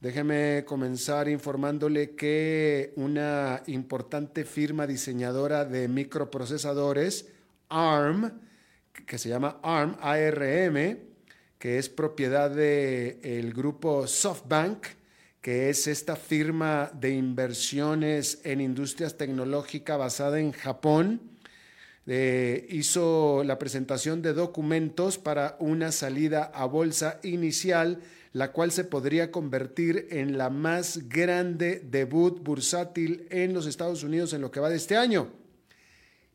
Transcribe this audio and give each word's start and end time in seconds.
Déjeme 0.00 0.64
comenzar 0.66 1.28
informándole 1.28 2.12
que 2.12 2.94
una 2.96 3.62
importante 3.66 4.46
firma 4.46 4.86
diseñadora 4.86 5.66
de 5.66 5.88
microprocesadores, 5.88 7.28
ARM, 7.68 8.32
que 9.04 9.18
se 9.18 9.28
llama 9.28 9.60
ARM, 9.62 9.96
ARM, 10.00 10.98
que 11.58 11.76
es 11.76 11.90
propiedad 11.90 12.50
del 12.50 13.52
grupo 13.52 14.06
SoftBank, 14.06 14.86
que 15.42 15.68
es 15.68 15.86
esta 15.86 16.16
firma 16.16 16.90
de 16.94 17.10
inversiones 17.10 18.40
en 18.44 18.62
industrias 18.62 19.18
tecnológicas 19.18 19.98
basada 19.98 20.40
en 20.40 20.52
Japón, 20.52 21.20
eh, 22.06 22.66
hizo 22.70 23.44
la 23.44 23.58
presentación 23.58 24.22
de 24.22 24.32
documentos 24.32 25.18
para 25.18 25.56
una 25.60 25.92
salida 25.92 26.50
a 26.54 26.64
bolsa 26.64 27.20
inicial 27.22 28.00
la 28.32 28.52
cual 28.52 28.70
se 28.70 28.84
podría 28.84 29.30
convertir 29.30 30.06
en 30.10 30.38
la 30.38 30.50
más 30.50 31.08
grande 31.08 31.82
debut 31.84 32.42
bursátil 32.42 33.26
en 33.30 33.52
los 33.52 33.66
Estados 33.66 34.02
Unidos 34.04 34.32
en 34.32 34.40
lo 34.40 34.50
que 34.50 34.60
va 34.60 34.70
de 34.70 34.76
este 34.76 34.96
año, 34.96 35.32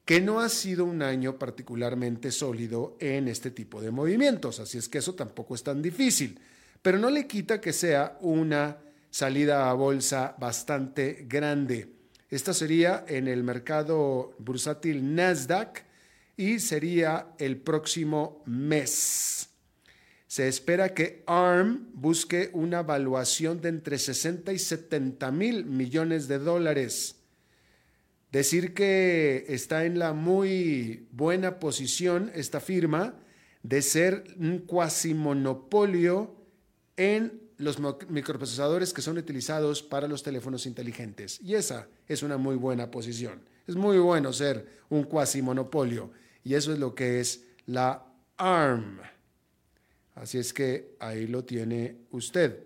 que 0.04 0.22
no 0.22 0.40
ha 0.40 0.50
sido 0.50 0.86
un 0.86 1.02
año 1.02 1.40
particularmente 1.40 2.32
sólido 2.32 2.98
en 3.00 3.28
este 3.28 3.52
tipo 3.52 3.82
de 3.82 3.92
movimientos, 3.92 4.60
así 4.60 4.78
es 4.78 4.90
que 4.90 4.98
eso 4.98 5.16
tampoco 5.16 5.56
es 5.56 5.64
tan 5.64 5.82
difícil, 5.82 6.40
pero 6.82 7.00
no 7.00 7.10
le 7.10 7.28
quita 7.28 7.62
que 7.62 7.74
sea 7.74 8.18
una 8.22 8.78
salida 9.10 9.70
a 9.70 9.74
bolsa 9.74 10.36
bastante 10.38 11.26
grande. 11.28 11.90
Esta 12.30 12.54
sería 12.54 13.06
en 13.08 13.28
el 13.30 13.44
mercado 13.44 14.34
bursátil 14.40 15.16
Nasdaq 15.16 15.86
y 16.36 16.60
sería 16.60 17.28
el 17.38 17.58
próximo 17.58 18.44
mes. 18.46 19.35
Se 20.28 20.48
espera 20.48 20.94
que 20.94 21.24
ARM 21.28 21.90
busque 21.94 22.50
una 22.54 22.82
valuación 22.82 23.62
de 23.62 23.70
entre 23.70 23.98
60 23.98 24.54
y 24.54 24.60
70 24.60 25.32
mil 25.32 25.66
millones 25.66 26.28
de 26.28 26.40
dólares. 26.40 27.18
Decir 28.32 28.74
que 28.74 29.46
está 29.48 29.86
en 29.86 30.00
la 30.00 30.14
muy 30.14 31.08
buena 31.12 31.60
posición 31.60 32.32
esta 32.34 32.60
firma 32.60 33.16
de 33.64 33.82
ser 33.82 34.24
un 34.38 34.60
cuasimonopolio 34.60 36.36
en 36.98 37.42
los 37.58 37.80
microprocesadores 38.10 38.94
que 38.94 39.02
son 39.02 39.18
utilizados 39.18 39.82
para 39.82 40.08
los 40.08 40.24
teléfonos 40.24 40.66
inteligentes. 40.66 41.40
Y 41.42 41.56
esa 41.56 41.88
es 42.08 42.24
una 42.24 42.38
muy 42.38 42.56
buena 42.56 42.92
posición. 42.92 43.42
Es 43.68 43.76
muy 43.76 43.98
bueno 43.98 44.34
ser 44.34 44.68
un 44.90 45.04
cuasimonopolio. 45.04 46.12
Y 46.44 46.56
eso 46.56 46.74
es 46.74 46.80
lo 46.80 46.94
que 46.94 47.20
es 47.20 47.46
la 47.66 48.06
ARM. 48.38 49.00
Así 50.16 50.38
es 50.38 50.54
que 50.54 50.96
ahí 51.00 51.28
lo 51.28 51.44
tiene 51.44 51.98
usted. 52.12 52.66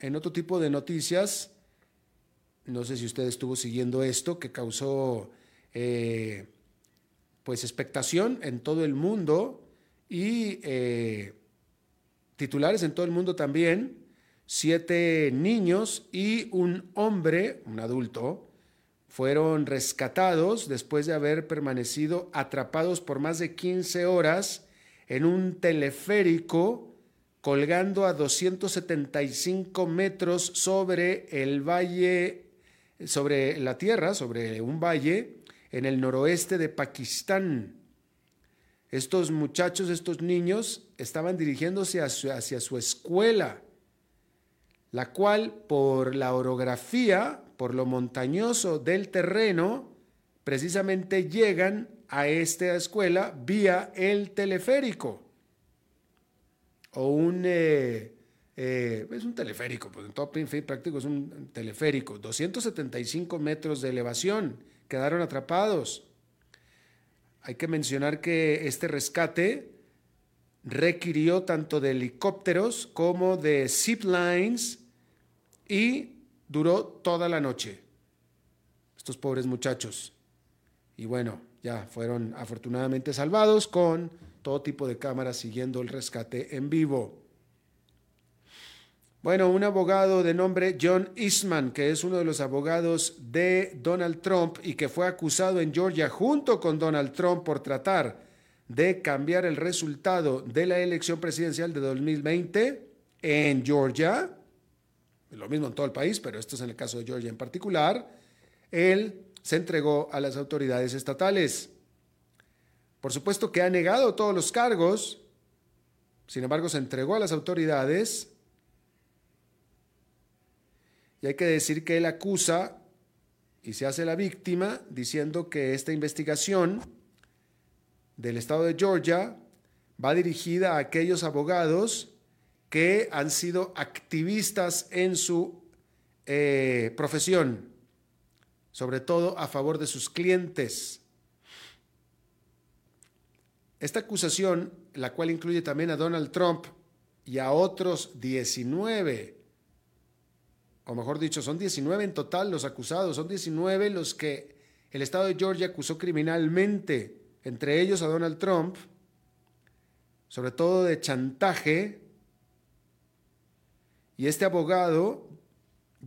en 0.00 0.16
otro 0.16 0.32
tipo 0.32 0.60
de 0.60 0.68
noticias, 0.68 1.50
no 2.66 2.84
sé 2.84 2.96
si 2.96 3.06
usted 3.06 3.24
estuvo 3.24 3.56
siguiendo 3.56 4.02
esto, 4.02 4.38
que 4.38 4.52
causó 4.52 5.30
eh, 5.72 6.46
pues 7.42 7.64
expectación 7.64 8.38
en 8.42 8.60
todo 8.60 8.84
el 8.84 8.94
mundo 8.94 9.66
y 10.08 10.60
eh, 10.62 11.34
titulares 12.36 12.82
en 12.82 12.94
todo 12.94 13.06
el 13.06 13.12
mundo 13.12 13.34
también. 13.34 13.96
Siete 14.44 15.30
niños 15.32 16.08
y 16.12 16.48
un 16.50 16.90
hombre, 16.94 17.62
un 17.64 17.80
adulto, 17.80 18.51
fueron 19.12 19.66
rescatados 19.66 20.70
después 20.70 21.04
de 21.04 21.12
haber 21.12 21.46
permanecido 21.46 22.30
atrapados 22.32 23.02
por 23.02 23.18
más 23.18 23.38
de 23.38 23.54
15 23.54 24.06
horas 24.06 24.64
en 25.06 25.26
un 25.26 25.60
teleférico 25.60 26.96
colgando 27.42 28.06
a 28.06 28.14
275 28.14 29.86
metros 29.86 30.52
sobre 30.54 31.26
el 31.42 31.60
valle, 31.60 32.46
sobre 33.04 33.60
la 33.60 33.76
tierra, 33.76 34.14
sobre 34.14 34.62
un 34.62 34.80
valle 34.80 35.42
en 35.72 35.84
el 35.84 36.00
noroeste 36.00 36.56
de 36.56 36.70
Pakistán. 36.70 37.74
Estos 38.90 39.30
muchachos, 39.30 39.90
estos 39.90 40.22
niños, 40.22 40.88
estaban 40.96 41.36
dirigiéndose 41.36 42.00
hacia, 42.00 42.60
su 42.60 42.78
escuela, 42.78 43.60
la 44.90 45.12
cual 45.12 45.52
por 45.68 46.14
la 46.14 46.32
orografía 46.32 47.41
por 47.62 47.76
lo 47.76 47.86
montañoso 47.86 48.80
del 48.80 49.08
terreno, 49.10 49.94
precisamente 50.42 51.28
llegan 51.28 51.88
a 52.08 52.26
esta 52.26 52.74
escuela 52.74 53.38
vía 53.46 53.92
el 53.94 54.32
teleférico. 54.32 55.22
O 56.94 57.10
un 57.10 57.44
eh, 57.44 58.16
eh, 58.56 59.06
es 59.08 59.24
un 59.24 59.36
teleférico, 59.36 59.92
pues 59.92 60.06
en 60.06 60.12
todo 60.12 60.32
fin 60.32 60.64
práctico 60.66 60.98
es 60.98 61.04
un 61.04 61.50
teleférico, 61.52 62.18
275 62.18 63.38
metros 63.38 63.80
de 63.80 63.90
elevación, 63.90 64.56
quedaron 64.88 65.22
atrapados. 65.22 66.02
Hay 67.42 67.54
que 67.54 67.68
mencionar 67.68 68.20
que 68.20 68.66
este 68.66 68.88
rescate 68.88 69.70
requirió 70.64 71.44
tanto 71.44 71.80
de 71.80 71.92
helicópteros 71.92 72.88
como 72.88 73.36
de 73.36 73.68
zip 73.68 74.02
lines 74.02 74.80
y 75.68 76.11
duró 76.52 76.84
toda 76.84 77.28
la 77.28 77.40
noche. 77.40 77.80
Estos 78.96 79.16
pobres 79.16 79.46
muchachos. 79.46 80.12
Y 80.96 81.06
bueno, 81.06 81.40
ya 81.62 81.86
fueron 81.86 82.34
afortunadamente 82.36 83.12
salvados 83.12 83.66
con 83.66 84.10
todo 84.42 84.60
tipo 84.60 84.86
de 84.86 84.98
cámaras 84.98 85.38
siguiendo 85.38 85.80
el 85.80 85.88
rescate 85.88 86.54
en 86.54 86.68
vivo. 86.68 87.18
Bueno, 89.22 89.48
un 89.48 89.62
abogado 89.62 90.22
de 90.22 90.34
nombre 90.34 90.76
John 90.80 91.10
Eastman, 91.14 91.70
que 91.70 91.90
es 91.90 92.02
uno 92.02 92.18
de 92.18 92.24
los 92.24 92.40
abogados 92.40 93.14
de 93.30 93.78
Donald 93.80 94.20
Trump 94.20 94.58
y 94.64 94.74
que 94.74 94.88
fue 94.88 95.06
acusado 95.06 95.60
en 95.60 95.72
Georgia 95.72 96.08
junto 96.08 96.60
con 96.60 96.78
Donald 96.78 97.12
Trump 97.12 97.44
por 97.44 97.60
tratar 97.60 98.20
de 98.66 99.00
cambiar 99.00 99.46
el 99.46 99.56
resultado 99.56 100.40
de 100.40 100.66
la 100.66 100.80
elección 100.80 101.20
presidencial 101.20 101.72
de 101.72 101.80
2020 101.80 102.88
en 103.22 103.64
Georgia, 103.64 104.28
lo 105.32 105.48
mismo 105.48 105.66
en 105.66 105.74
todo 105.74 105.86
el 105.86 105.92
país, 105.92 106.20
pero 106.20 106.38
esto 106.38 106.56
es 106.56 106.62
en 106.62 106.70
el 106.70 106.76
caso 106.76 106.98
de 106.98 107.04
Georgia 107.04 107.30
en 107.30 107.36
particular, 107.36 108.08
él 108.70 109.26
se 109.42 109.56
entregó 109.56 110.08
a 110.12 110.20
las 110.20 110.36
autoridades 110.36 110.94
estatales. 110.94 111.70
Por 113.00 113.12
supuesto 113.12 113.50
que 113.50 113.62
ha 113.62 113.70
negado 113.70 114.14
todos 114.14 114.34
los 114.34 114.52
cargos, 114.52 115.20
sin 116.26 116.44
embargo 116.44 116.68
se 116.68 116.78
entregó 116.78 117.14
a 117.14 117.18
las 117.18 117.32
autoridades 117.32 118.28
y 121.20 121.26
hay 121.26 121.34
que 121.34 121.44
decir 121.44 121.84
que 121.84 121.96
él 121.96 122.06
acusa 122.06 122.78
y 123.62 123.74
se 123.74 123.86
hace 123.86 124.04
la 124.04 124.16
víctima 124.16 124.80
diciendo 124.90 125.48
que 125.48 125.74
esta 125.74 125.92
investigación 125.92 126.80
del 128.16 128.36
estado 128.36 128.64
de 128.64 128.74
Georgia 128.78 129.36
va 130.02 130.14
dirigida 130.14 130.74
a 130.74 130.78
aquellos 130.78 131.22
abogados 131.22 132.11
que 132.72 133.10
han 133.12 133.30
sido 133.30 133.74
activistas 133.76 134.88
en 134.90 135.14
su 135.14 135.62
eh, 136.24 136.94
profesión, 136.96 137.68
sobre 138.70 139.00
todo 139.00 139.38
a 139.38 139.46
favor 139.46 139.76
de 139.76 139.86
sus 139.86 140.08
clientes. 140.08 141.02
Esta 143.78 144.00
acusación, 144.00 144.72
la 144.94 145.12
cual 145.12 145.30
incluye 145.30 145.60
también 145.60 145.90
a 145.90 145.96
Donald 145.98 146.30
Trump 146.30 146.64
y 147.26 147.36
a 147.36 147.52
otros 147.52 148.18
19 148.18 149.42
o 150.84 150.94
mejor 150.94 151.18
dicho, 151.18 151.42
son 151.42 151.58
19 151.58 152.04
en 152.04 152.14
total 152.14 152.50
los 152.50 152.64
acusados, 152.64 153.16
son 153.16 153.28
19 153.28 153.90
los 153.90 154.14
que 154.14 154.56
el 154.90 155.02
Estado 155.02 155.26
de 155.26 155.36
Georgia 155.36 155.66
acusó 155.66 155.96
criminalmente, 155.96 157.20
entre 157.44 157.80
ellos 157.80 158.00
a 158.00 158.08
Donald 158.08 158.38
Trump, 158.38 158.76
sobre 160.28 160.50
todo 160.50 160.84
de 160.84 161.00
chantaje. 161.00 162.01
Y 164.16 164.26
este 164.26 164.44
abogado, 164.44 165.28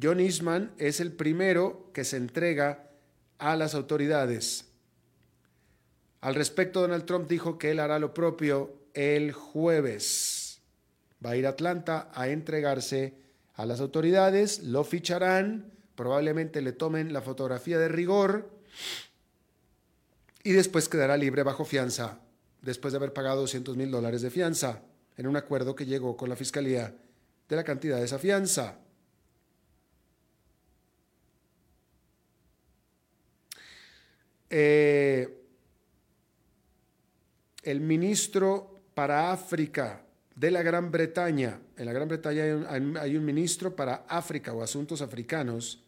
John 0.01 0.19
Eastman, 0.19 0.71
es 0.77 0.99
el 0.99 1.11
primero 1.11 1.89
que 1.93 2.03
se 2.03 2.17
entrega 2.17 2.89
a 3.37 3.55
las 3.55 3.75
autoridades. 3.75 4.65
Al 6.21 6.35
respecto, 6.35 6.81
Donald 6.81 7.05
Trump 7.05 7.27
dijo 7.27 7.57
que 7.57 7.71
él 7.71 7.79
hará 7.79 7.99
lo 7.99 8.13
propio 8.13 8.73
el 8.93 9.31
jueves. 9.31 10.61
Va 11.23 11.31
a 11.31 11.35
ir 11.35 11.45
a 11.45 11.49
Atlanta 11.49 12.09
a 12.13 12.29
entregarse 12.29 13.13
a 13.55 13.65
las 13.65 13.79
autoridades, 13.79 14.63
lo 14.63 14.83
ficharán, 14.83 15.71
probablemente 15.95 16.61
le 16.61 16.73
tomen 16.73 17.13
la 17.13 17.21
fotografía 17.21 17.79
de 17.79 17.87
rigor 17.87 18.49
y 20.43 20.51
después 20.51 20.89
quedará 20.89 21.17
libre 21.17 21.43
bajo 21.43 21.63
fianza, 21.63 22.19
después 22.61 22.91
de 22.91 22.97
haber 22.97 23.13
pagado 23.13 23.41
200 23.41 23.77
mil 23.77 23.91
dólares 23.91 24.21
de 24.21 24.29
fianza, 24.29 24.81
en 25.17 25.27
un 25.27 25.37
acuerdo 25.37 25.75
que 25.75 25.85
llegó 25.85 26.17
con 26.17 26.29
la 26.29 26.35
fiscalía 26.35 26.93
de 27.47 27.55
la 27.55 27.63
cantidad 27.63 27.97
de 27.97 28.05
esa 28.05 28.19
fianza. 28.19 28.79
Eh, 34.49 35.45
el 37.63 37.81
ministro 37.81 38.83
para 38.93 39.31
África 39.31 40.03
de 40.35 40.51
la 40.51 40.61
Gran 40.61 40.91
Bretaña. 40.91 41.59
En 41.77 41.85
la 41.85 41.93
Gran 41.93 42.07
Bretaña 42.07 42.43
hay 42.99 43.15
un, 43.15 43.25
ministro 43.25 43.75
para 43.75 44.05
África 44.07 44.53
o 44.53 44.61
asuntos 44.61 45.01
africanos, 45.01 45.83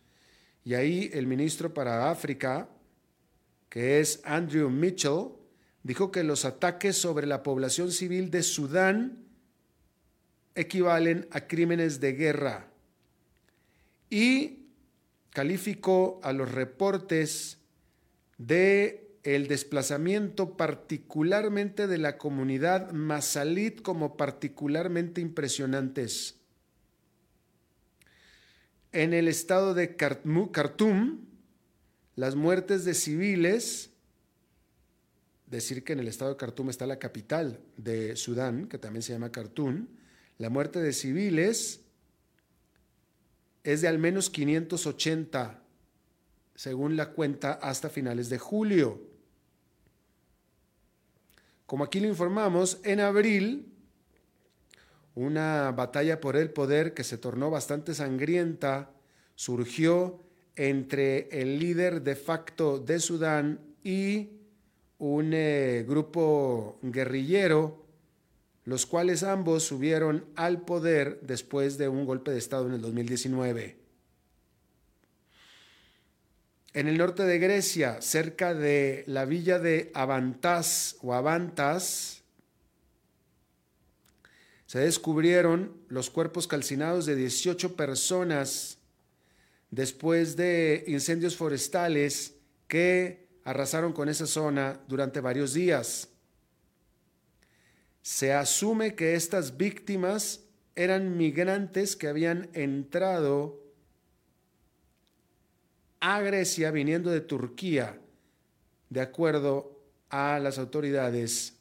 y 0.63 0.74
ahí 0.74 1.09
el 1.13 1.27
ministro 1.27 1.74
para 1.74 2.09
África, 2.09 2.68
que 3.69 4.00
es 4.00 4.21
Andrew 4.25 4.69
Mitchell, 4.69 5.30
dijo 5.83 6.12
que 6.12 6.24
los 6.24 6.44
ataques 6.44 6.98
sobre 6.98 7.27
la 7.27 7.44
población 7.44 7.92
civil 7.92 8.31
de 8.31 8.44
Sudán 8.44 9.26
equivalen 10.57 11.27
a 11.31 11.48
crímenes 11.48 12.01
de 12.01 12.13
guerra 12.13 12.68
y 14.09 14.65
calificó 15.30 16.19
a 16.24 16.33
los 16.33 16.51
reportes 16.51 17.59
de 18.38 19.07
el 19.24 19.48
desplazamiento 19.48 20.57
particularmente 20.57 21.86
de 21.86 21.98
la 21.98 22.18
comunidad 22.18 22.92
masalit 22.92 23.81
como 23.81 24.18
particularmente 24.18 25.21
impresionantes. 25.21 26.38
En 28.94 29.13
el 29.13 29.27
estado 29.27 29.74
de 29.74 29.95
Khartoum, 29.95 31.19
las 32.15 32.36
muertes 32.36 32.83
de 32.83 32.94
civiles, 32.94 33.92
decir 35.45 35.83
que 35.83 35.94
en 35.94 36.00
el 36.00 36.07
estado 36.07 36.31
de 36.31 36.38
Khartoum 36.38 36.69
está 36.69 36.88
la 36.88 36.98
capital 36.98 37.59
de 37.75 38.15
Sudán, 38.15 38.68
que 38.68 38.77
también 38.77 39.04
se 39.04 39.13
llama 39.13 39.31
Khartoum, 39.31 39.88
la 40.37 40.49
muerte 40.49 40.79
de 40.79 40.93
civiles 40.93 41.81
es 43.63 43.81
de 43.81 43.87
al 43.87 43.99
menos 43.99 44.29
580, 44.29 45.61
según 46.55 46.95
la 46.95 47.11
cuenta, 47.11 47.53
hasta 47.53 47.89
finales 47.89 48.29
de 48.29 48.37
julio. 48.37 49.01
Como 51.65 51.83
aquí 51.83 51.99
lo 51.99 52.07
informamos, 52.07 52.79
en 52.83 53.01
abril, 53.01 53.73
una 55.15 55.71
batalla 55.71 56.21
por 56.21 56.37
el 56.37 56.51
poder 56.51 56.94
que 56.94 57.03
se 57.03 57.17
tornó 57.17 57.49
bastante 57.49 57.94
sangrienta 57.94 58.91
surgió 59.35 60.23
entre 60.56 61.27
el 61.29 61.59
líder 61.59 62.03
de 62.03 62.15
facto 62.15 62.79
de 62.79 62.99
Sudán 62.99 63.59
y 63.83 64.29
un 64.99 65.31
eh, 65.33 65.85
grupo 65.87 66.79
guerrillero, 66.81 67.86
los 68.68 68.86
cuales 68.86 69.24
ambos 69.24 69.64
subieron 69.64 70.26
al 70.36 70.59
poder 70.59 71.21
después 71.21 71.78
de 71.78 71.88
un 71.88 72.06
golpe 72.06 72.31
de 72.31 72.38
Estado 72.38 72.68
en 72.68 72.74
el 72.74 72.81
2019. 72.81 73.78
En 76.74 76.90
el 76.90 76.97
norte 76.97 77.24
de 77.24 77.40
Grecia, 77.40 78.02
cerca 78.02 78.54
de 78.54 79.06
la 79.07 79.24
villa 79.24 79.57
de 79.57 79.90
Avantas 79.94 80.97
o 81.02 81.14
Avantas, 81.14 82.24
se 84.66 84.80
descubrieron 84.80 85.78
los 85.88 86.09
cuerpos 86.09 86.45
calcinados 86.45 87.06
de 87.06 87.16
18 87.16 87.78
personas 87.78 88.80
después 89.71 90.36
de 90.36 90.83
incendios 90.88 91.38
forestales 91.38 92.33
que 92.68 93.30
arrasaron 93.45 93.94
con 93.94 94.09
esa 94.09 94.28
zona 94.28 94.78
durante 94.90 95.21
varios 95.21 95.54
días. 95.54 96.09
Se 98.07 98.31
asume 98.31 98.95
que 98.95 99.16
estas 99.16 99.57
víctimas 99.57 100.40
eran 100.78 101.18
migrantes 101.18 101.97
que 101.97 102.07
habían 102.07 102.49
entrado 102.54 103.61
a 105.99 106.21
Grecia 106.21 106.71
viniendo 106.71 107.11
de 107.11 107.19
Turquía, 107.19 107.99
de 108.90 109.02
acuerdo 109.02 109.78
a 110.09 110.40
las 110.40 110.57
autoridades, 110.57 111.57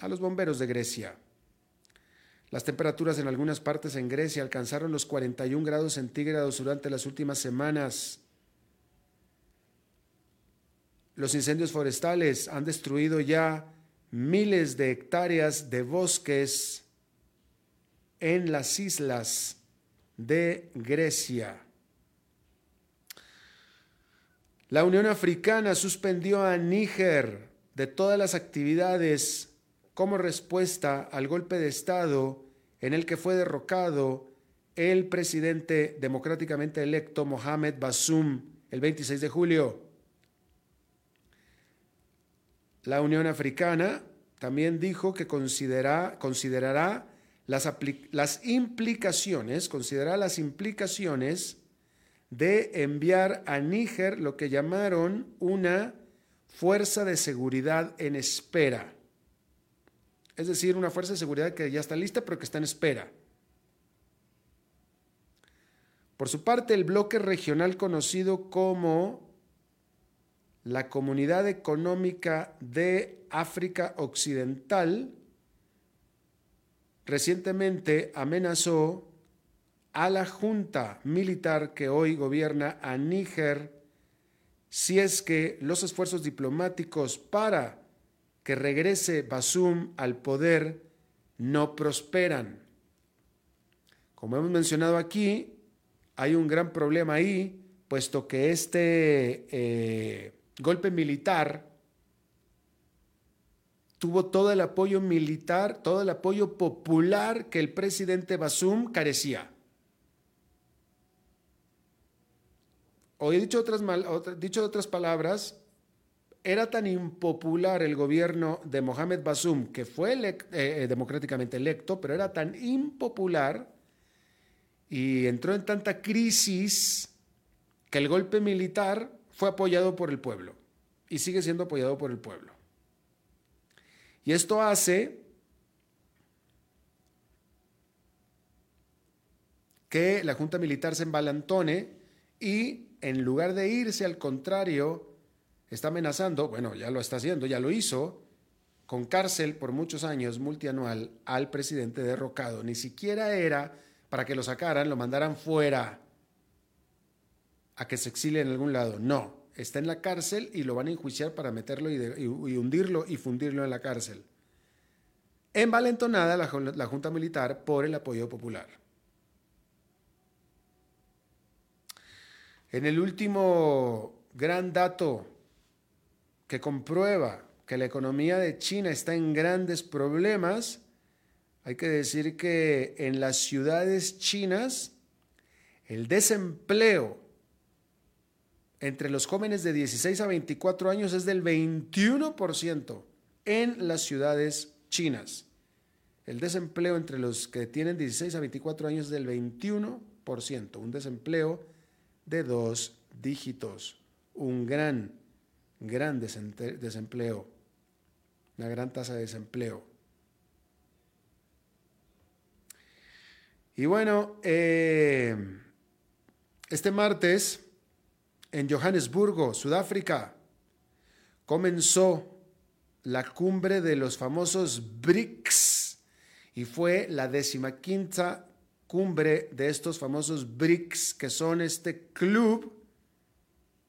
a 0.00 0.08
los 0.08 0.18
bomberos 0.18 0.58
de 0.58 0.66
Grecia. 0.66 1.14
Las 2.50 2.64
temperaturas 2.64 3.20
en 3.20 3.28
algunas 3.28 3.60
partes 3.60 3.94
en 3.94 4.08
Grecia 4.08 4.42
alcanzaron 4.42 4.90
los 4.90 5.06
41 5.06 5.64
grados 5.64 5.92
centígrados 5.92 6.58
durante 6.58 6.90
las 6.90 7.06
últimas 7.06 7.38
semanas. 7.38 8.18
Los 11.14 11.36
incendios 11.36 11.70
forestales 11.70 12.48
han 12.48 12.64
destruido 12.64 13.20
ya 13.20 13.72
miles 14.10 14.76
de 14.76 14.90
hectáreas 14.90 15.70
de 15.70 15.82
bosques 15.82 16.84
en 18.20 18.52
las 18.52 18.78
islas 18.80 19.56
de 20.16 20.70
Grecia. 20.74 21.62
La 24.68 24.84
Unión 24.84 25.06
Africana 25.06 25.74
suspendió 25.74 26.44
a 26.44 26.56
Níger 26.56 27.48
de 27.74 27.86
todas 27.86 28.18
las 28.18 28.34
actividades 28.34 29.50
como 29.94 30.18
respuesta 30.18 31.02
al 31.12 31.28
golpe 31.28 31.58
de 31.58 31.68
Estado 31.68 32.44
en 32.80 32.92
el 32.92 33.06
que 33.06 33.16
fue 33.16 33.34
derrocado 33.34 34.32
el 34.74 35.06
presidente 35.06 35.96
democráticamente 36.00 36.82
electo 36.82 37.24
Mohamed 37.24 37.74
Bassoum 37.78 38.42
el 38.70 38.80
26 38.80 39.20
de 39.20 39.28
julio. 39.28 39.85
La 42.86 43.02
Unión 43.02 43.26
Africana 43.26 44.00
también 44.38 44.78
dijo 44.78 45.12
que 45.12 45.26
considera, 45.26 46.20
considerará 46.20 47.08
las, 47.48 47.68
las 48.12 48.46
implicaciones, 48.46 49.68
considerará 49.68 50.16
las 50.16 50.38
implicaciones 50.38 51.56
de 52.30 52.70
enviar 52.84 53.42
a 53.46 53.58
Níger 53.58 54.20
lo 54.20 54.36
que 54.36 54.50
llamaron 54.50 55.26
una 55.40 55.94
fuerza 56.46 57.04
de 57.04 57.16
seguridad 57.16 57.92
en 57.98 58.14
espera. 58.14 58.92
Es 60.36 60.46
decir, 60.46 60.76
una 60.76 60.90
fuerza 60.90 61.14
de 61.14 61.18
seguridad 61.18 61.54
que 61.54 61.72
ya 61.72 61.80
está 61.80 61.96
lista, 61.96 62.24
pero 62.24 62.38
que 62.38 62.44
está 62.44 62.58
en 62.58 62.64
espera. 62.64 63.10
Por 66.16 66.28
su 66.28 66.44
parte, 66.44 66.72
el 66.74 66.84
bloque 66.84 67.18
regional 67.18 67.76
conocido 67.76 68.48
como 68.48 69.25
la 70.66 70.88
Comunidad 70.88 71.46
Económica 71.46 72.56
de 72.58 73.24
África 73.30 73.94
Occidental 73.98 75.12
recientemente 77.04 78.10
amenazó 78.16 79.08
a 79.92 80.10
la 80.10 80.26
junta 80.26 80.98
militar 81.04 81.72
que 81.72 81.88
hoy 81.88 82.16
gobierna 82.16 82.80
a 82.82 82.98
Níger 82.98 83.80
si 84.68 84.98
es 84.98 85.22
que 85.22 85.56
los 85.60 85.84
esfuerzos 85.84 86.24
diplomáticos 86.24 87.16
para 87.16 87.80
que 88.42 88.56
regrese 88.56 89.22
Basum 89.22 89.92
al 89.96 90.16
poder 90.16 90.82
no 91.38 91.76
prosperan. 91.76 92.58
Como 94.16 94.36
hemos 94.36 94.50
mencionado 94.50 94.96
aquí, 94.96 95.54
hay 96.16 96.34
un 96.34 96.48
gran 96.48 96.72
problema 96.72 97.14
ahí, 97.14 97.62
puesto 97.86 98.26
que 98.26 98.50
este 98.50 99.46
eh, 99.52 100.35
golpe 100.58 100.90
militar 100.90 101.76
tuvo 103.98 104.26
todo 104.26 104.52
el 104.52 104.60
apoyo 104.60 105.00
militar, 105.00 105.82
todo 105.82 106.02
el 106.02 106.10
apoyo 106.10 106.56
popular 106.56 107.46
que 107.46 107.58
el 107.58 107.72
presidente 107.72 108.36
Basum 108.36 108.92
carecía. 108.92 109.50
O 113.18 113.32
he 113.32 113.40
dicho 113.40 113.58
otras, 113.58 113.80
mal, 113.80 114.04
dicho 114.38 114.62
otras 114.62 114.86
palabras, 114.86 115.58
era 116.44 116.70
tan 116.70 116.86
impopular 116.86 117.82
el 117.82 117.96
gobierno 117.96 118.60
de 118.64 118.82
Mohamed 118.82 119.22
Basum, 119.22 119.72
que 119.72 119.84
fue 119.84 120.12
eh, 120.12 120.38
eh, 120.52 120.86
democráticamente 120.86 121.56
electo, 121.56 122.00
pero 122.00 122.14
era 122.14 122.32
tan 122.32 122.54
impopular 122.54 123.74
y 124.88 125.26
entró 125.26 125.54
en 125.54 125.64
tanta 125.64 126.00
crisis 126.00 127.08
que 127.90 127.98
el 127.98 128.08
golpe 128.08 128.40
militar 128.40 129.15
fue 129.36 129.50
apoyado 129.50 129.94
por 129.94 130.08
el 130.10 130.18
pueblo 130.18 130.54
y 131.10 131.18
sigue 131.18 131.42
siendo 131.42 131.64
apoyado 131.64 131.98
por 131.98 132.10
el 132.10 132.18
pueblo. 132.18 132.54
Y 134.24 134.32
esto 134.32 134.62
hace 134.62 135.20
que 139.90 140.24
la 140.24 140.34
Junta 140.34 140.58
Militar 140.58 140.96
se 140.96 141.02
embalantone 141.02 141.90
y 142.40 142.86
en 143.02 143.22
lugar 143.22 143.52
de 143.52 143.68
irse 143.68 144.06
al 144.06 144.16
contrario, 144.16 145.06
está 145.70 145.88
amenazando, 145.88 146.48
bueno, 146.48 146.74
ya 146.74 146.90
lo 146.90 146.98
está 146.98 147.16
haciendo, 147.16 147.44
ya 147.44 147.60
lo 147.60 147.70
hizo, 147.70 148.22
con 148.86 149.04
cárcel 149.04 149.54
por 149.54 149.72
muchos 149.72 150.02
años 150.02 150.38
multianual 150.38 151.10
al 151.26 151.50
presidente 151.50 152.02
derrocado. 152.02 152.64
Ni 152.64 152.74
siquiera 152.74 153.36
era 153.36 153.78
para 154.08 154.24
que 154.24 154.34
lo 154.34 154.42
sacaran, 154.42 154.88
lo 154.88 154.96
mandaran 154.96 155.36
fuera 155.36 156.00
a 157.76 157.86
que 157.86 157.96
se 157.96 158.08
exilie 158.08 158.40
en 158.40 158.48
algún 158.48 158.72
lado. 158.72 158.98
No, 158.98 159.36
está 159.54 159.78
en 159.78 159.86
la 159.86 160.00
cárcel 160.00 160.50
y 160.52 160.62
lo 160.62 160.74
van 160.74 160.88
a 160.88 160.90
enjuiciar 160.90 161.34
para 161.34 161.52
meterlo 161.52 161.90
y, 161.90 162.26
hundirlo 162.26 163.04
y 163.06 163.16
fundirlo 163.16 163.64
en 163.64 163.70
la 163.70 163.80
cárcel. 163.80 164.24
Envalentonada 165.52 166.36
la, 166.36 166.72
la 166.74 166.86
Junta 166.86 167.10
Militar 167.10 167.64
por 167.64 167.84
el 167.84 167.94
apoyo 167.94 168.28
popular. 168.28 168.66
En 172.70 172.84
el 172.84 172.98
último 172.98 174.26
gran 174.34 174.72
dato 174.72 175.26
que 176.46 176.60
comprueba 176.60 177.42
que 177.66 177.78
la 177.78 177.86
economía 177.86 178.38
de 178.38 178.58
China 178.58 178.90
está 178.90 179.14
en 179.14 179.32
grandes 179.32 179.82
problemas, 179.82 180.80
hay 181.64 181.74
que 181.74 181.88
decir 181.88 182.36
que 182.36 182.94
en 182.98 183.18
las 183.18 183.38
ciudades 183.38 184.18
chinas 184.18 184.92
el 185.86 186.06
desempleo 186.06 187.25
entre 188.80 189.10
los 189.10 189.26
jóvenes 189.26 189.62
de 189.62 189.72
16 189.72 190.20
a 190.20 190.26
24 190.26 190.90
años 190.90 191.12
es 191.12 191.24
del 191.24 191.42
21% 191.42 193.02
en 193.44 193.88
las 193.88 194.02
ciudades 194.02 194.74
chinas. 194.88 195.46
El 196.26 196.40
desempleo 196.40 196.96
entre 196.96 197.18
los 197.18 197.48
que 197.48 197.66
tienen 197.66 197.96
16 197.96 198.34
a 198.34 198.40
24 198.40 198.88
años 198.88 199.06
es 199.06 199.10
del 199.10 199.26
21%, 199.26 200.76
un 200.76 200.90
desempleo 200.90 201.64
de 202.26 202.42
dos 202.42 202.98
dígitos, 203.22 204.00
un 204.34 204.66
gran 204.66 205.12
gran 205.80 206.20
desempleo, 206.20 207.46
una 208.58 208.68
gran 208.68 208.92
tasa 208.92 209.14
de 209.14 209.20
desempleo. 209.20 209.84
Y 213.76 213.84
bueno, 213.84 214.36
eh, 214.42 215.36
este 216.70 216.90
martes 216.90 217.65
en 218.56 218.70
Johannesburgo, 218.70 219.52
Sudáfrica, 219.52 220.34
comenzó 221.44 222.40
la 223.02 223.22
cumbre 223.22 223.82
de 223.82 223.96
los 223.96 224.16
famosos 224.16 224.98
BRICS 225.02 225.98
y 226.54 226.64
fue 226.64 227.06
la 227.10 227.28
decimaquinta 227.28 228.48
cumbre 228.86 229.50
de 229.52 229.68
estos 229.68 229.98
famosos 229.98 230.56
BRICS, 230.56 231.12
que 231.12 231.28
son 231.28 231.60
este 231.60 232.08
club. 232.14 232.72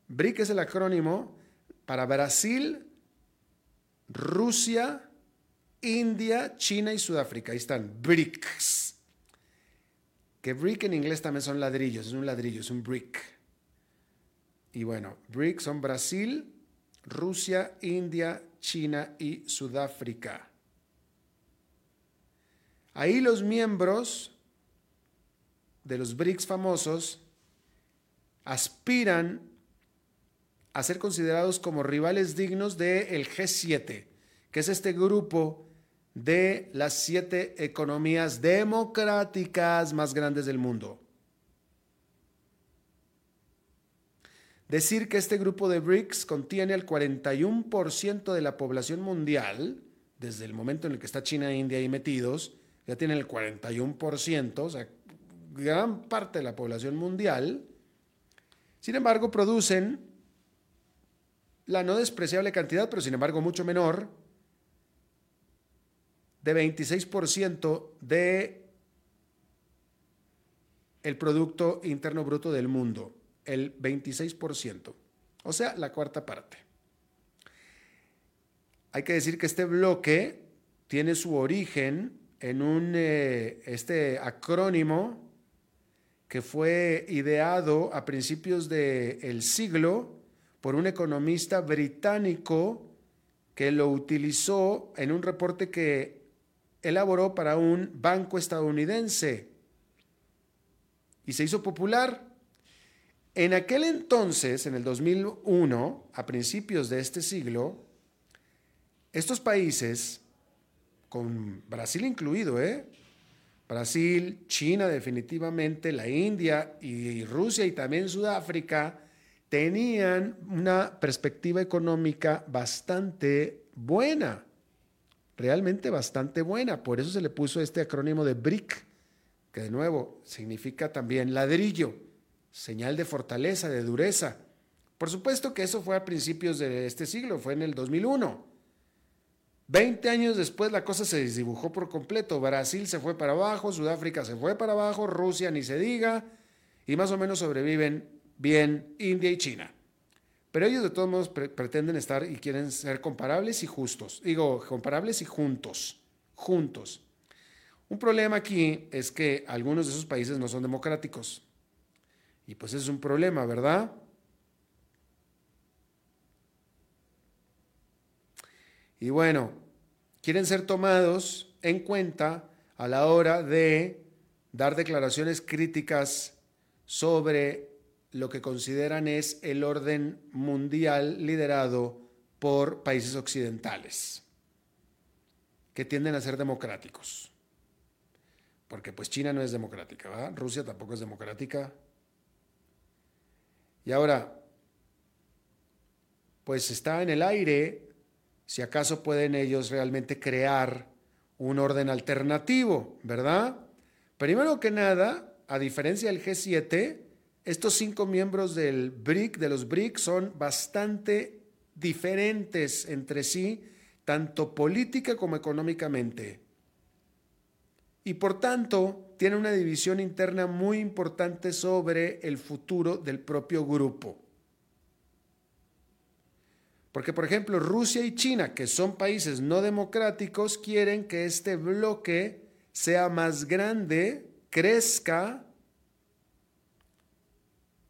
BRIC 0.10 0.40
es 0.40 0.50
el 0.50 0.60
acrónimo 0.60 1.38
para 1.86 2.06
Brasil, 2.06 2.86
Rusia, 4.10 5.10
India, 5.80 6.58
China 6.58 6.92
y 6.92 7.00
Sudáfrica. 7.00 7.54
Ahí 7.54 7.58
están, 7.58 8.02
BRICS. 8.02 8.96
Que 10.42 10.52
brick 10.52 10.84
en 10.84 10.94
inglés 10.94 11.22
también 11.22 11.42
son 11.42 11.58
ladrillos, 11.58 12.08
es 12.08 12.14
un 12.14 12.26
ladrillo, 12.26 12.60
es 12.60 12.70
un 12.70 12.84
brick. 12.84 13.37
Y 14.78 14.84
bueno, 14.84 15.18
BRICS 15.30 15.64
son 15.64 15.82
Brasil, 15.82 16.54
Rusia, 17.04 17.76
India, 17.82 18.44
China 18.60 19.16
y 19.18 19.50
Sudáfrica. 19.50 20.52
Ahí 22.94 23.20
los 23.20 23.42
miembros 23.42 24.38
de 25.84 25.98
los 25.98 26.16
BRICS 26.16 26.46
famosos 26.46 27.24
aspiran 28.46 29.42
a 30.74 30.84
ser 30.84 31.00
considerados 31.00 31.58
como 31.58 31.82
rivales 31.82 32.36
dignos 32.36 32.78
del 32.78 33.28
G7, 33.28 34.06
que 34.52 34.60
es 34.60 34.70
este 34.70 34.94
grupo 34.94 35.68
de 36.14 36.70
las 36.74 36.94
siete 36.94 37.66
economías 37.66 38.44
democráticas 38.44 39.92
más 39.94 40.14
grandes 40.14 40.46
del 40.46 40.60
mundo. 40.60 41.02
Decir 44.68 45.08
que 45.08 45.18
este 45.18 45.38
grupo 45.38 45.70
de 45.70 45.80
BRICS 45.80 46.26
contiene 46.26 46.74
el 46.74 46.86
41% 46.86 48.34
de 48.34 48.42
la 48.42 48.58
población 48.58 49.02
mundial, 49.02 49.82
desde 50.20 50.46
el 50.46 50.54
momento 50.54 50.88
en 50.88 50.94
el 50.94 51.00
que 51.00 51.06
está 51.06 51.24
China 51.24 51.50
e 51.50 51.58
India 51.58 51.78
ahí 51.78 51.88
metidos, 51.88 52.54
ya 52.86 52.98
tienen 52.98 53.18
el 53.18 53.28
41%, 53.28 54.60
o 54.60 54.70
sea, 54.70 54.88
gran 55.54 56.04
parte 56.04 56.40
de 56.40 56.44
la 56.44 56.56
población 56.56 56.96
mundial. 56.96 57.64
Sin 58.80 58.96
embargo, 58.96 59.32
producen 59.32 60.00
la 61.66 61.84
no 61.84 61.98
despreciable 61.98 62.52
cantidad, 62.52 62.90
pero 62.90 63.02
sin 63.02 63.14
embargo 63.14 63.42
mucho 63.42 63.64
menor, 63.64 64.10
de 66.42 66.56
26% 66.56 67.90
de 68.00 68.66
el 71.04 71.18
Producto 71.18 71.82
Interno 71.84 72.24
Bruto 72.24 72.52
del 72.52 72.70
mundo, 72.70 73.17
el 73.48 73.76
26%, 73.82 74.94
o 75.44 75.54
sea, 75.54 75.76
la 75.76 75.92
cuarta 75.92 76.26
parte. 76.26 76.58
Hay 78.92 79.04
que 79.04 79.14
decir 79.14 79.38
que 79.38 79.46
este 79.46 79.66
bloque 79.66 80.44
tiene 80.88 81.16
su 81.16 81.36
origen 81.36 82.20
en 82.40 82.62
un 82.62 82.94
eh, 82.96 83.62
este 83.66 84.20
acrónimo 84.20 85.28
que 86.28 86.42
fue 86.42 87.06
ideado 87.10 87.94
a 87.94 88.06
principios 88.06 88.70
del 88.70 89.42
siglo 89.42 90.18
por 90.62 90.76
un 90.76 90.86
economista 90.86 91.62
británico 91.62 92.86
que 93.56 93.72
lo 93.72 93.90
utilizó 93.90 94.94
en 94.98 95.12
un 95.12 95.24
reporte 95.24 95.70
que 95.70 96.22
elaboró 96.82 97.34
para 97.34 97.58
un 97.58 97.90
banco 97.94 98.38
estadounidense 98.38 99.50
y 101.26 101.34
se 101.34 101.44
hizo 101.44 101.64
popular. 101.64 102.27
En 103.38 103.54
aquel 103.54 103.84
entonces, 103.84 104.66
en 104.66 104.74
el 104.74 104.84
2001, 104.84 106.10
a 106.12 106.26
principios 106.26 106.90
de 106.90 107.00
este 107.00 107.22
siglo, 107.22 107.86
estos 109.14 109.40
países, 109.40 110.22
con 111.08 111.62
Brasil 111.70 112.04
incluido, 112.04 112.60
¿eh? 112.60 112.88
Brasil, 113.70 114.40
China 114.48 114.88
definitivamente, 114.88 115.92
la 115.92 116.08
India 116.08 116.80
y 116.82 117.26
Rusia 117.26 117.64
y 117.64 117.74
también 117.74 118.10
Sudáfrica, 118.10 119.02
tenían 119.50 120.36
una 120.50 121.00
perspectiva 121.00 121.62
económica 121.62 122.44
bastante 122.48 123.66
buena, 123.76 124.44
realmente 125.38 125.92
bastante 125.92 126.42
buena. 126.42 126.82
Por 126.82 127.00
eso 127.00 127.12
se 127.12 127.22
le 127.22 127.30
puso 127.30 127.62
este 127.62 127.82
acrónimo 127.82 128.26
de 128.26 128.34
BRIC, 128.34 128.84
que 129.52 129.62
de 129.62 129.70
nuevo 129.70 130.22
significa 130.24 130.92
también 130.92 131.36
ladrillo, 131.36 132.07
señal 132.58 132.98
de 132.98 133.06
fortaleza, 133.06 133.70
de 133.70 133.84
dureza. 133.84 134.38
Por 134.98 135.12
supuesto 135.12 135.54
que 135.54 135.62
eso 135.62 135.84
fue 135.84 135.96
a 135.96 136.04
principios 136.04 136.58
de 136.58 136.88
este 136.88 137.06
siglo, 137.06 137.38
fue 137.38 137.54
en 137.54 137.62
el 137.62 137.76
2001. 137.76 138.46
Veinte 139.68 140.10
años 140.10 140.36
después 140.38 140.72
la 140.72 140.84
cosa 140.84 141.06
se 141.06 141.20
desdibujó 141.20 141.72
por 141.72 141.88
completo. 141.88 142.42
Brasil 142.42 142.88
se 142.88 143.00
fue 143.00 143.16
para 143.16 143.34
abajo, 143.34 143.72
Sudáfrica 143.72 144.26
se 144.26 144.36
fue 144.36 144.58
para 144.58 144.74
abajo, 144.74 145.06
Rusia 145.06 145.52
ni 145.52 145.62
se 145.62 145.78
diga, 145.78 146.26
y 146.88 146.96
más 146.96 147.12
o 147.12 147.18
menos 147.18 147.40
sobreviven 147.40 148.10
bien 148.38 148.96
India 148.98 149.30
y 149.30 149.38
China. 149.38 149.72
Pero 150.52 150.66
ellos 150.66 150.82
de 150.82 150.90
todos 150.90 151.08
modos 151.08 151.30
pretenden 151.30 151.96
estar 151.96 152.24
y 152.24 152.38
quieren 152.38 152.72
ser 152.72 153.02
comparables 153.02 153.62
y 153.62 153.68
justos. 153.68 154.22
Digo, 154.24 154.66
comparables 154.68 155.22
y 155.22 155.26
juntos, 155.26 156.00
juntos. 156.34 157.04
Un 157.88 158.00
problema 158.00 158.38
aquí 158.38 158.88
es 158.92 159.12
que 159.12 159.46
algunos 159.48 159.86
de 159.86 159.92
esos 159.92 160.08
países 160.08 160.40
no 160.40 160.48
son 160.48 160.64
democráticos. 160.64 161.47
Y 162.48 162.56
pues 162.56 162.74
es 162.74 162.88
un 162.88 163.00
problema, 163.00 163.46
¿verdad? 163.46 163.92
Y 169.00 169.10
bueno, 169.10 169.52
quieren 170.22 170.46
ser 170.46 170.64
tomados 170.64 171.56
en 171.62 171.82
cuenta 171.82 172.50
a 172.78 172.88
la 172.88 173.08
hora 173.08 173.44
de 173.44 174.04
dar 174.52 174.76
declaraciones 174.76 175.42
críticas 175.42 176.34
sobre 176.86 177.70
lo 178.12 178.30
que 178.30 178.42
consideran 178.42 179.08
es 179.08 179.40
el 179.44 179.64
orden 179.64 180.22
mundial 180.32 181.26
liderado 181.26 182.00
por 182.40 182.84
países 182.84 183.16
occidentales, 183.16 184.24
que 185.74 185.86
tienden 185.86 186.16
a 186.16 186.22
ser 186.22 186.38
democráticos. 186.38 187.32
Porque 188.68 188.94
pues 188.94 189.10
China 189.10 189.34
no 189.34 189.42
es 189.42 189.52
democrática, 189.52 190.10
¿verdad? 190.10 190.34
Rusia 190.36 190.64
tampoco 190.64 190.94
es 190.94 191.00
democrática. 191.00 191.74
Y 193.88 193.94
ahora, 193.94 194.38
pues 196.44 196.70
está 196.72 197.02
en 197.02 197.10
el 197.10 197.22
aire 197.22 197.88
si 198.46 198.62
acaso 198.62 199.02
pueden 199.02 199.34
ellos 199.34 199.70
realmente 199.70 200.20
crear 200.20 200.90
un 201.38 201.58
orden 201.58 201.90
alternativo, 201.90 203.00
¿verdad? 203.04 203.56
Primero 204.18 204.60
que 204.60 204.72
nada, 204.72 205.34
a 205.48 205.58
diferencia 205.58 206.12
del 206.12 206.22
G7, 206.22 206.98
estos 207.46 207.76
cinco 207.76 208.06
miembros 208.06 208.56
del 208.56 208.92
BRIC, 208.92 209.38
de 209.38 209.48
los 209.48 209.70
BRIC, 209.70 210.00
son 210.00 210.34
bastante 210.38 211.40
diferentes 211.74 212.90
entre 212.90 213.24
sí, 213.24 213.64
tanto 214.04 214.54
política 214.54 215.16
como 215.16 215.38
económicamente. 215.38 216.42
Y 218.04 218.16
por 218.16 218.42
tanto, 218.42 219.07
tiene 219.18 219.36
una 219.36 219.52
división 219.52 220.00
interna 220.00 220.48
muy 220.48 220.80
importante 220.80 221.54
sobre 221.54 222.20
el 222.22 222.38
futuro 222.38 222.98
del 222.98 223.20
propio 223.20 223.66
grupo. 223.66 224.18
Porque, 226.92 227.14
por 227.14 227.26
ejemplo, 227.26 227.60
Rusia 227.60 228.04
y 228.04 228.16
China, 228.16 228.54
que 228.54 228.66
son 228.66 228.96
países 228.96 229.40
no 229.40 229.62
democráticos, 229.62 230.58
quieren 230.58 231.08
que 231.08 231.26
este 231.26 231.56
bloque 231.56 232.48
sea 232.72 233.10
más 233.10 233.46
grande, 233.46 234.32
crezca 234.50 235.46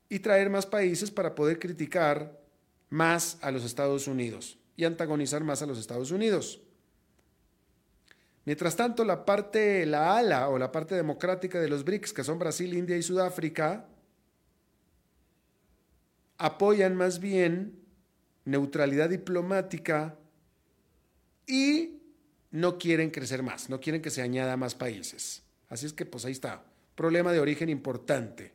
y 0.09 0.19
traer 0.19 0.49
más 0.49 0.65
países 0.65 1.11
para 1.11 1.35
poder 1.35 1.59
criticar 1.59 2.41
más 2.89 3.37
a 3.41 3.51
los 3.51 3.63
Estados 3.65 4.07
Unidos 4.07 4.57
y 4.75 4.85
antagonizar 4.85 5.43
más 5.43 5.61
a 5.61 5.65
los 5.65 5.79
Estados 5.79 6.11
Unidos. 6.11 6.61
Mientras 8.47 8.77
tanto, 8.77 9.03
la 9.03 9.25
parte, 9.25 9.85
la 9.85 10.17
ala 10.17 10.47
o 10.47 10.57
la 10.57 10.71
parte 10.71 10.95
democrática 10.95 11.59
de 11.59 11.67
los 11.67 11.83
BRICS, 11.83 12.13
que 12.13 12.23
son 12.23 12.39
Brasil, 12.39 12.77
India 12.77 12.95
y 12.95 13.03
Sudáfrica, 13.03 13.89
apoyan 16.37 16.95
más 16.95 17.19
bien 17.19 17.77
neutralidad 18.45 19.09
diplomática 19.09 20.17
y 21.45 21.99
no 22.51 22.77
quieren 22.77 23.09
crecer 23.09 23.43
más, 23.43 23.69
no 23.69 23.81
quieren 23.81 24.01
que 24.01 24.11
se 24.11 24.21
añada 24.21 24.55
más 24.55 24.75
países. 24.75 25.43
Así 25.67 25.85
es 25.85 25.91
que 25.91 26.05
pues 26.05 26.23
ahí 26.23 26.31
está, 26.31 26.63
problema 26.95 27.33
de 27.33 27.41
origen 27.41 27.67
importante. 27.67 28.53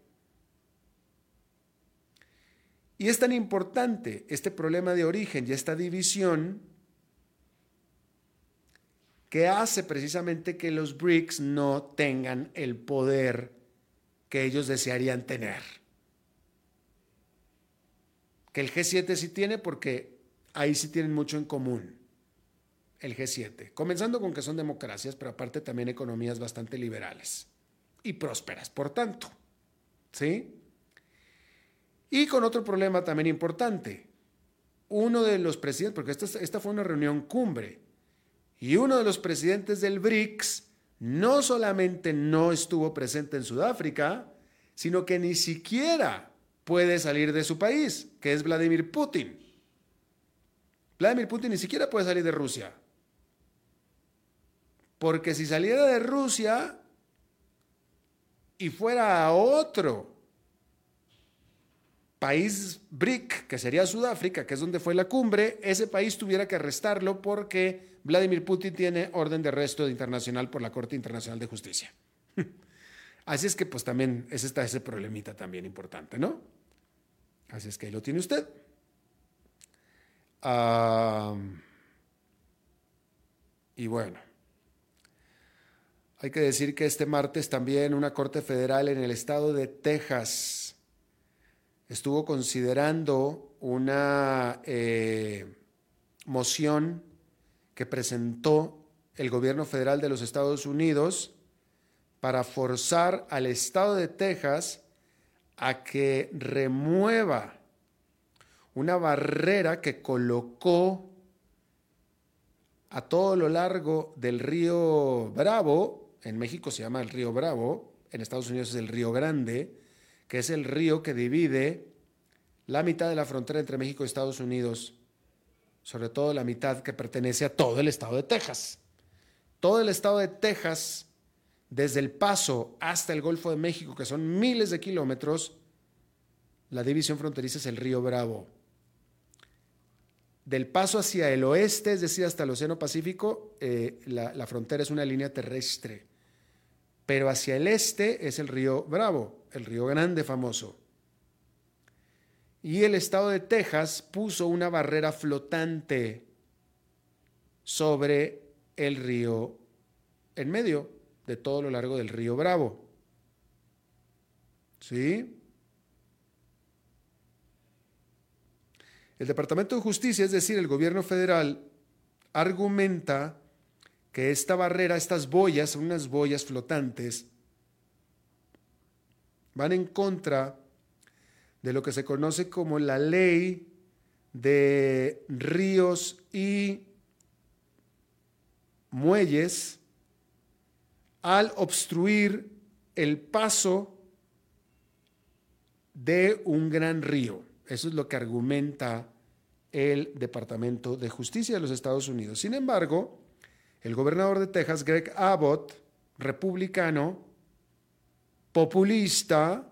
Y 2.97 3.11
es 3.11 3.19
tan 3.19 3.33
importante 3.33 4.25
este 4.31 4.51
problema 4.51 4.95
de 4.95 5.05
origen 5.05 5.47
y 5.47 5.53
esta 5.53 5.77
división 5.77 6.72
que 9.33 9.49
hace 9.49 9.83
precisamente 9.83 10.59
que 10.59 10.71
los 10.71 10.99
BRICS 10.99 11.41
no 11.41 11.95
tengan 11.97 12.51
el 12.53 12.77
poder 12.77 13.55
que 14.29 14.45
ellos 14.45 14.67
desearían 14.67 15.25
tener 15.25 15.63
que 18.53 18.61
el 18.61 18.71
G7 18.71 19.17
sí 19.17 19.31
tiene 19.31 19.57
porque 19.57 20.19
ahí 20.53 20.75
sí 20.75 20.89
tienen 20.89 21.15
mucho 21.15 21.39
en 21.39 21.47
común 21.47 21.97
el 23.01 23.17
G7, 23.17 23.73
comenzando 23.73 24.21
con 24.21 24.35
que 24.35 24.43
son 24.43 24.59
democracias, 24.59 25.17
pero 25.17 25.31
aparte 25.31 25.63
también 25.63 25.89
economías 25.89 26.39
bastante 26.39 26.77
liberales 26.77 27.47
y 28.03 28.13
prósperas, 28.13 28.69
por 28.69 28.91
tanto. 28.91 29.31
¿Sí? 30.13 30.61
Y 32.11 32.27
con 32.27 32.45
otro 32.45 32.63
problema 32.63 33.03
también 33.03 33.29
importante. 33.29 34.09
Uno 34.91 35.23
de 35.23 35.39
los 35.39 35.57
presidentes, 35.57 35.95
porque 35.95 36.11
esta, 36.11 36.39
esta 36.39 36.61
fue 36.61 36.73
una 36.73 36.85
reunión 36.85 37.23
cumbre, 37.23 37.82
y 38.63 38.77
uno 38.77 38.97
de 38.97 39.03
los 39.03 39.19
presidentes 39.19 39.81
del 39.81 39.99
BRICS 39.99 40.69
no 41.01 41.43
solamente 41.43 42.13
no 42.13 42.53
estuvo 42.53 42.95
presente 42.95 43.37
en 43.37 43.43
Sudáfrica, 43.43 44.33
sino 44.77 45.05
que 45.05 45.19
ni 45.19 45.35
siquiera 45.35 46.31
puede 46.63 47.01
salir 47.01 47.33
de 47.33 47.43
su 47.43 47.59
país, 47.59 48.07
que 48.21 48.33
es 48.33 48.45
Vladimir 48.45 48.93
Putin. 48.93 49.37
Vladimir 50.97 51.27
Putin 51.27 51.51
ni 51.51 51.59
siquiera 51.59 51.91
puede 51.91 52.05
salir 52.05 52.23
de 52.23 52.31
Rusia. 52.31 52.73
Porque 55.01 55.35
si 55.35 55.45
saliera 55.45 55.85
de 55.87 55.99
Rusia 55.99 56.79
y 58.59 58.71
fuera 58.71 59.25
a 59.25 59.33
otro 59.33 60.15
país 62.21 62.81
BRIC, 62.91 63.49
que 63.49 63.59
sería 63.59 63.87
Sudáfrica, 63.87 64.47
que 64.47 64.55
es 64.55 64.61
donde 64.61 64.79
fue 64.79 64.95
la 64.95 65.07
cumbre, 65.07 65.59
ese 65.65 65.89
país 65.89 66.17
tuviera 66.17 66.47
que 66.47 66.55
arrestarlo 66.55 67.21
porque 67.21 67.91
Vladimir 68.05 68.45
Putin 68.45 68.75
tiene 68.75 69.11
orden 69.13 69.43
de 69.43 69.49
arresto 69.49 69.89
internacional 69.89 70.51
por 70.51 70.63
la 70.63 70.73
Corte 70.73 70.97
Internacional 70.97 71.39
de 71.39 71.47
Justicia. 71.47 71.93
Así 73.25 73.47
es 73.47 73.55
que 73.55 73.67
pues 73.67 73.85
también 73.85 74.27
es 74.31 74.45
está 74.45 74.65
ese 74.65 74.81
problemita 74.81 75.35
también 75.35 75.65
importante, 75.65 76.19
¿no? 76.19 76.41
Así 77.51 77.69
es 77.69 77.79
que 77.79 77.87
ahí 77.87 77.93
lo 77.93 78.03
tiene 78.03 78.19
usted. 78.19 78.49
y 83.77 83.87
bueno, 83.87 84.19
hay 86.19 86.31
que 86.31 86.41
decir 86.41 86.75
que 86.75 86.87
este 86.87 87.07
martes 87.07 87.49
también 87.49 87.95
una 87.95 88.13
Corte 88.13 88.43
Federal 88.43 88.89
en 88.89 88.99
el 88.99 89.11
estado 89.11 89.53
de 89.53 89.69
Texas 89.69 90.77
estuvo 91.89 92.25
considerando 92.25 93.57
una 93.61 94.61
eh, 94.65 95.55
moción 96.27 97.03
que 97.75 97.87
presentó 97.87 98.79
el 99.17 99.31
gobierno 99.31 99.65
federal 99.65 100.01
de 100.01 100.09
los 100.09 100.23
Estados 100.23 100.67
Unidos 100.67 101.35
para 102.21 102.45
forzar 102.45 103.27
al 103.31 103.47
estado 103.47 103.95
de 103.95 104.09
Texas 104.09 104.83
a 105.57 105.83
que 105.85 106.31
remueva 106.33 107.59
una 108.75 108.97
barrera 108.97 109.81
que 109.81 110.01
colocó 110.01 111.11
a 112.91 113.03
todo 113.03 113.37
lo 113.37 113.49
largo 113.49 114.15
del 114.17 114.39
río 114.39 115.31
Bravo, 115.35 116.17
en 116.23 116.39
México 116.39 116.71
se 116.71 116.83
llama 116.83 117.01
el 117.01 117.09
río 117.09 117.33
Bravo, 117.33 117.93
en 118.11 118.21
Estados 118.21 118.51
Unidos 118.51 118.71
es 118.71 118.75
el 118.77 118.89
río 118.89 119.13
Grande, 119.13 119.79
que 120.29 120.39
es 120.39 120.51
el 120.51 120.65
río 120.65 121.03
que 121.03 121.15
divide 121.15 121.89
la 122.67 122.83
mitad 122.83 123.09
de 123.09 123.17
la 123.17 123.25
frontera 123.25 123.61
entre 123.61 123.79
México 123.79 124.03
y 124.03 124.07
Estados 124.07 124.41
Unidos, 124.41 124.95
sobre 125.83 126.09
todo 126.09 126.33
la 126.33 126.45
mitad 126.45 126.83
que 126.83 126.93
pertenece 126.93 127.45
a 127.45 127.55
todo 127.55 127.81
el 127.81 127.89
estado 127.89 128.17
de 128.17 128.23
Texas 128.23 128.79
todo 129.63 129.81
el 129.81 129.89
estado 129.89 130.19
de 130.19 130.27
Texas, 130.27 131.07
desde 131.71 132.01
El 132.01 132.11
Paso 132.11 132.77
hasta 132.81 133.13
el 133.13 133.23
Golfo 133.23 133.49
de 133.49 133.57
México, 133.57 133.95
que 133.95 134.05
son 134.05 134.41
miles 134.41 134.71
de 134.71 134.81
kilómetros, 134.81 135.57
la 136.71 136.83
división 136.83 137.17
fronteriza 137.17 137.59
es 137.59 137.67
el 137.67 137.77
río 137.77 138.03
Bravo. 138.03 138.49
Del 140.45 140.67
paso 140.67 140.99
hacia 140.99 141.31
el 141.31 141.45
oeste, 141.45 141.93
es 141.93 142.01
decir, 142.01 142.25
hasta 142.25 142.43
el 142.43 142.51
Océano 142.51 142.77
Pacífico, 142.77 143.55
eh, 143.61 144.01
la, 144.07 144.35
la 144.35 144.49
frontera 144.49 144.83
es 144.83 144.91
una 144.91 145.05
línea 145.05 145.33
terrestre. 145.33 146.07
Pero 147.07 147.29
hacia 147.29 147.55
el 147.55 147.69
este 147.69 148.27
es 148.27 148.41
el 148.41 148.49
río 148.49 148.83
Bravo, 148.83 149.45
el 149.53 149.65
río 149.65 149.87
Grande 149.87 150.25
famoso. 150.25 150.77
Y 152.63 152.85
el 152.85 152.95
estado 152.95 153.29
de 153.31 153.41
Texas 153.41 154.03
puso 154.03 154.47
una 154.47 154.69
barrera 154.69 155.13
flotante 155.13 156.25
sobre 157.65 158.43
el 158.77 158.97
río 158.97 159.59
en 160.37 160.51
medio 160.51 160.91
de 161.27 161.37
todo 161.37 161.63
lo 161.63 161.71
largo 161.71 161.97
del 161.97 162.09
río 162.09 162.37
Bravo. 162.37 162.85
¿Sí? 164.81 165.39
El 169.19 169.27
Departamento 169.27 169.77
de 169.77 169.83
Justicia, 169.83 170.25
es 170.25 170.33
decir, 170.33 170.59
el 170.59 170.67
gobierno 170.67 171.03
federal, 171.03 171.65
argumenta 172.33 173.37
que 174.11 174.31
esta 174.31 174.57
barrera, 174.57 174.97
estas 174.97 175.31
boyas, 175.31 175.77
unas 175.77 176.09
boyas 176.09 176.45
flotantes, 176.45 177.27
van 179.55 179.73
en 179.73 179.87
contra 179.87 180.59
de 181.63 181.73
lo 181.73 181.83
que 181.83 181.93
se 181.93 182.05
conoce 182.05 182.51
como 182.51 182.79
la 182.79 182.99
ley 182.99 183.69
de 184.33 185.25
ríos 185.29 186.19
y 186.33 186.81
muelles 188.91 189.79
al 191.23 191.53
obstruir 191.57 192.51
el 192.97 193.19
paso 193.19 193.97
de 195.95 196.43
un 196.45 196.69
gran 196.69 197.03
río. 197.03 197.43
Eso 197.67 197.89
es 197.89 197.95
lo 197.95 198.09
que 198.09 198.17
argumenta 198.17 199.09
el 199.71 200.13
Departamento 200.17 200.97
de 200.97 201.09
Justicia 201.09 201.55
de 201.55 201.61
los 201.61 201.71
Estados 201.71 202.09
Unidos. 202.09 202.41
Sin 202.41 202.55
embargo, 202.55 203.19
el 203.81 203.95
gobernador 203.95 204.39
de 204.39 204.49
Texas, 204.49 204.85
Greg 204.85 205.13
Abbott, 205.17 205.73
republicano, 206.19 207.19
populista, 208.53 209.72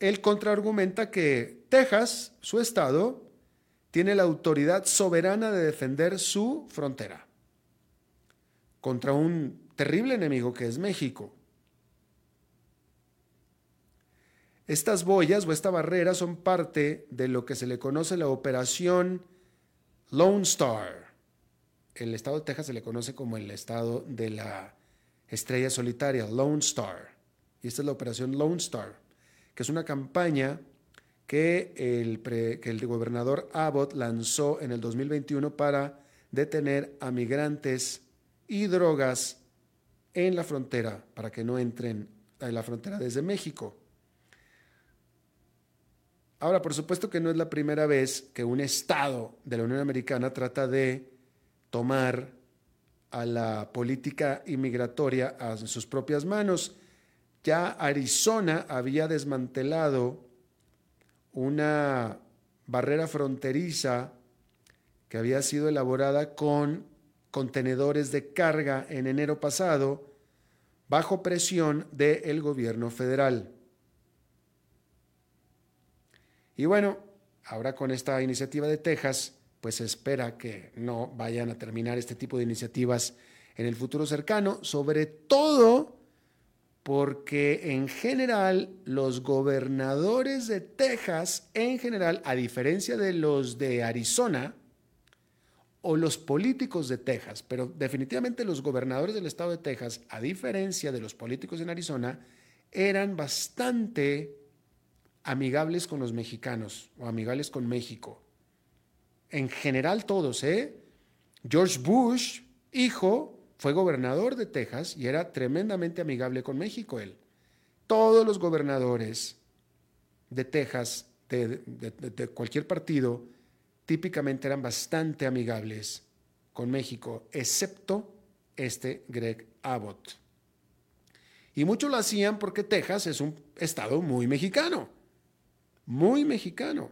él 0.00 0.20
contraargumenta 0.20 1.10
que 1.10 1.64
Texas, 1.68 2.32
su 2.40 2.58
estado, 2.58 3.22
tiene 3.90 4.14
la 4.14 4.22
autoridad 4.22 4.86
soberana 4.86 5.50
de 5.52 5.64
defender 5.64 6.18
su 6.18 6.66
frontera 6.70 7.26
contra 8.80 9.12
un 9.12 9.68
terrible 9.76 10.14
enemigo 10.14 10.54
que 10.54 10.66
es 10.66 10.78
México. 10.78 11.34
Estas 14.66 15.04
boyas 15.04 15.46
o 15.46 15.52
esta 15.52 15.70
barrera 15.70 16.14
son 16.14 16.36
parte 16.36 17.06
de 17.10 17.28
lo 17.28 17.44
que 17.44 17.56
se 17.56 17.66
le 17.66 17.78
conoce 17.78 18.16
la 18.16 18.28
operación 18.28 19.22
Lone 20.10 20.42
Star. 20.42 21.10
El 21.94 22.14
estado 22.14 22.38
de 22.38 22.44
Texas 22.44 22.66
se 22.66 22.72
le 22.72 22.82
conoce 22.82 23.14
como 23.14 23.36
el 23.36 23.50
estado 23.50 24.04
de 24.06 24.30
la 24.30 24.74
estrella 25.28 25.70
solitaria, 25.70 26.26
Lone 26.26 26.60
Star. 26.60 27.16
Y 27.62 27.68
esta 27.68 27.82
es 27.82 27.86
la 27.86 27.92
operación 27.92 28.38
Lone 28.38 28.58
Star, 28.58 28.99
que 29.60 29.64
es 29.64 29.68
una 29.68 29.84
campaña 29.84 30.58
que 31.26 31.74
el, 31.76 32.22
que 32.22 32.70
el 32.70 32.86
gobernador 32.86 33.50
Abbott 33.52 33.92
lanzó 33.92 34.58
en 34.62 34.72
el 34.72 34.80
2021 34.80 35.54
para 35.54 36.00
detener 36.30 36.96
a 36.98 37.10
migrantes 37.10 38.00
y 38.48 38.68
drogas 38.68 39.42
en 40.14 40.34
la 40.34 40.44
frontera, 40.44 41.04
para 41.12 41.30
que 41.30 41.44
no 41.44 41.58
entren 41.58 42.08
en 42.40 42.54
la 42.54 42.62
frontera 42.62 42.98
desde 42.98 43.20
México. 43.20 43.76
Ahora, 46.38 46.62
por 46.62 46.72
supuesto 46.72 47.10
que 47.10 47.20
no 47.20 47.28
es 47.28 47.36
la 47.36 47.50
primera 47.50 47.84
vez 47.84 48.30
que 48.32 48.42
un 48.42 48.60
Estado 48.60 49.36
de 49.44 49.58
la 49.58 49.64
Unión 49.64 49.80
Americana 49.80 50.32
trata 50.32 50.66
de 50.66 51.12
tomar 51.68 52.30
a 53.10 53.26
la 53.26 53.70
política 53.70 54.42
inmigratoria 54.46 55.36
a 55.38 55.58
sus 55.58 55.84
propias 55.84 56.24
manos. 56.24 56.78
Ya 57.42 57.70
Arizona 57.70 58.66
había 58.68 59.08
desmantelado 59.08 60.24
una 61.32 62.18
barrera 62.66 63.06
fronteriza 63.06 64.12
que 65.08 65.18
había 65.18 65.42
sido 65.42 65.68
elaborada 65.68 66.34
con 66.34 66.86
contenedores 67.30 68.12
de 68.12 68.32
carga 68.32 68.86
en 68.88 69.06
enero 69.06 69.40
pasado 69.40 70.10
bajo 70.88 71.22
presión 71.22 71.86
del 71.92 72.42
gobierno 72.42 72.90
federal. 72.90 73.52
Y 76.56 76.66
bueno, 76.66 76.98
ahora 77.46 77.74
con 77.74 77.90
esta 77.90 78.20
iniciativa 78.22 78.66
de 78.66 78.76
Texas, 78.76 79.34
pues 79.60 79.76
se 79.76 79.84
espera 79.84 80.36
que 80.36 80.72
no 80.76 81.12
vayan 81.16 81.50
a 81.50 81.58
terminar 81.58 81.96
este 81.96 82.14
tipo 82.14 82.36
de 82.36 82.42
iniciativas 82.42 83.14
en 83.56 83.66
el 83.66 83.76
futuro 83.76 84.04
cercano, 84.06 84.58
sobre 84.62 85.06
todo 85.06 85.99
porque 86.82 87.72
en 87.72 87.88
general 87.88 88.70
los 88.84 89.22
gobernadores 89.22 90.46
de 90.46 90.60
Texas, 90.60 91.50
en 91.54 91.78
general, 91.78 92.22
a 92.24 92.34
diferencia 92.34 92.96
de 92.96 93.12
los 93.12 93.58
de 93.58 93.82
Arizona, 93.82 94.54
o 95.82 95.96
los 95.96 96.18
políticos 96.18 96.88
de 96.88 96.98
Texas, 96.98 97.42
pero 97.42 97.66
definitivamente 97.66 98.44
los 98.44 98.62
gobernadores 98.62 99.14
del 99.14 99.26
estado 99.26 99.50
de 99.50 99.58
Texas, 99.58 100.02
a 100.10 100.20
diferencia 100.20 100.92
de 100.92 101.00
los 101.00 101.14
políticos 101.14 101.60
en 101.60 101.70
Arizona, 101.70 102.26
eran 102.70 103.16
bastante 103.16 104.36
amigables 105.22 105.86
con 105.86 106.00
los 106.00 106.12
mexicanos 106.12 106.90
o 106.98 107.06
amigables 107.06 107.50
con 107.50 107.66
México. 107.66 108.22
En 109.30 109.48
general 109.48 110.04
todos, 110.04 110.44
¿eh? 110.44 110.76
George 111.48 111.78
Bush, 111.78 112.42
hijo, 112.72 113.39
fue 113.60 113.72
gobernador 113.72 114.34
de 114.34 114.46
Texas 114.46 114.96
y 114.96 115.06
era 115.06 115.32
tremendamente 115.32 116.00
amigable 116.00 116.42
con 116.42 116.58
México 116.58 116.98
él. 116.98 117.14
Todos 117.86 118.26
los 118.26 118.40
gobernadores 118.40 119.36
de 120.30 120.44
Texas, 120.44 121.06
de, 121.28 122.30
cualquier 122.34 122.66
partido, 122.66 123.22
típicamente 123.86 124.48
eran 124.48 124.62
bastante 124.62 125.26
amigables 125.26 126.02
con 126.52 126.70
México, 126.70 127.28
excepto 127.30 128.12
este 128.56 129.04
Greg 129.06 129.46
Abbott. 129.62 130.16
Y 131.54 131.64
muchos 131.64 131.90
lo 131.90 131.98
hacían 131.98 132.38
porque 132.38 132.64
Texas 132.64 133.06
es 133.06 133.20
un 133.20 133.34
estado 133.56 134.02
muy 134.02 134.26
mexicano 134.26 134.88
muy 135.90 136.24
mexicano. 136.24 136.88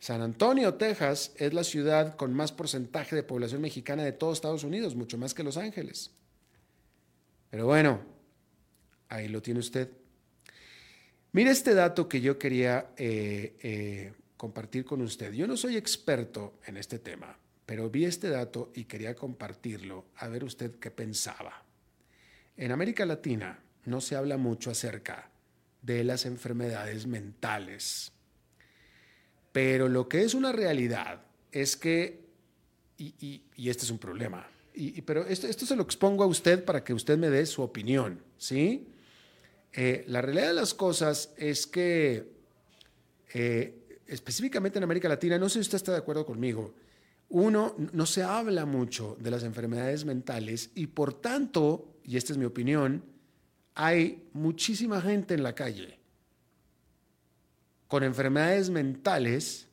San 0.00 0.22
Antonio, 0.22 0.74
Texas, 0.74 1.32
es 1.36 1.52
la 1.52 1.64
ciudad 1.64 2.14
con 2.14 2.32
más 2.32 2.52
porcentaje 2.52 3.16
de 3.16 3.22
población 3.22 3.60
mexicana 3.60 4.04
de 4.04 4.12
todos 4.12 4.38
Estados 4.38 4.64
Unidos, 4.64 4.94
mucho 4.94 5.18
más 5.18 5.34
que 5.34 5.42
Los 5.42 5.56
Ángeles. 5.56 6.12
Pero 7.50 7.66
bueno, 7.66 8.00
ahí 9.08 9.28
lo 9.28 9.42
tiene 9.42 9.60
usted. 9.60 9.90
Mire 11.32 11.50
este 11.50 11.74
dato 11.74 12.08
que 12.08 12.20
yo 12.20 12.38
quería 12.38 12.90
eh, 12.96 13.56
eh, 13.60 14.12
compartir 14.36 14.84
con 14.84 15.02
usted. 15.02 15.32
Yo 15.32 15.46
no 15.46 15.56
soy 15.56 15.76
experto 15.76 16.54
en 16.66 16.76
este 16.76 16.98
tema, 16.98 17.36
pero 17.66 17.90
vi 17.90 18.04
este 18.04 18.28
dato 18.28 18.70
y 18.74 18.84
quería 18.84 19.14
compartirlo, 19.14 20.06
a 20.16 20.28
ver 20.28 20.44
usted 20.44 20.76
qué 20.78 20.90
pensaba. 20.90 21.64
En 22.56 22.72
América 22.72 23.04
Latina 23.04 23.58
no 23.84 24.00
se 24.00 24.16
habla 24.16 24.36
mucho 24.36 24.70
acerca 24.70 25.30
de 25.82 26.04
las 26.04 26.24
enfermedades 26.24 27.06
mentales. 27.06 28.12
Pero 29.52 29.88
lo 29.88 30.08
que 30.08 30.22
es 30.22 30.34
una 30.34 30.52
realidad 30.52 31.22
es 31.52 31.76
que, 31.76 32.26
y, 32.96 33.42
este 33.56 33.84
es 33.84 33.90
un 33.90 33.98
problema, 33.98 34.46
y, 34.74 35.02
pero 35.02 35.26
esto, 35.26 35.46
esto, 35.46 35.66
se 35.66 35.76
lo 35.76 35.82
expongo 35.82 36.24
a 36.24 36.26
usted 36.26 36.64
para 36.64 36.84
que 36.84 36.92
usted 36.92 37.18
me 37.18 37.30
dé 37.30 37.46
su 37.46 37.62
opinión, 37.62 38.22
¿sí? 38.36 38.88
Eh, 39.72 40.04
la 40.08 40.22
realidad 40.22 40.48
de 40.48 40.54
las 40.54 40.74
cosas 40.74 41.32
es 41.36 41.66
que, 41.66 42.32
eh, 43.34 44.00
específicamente 44.06 44.78
en 44.78 44.84
América 44.84 45.08
Latina, 45.08 45.38
no 45.38 45.48
sé 45.48 45.54
si 45.54 45.60
usted 45.60 45.76
está 45.76 45.92
de 45.92 45.98
acuerdo 45.98 46.24
conmigo, 46.24 46.74
uno, 47.30 47.74
no 47.92 48.06
se 48.06 48.22
habla 48.22 48.64
mucho 48.64 49.16
de 49.20 49.30
las 49.30 49.42
enfermedades 49.42 50.04
mentales 50.04 50.70
y 50.74 50.86
por 50.86 51.14
tanto, 51.20 51.98
y 52.04 52.16
esta 52.16 52.32
es 52.32 52.38
mi 52.38 52.46
opinión, 52.46 53.04
hay 53.74 54.28
muchísima 54.32 55.00
gente 55.00 55.34
en 55.34 55.42
la 55.42 55.54
calle 55.54 55.97
con 57.88 58.04
enfermedades 58.04 58.70
mentales 58.70 59.66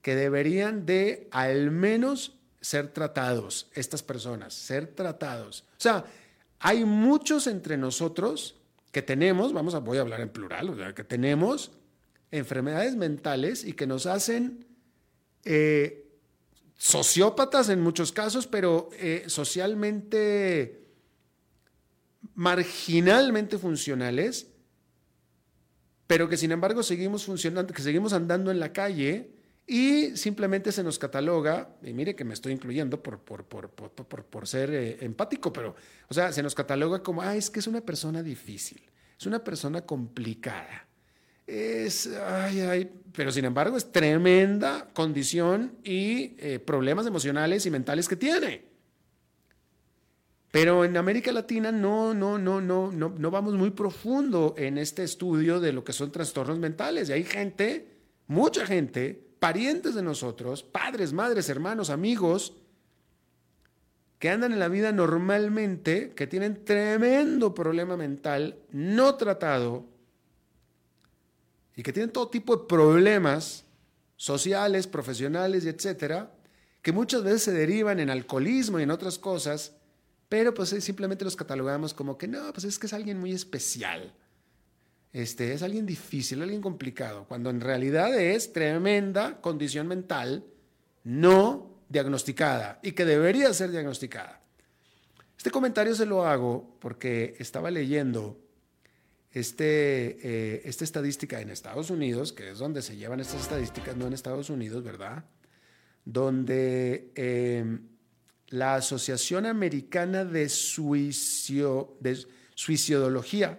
que 0.00 0.16
deberían 0.16 0.84
de 0.84 1.28
al 1.30 1.70
menos 1.70 2.36
ser 2.60 2.88
tratados, 2.88 3.68
estas 3.74 4.02
personas, 4.02 4.54
ser 4.54 4.88
tratados. 4.88 5.64
O 5.72 5.80
sea, 5.80 6.04
hay 6.58 6.84
muchos 6.84 7.46
entre 7.46 7.76
nosotros 7.76 8.56
que 8.90 9.02
tenemos, 9.02 9.52
vamos 9.52 9.74
a, 9.74 9.78
voy 9.78 9.98
a 9.98 10.02
hablar 10.02 10.20
en 10.20 10.28
plural, 10.28 10.94
que 10.94 11.04
tenemos 11.04 11.72
enfermedades 12.30 12.96
mentales 12.96 13.64
y 13.64 13.74
que 13.74 13.86
nos 13.86 14.06
hacen 14.06 14.66
eh, 15.44 16.06
sociópatas 16.76 17.68
en 17.68 17.80
muchos 17.80 18.12
casos, 18.12 18.46
pero 18.46 18.90
eh, 18.94 19.24
socialmente, 19.26 20.86
marginalmente 22.34 23.58
funcionales, 23.58 24.51
pero 26.12 26.28
que 26.28 26.36
sin 26.36 26.52
embargo 26.52 26.82
seguimos 26.82 27.24
funcionando, 27.24 27.72
que 27.72 27.80
seguimos 27.80 28.12
andando 28.12 28.50
en 28.50 28.60
la 28.60 28.70
calle 28.70 29.30
y 29.66 30.14
simplemente 30.14 30.70
se 30.70 30.82
nos 30.82 30.98
cataloga, 30.98 31.70
y 31.82 31.94
mire 31.94 32.14
que 32.14 32.22
me 32.22 32.34
estoy 32.34 32.52
incluyendo 32.52 33.02
por, 33.02 33.20
por, 33.20 33.46
por, 33.46 33.70
por 33.70 34.46
ser 34.46 34.74
eh, 34.74 34.98
empático, 35.00 35.54
pero, 35.54 35.74
o 36.08 36.12
sea, 36.12 36.30
se 36.30 36.42
nos 36.42 36.54
cataloga 36.54 37.02
como, 37.02 37.22
ah, 37.22 37.34
es 37.34 37.48
que 37.48 37.60
es 37.60 37.66
una 37.66 37.80
persona 37.80 38.22
difícil, 38.22 38.82
es 39.18 39.24
una 39.24 39.42
persona 39.42 39.86
complicada, 39.86 40.86
es, 41.46 42.06
ay, 42.08 42.60
ay, 42.60 42.92
pero 43.14 43.32
sin 43.32 43.46
embargo 43.46 43.78
es 43.78 43.90
tremenda 43.90 44.90
condición 44.92 45.78
y 45.82 46.34
eh, 46.40 46.58
problemas 46.58 47.06
emocionales 47.06 47.64
y 47.64 47.70
mentales 47.70 48.06
que 48.06 48.16
tiene. 48.16 48.71
Pero 50.52 50.84
en 50.84 50.98
América 50.98 51.32
Latina 51.32 51.72
no, 51.72 52.12
no, 52.12 52.36
no, 52.36 52.60
no, 52.60 52.92
no, 52.92 53.08
no 53.08 53.30
vamos 53.30 53.54
muy 53.54 53.70
profundo 53.70 54.54
en 54.58 54.76
este 54.76 55.02
estudio 55.02 55.60
de 55.60 55.72
lo 55.72 55.82
que 55.82 55.94
son 55.94 56.12
trastornos 56.12 56.58
mentales. 56.58 57.08
Y 57.08 57.12
hay 57.12 57.24
gente, 57.24 57.88
mucha 58.26 58.66
gente, 58.66 59.18
parientes 59.40 59.94
de 59.94 60.02
nosotros, 60.02 60.62
padres, 60.62 61.14
madres, 61.14 61.48
hermanos, 61.48 61.88
amigos, 61.88 62.54
que 64.18 64.28
andan 64.28 64.52
en 64.52 64.58
la 64.58 64.68
vida 64.68 64.92
normalmente, 64.92 66.10
que 66.10 66.26
tienen 66.26 66.66
tremendo 66.66 67.54
problema 67.54 67.96
mental 67.96 68.58
no 68.70 69.14
tratado 69.14 69.86
y 71.74 71.82
que 71.82 71.94
tienen 71.94 72.12
todo 72.12 72.28
tipo 72.28 72.54
de 72.54 72.66
problemas 72.66 73.64
sociales, 74.16 74.86
profesionales 74.86 75.64
y 75.64 75.70
etcétera, 75.70 76.30
que 76.82 76.92
muchas 76.92 77.24
veces 77.24 77.42
se 77.42 77.52
derivan 77.52 78.00
en 78.00 78.10
alcoholismo 78.10 78.78
y 78.78 78.82
en 78.82 78.90
otras 78.90 79.18
cosas, 79.18 79.76
pero 80.32 80.54
pues 80.54 80.70
simplemente 80.70 81.26
los 81.26 81.36
catalogamos 81.36 81.92
como 81.92 82.16
que 82.16 82.26
no, 82.26 82.50
pues 82.54 82.64
es 82.64 82.78
que 82.78 82.86
es 82.86 82.94
alguien 82.94 83.18
muy 83.18 83.32
especial. 83.32 84.14
Este, 85.12 85.52
es 85.52 85.62
alguien 85.62 85.84
difícil, 85.84 86.40
alguien 86.40 86.62
complicado, 86.62 87.26
cuando 87.28 87.50
en 87.50 87.60
realidad 87.60 88.18
es 88.18 88.50
tremenda 88.50 89.42
condición 89.42 89.88
mental 89.88 90.46
no 91.04 91.82
diagnosticada 91.90 92.80
y 92.82 92.92
que 92.92 93.04
debería 93.04 93.52
ser 93.52 93.72
diagnosticada. 93.72 94.40
Este 95.36 95.50
comentario 95.50 95.94
se 95.94 96.06
lo 96.06 96.24
hago 96.24 96.78
porque 96.80 97.34
estaba 97.38 97.70
leyendo 97.70 98.40
este, 99.32 100.16
eh, 100.22 100.62
esta 100.64 100.84
estadística 100.84 101.42
en 101.42 101.50
Estados 101.50 101.90
Unidos, 101.90 102.32
que 102.32 102.52
es 102.52 102.58
donde 102.58 102.80
se 102.80 102.96
llevan 102.96 103.20
estas 103.20 103.42
estadísticas, 103.42 103.98
no 103.98 104.06
en 104.06 104.14
Estados 104.14 104.48
Unidos, 104.48 104.82
¿verdad? 104.82 105.26
Donde 106.06 107.12
em, 107.16 107.91
la 108.52 108.74
Asociación 108.74 109.46
Americana 109.46 110.26
de, 110.26 110.48
Suicio, 110.48 111.96
de 112.00 112.18
Suicidología, 112.54 113.58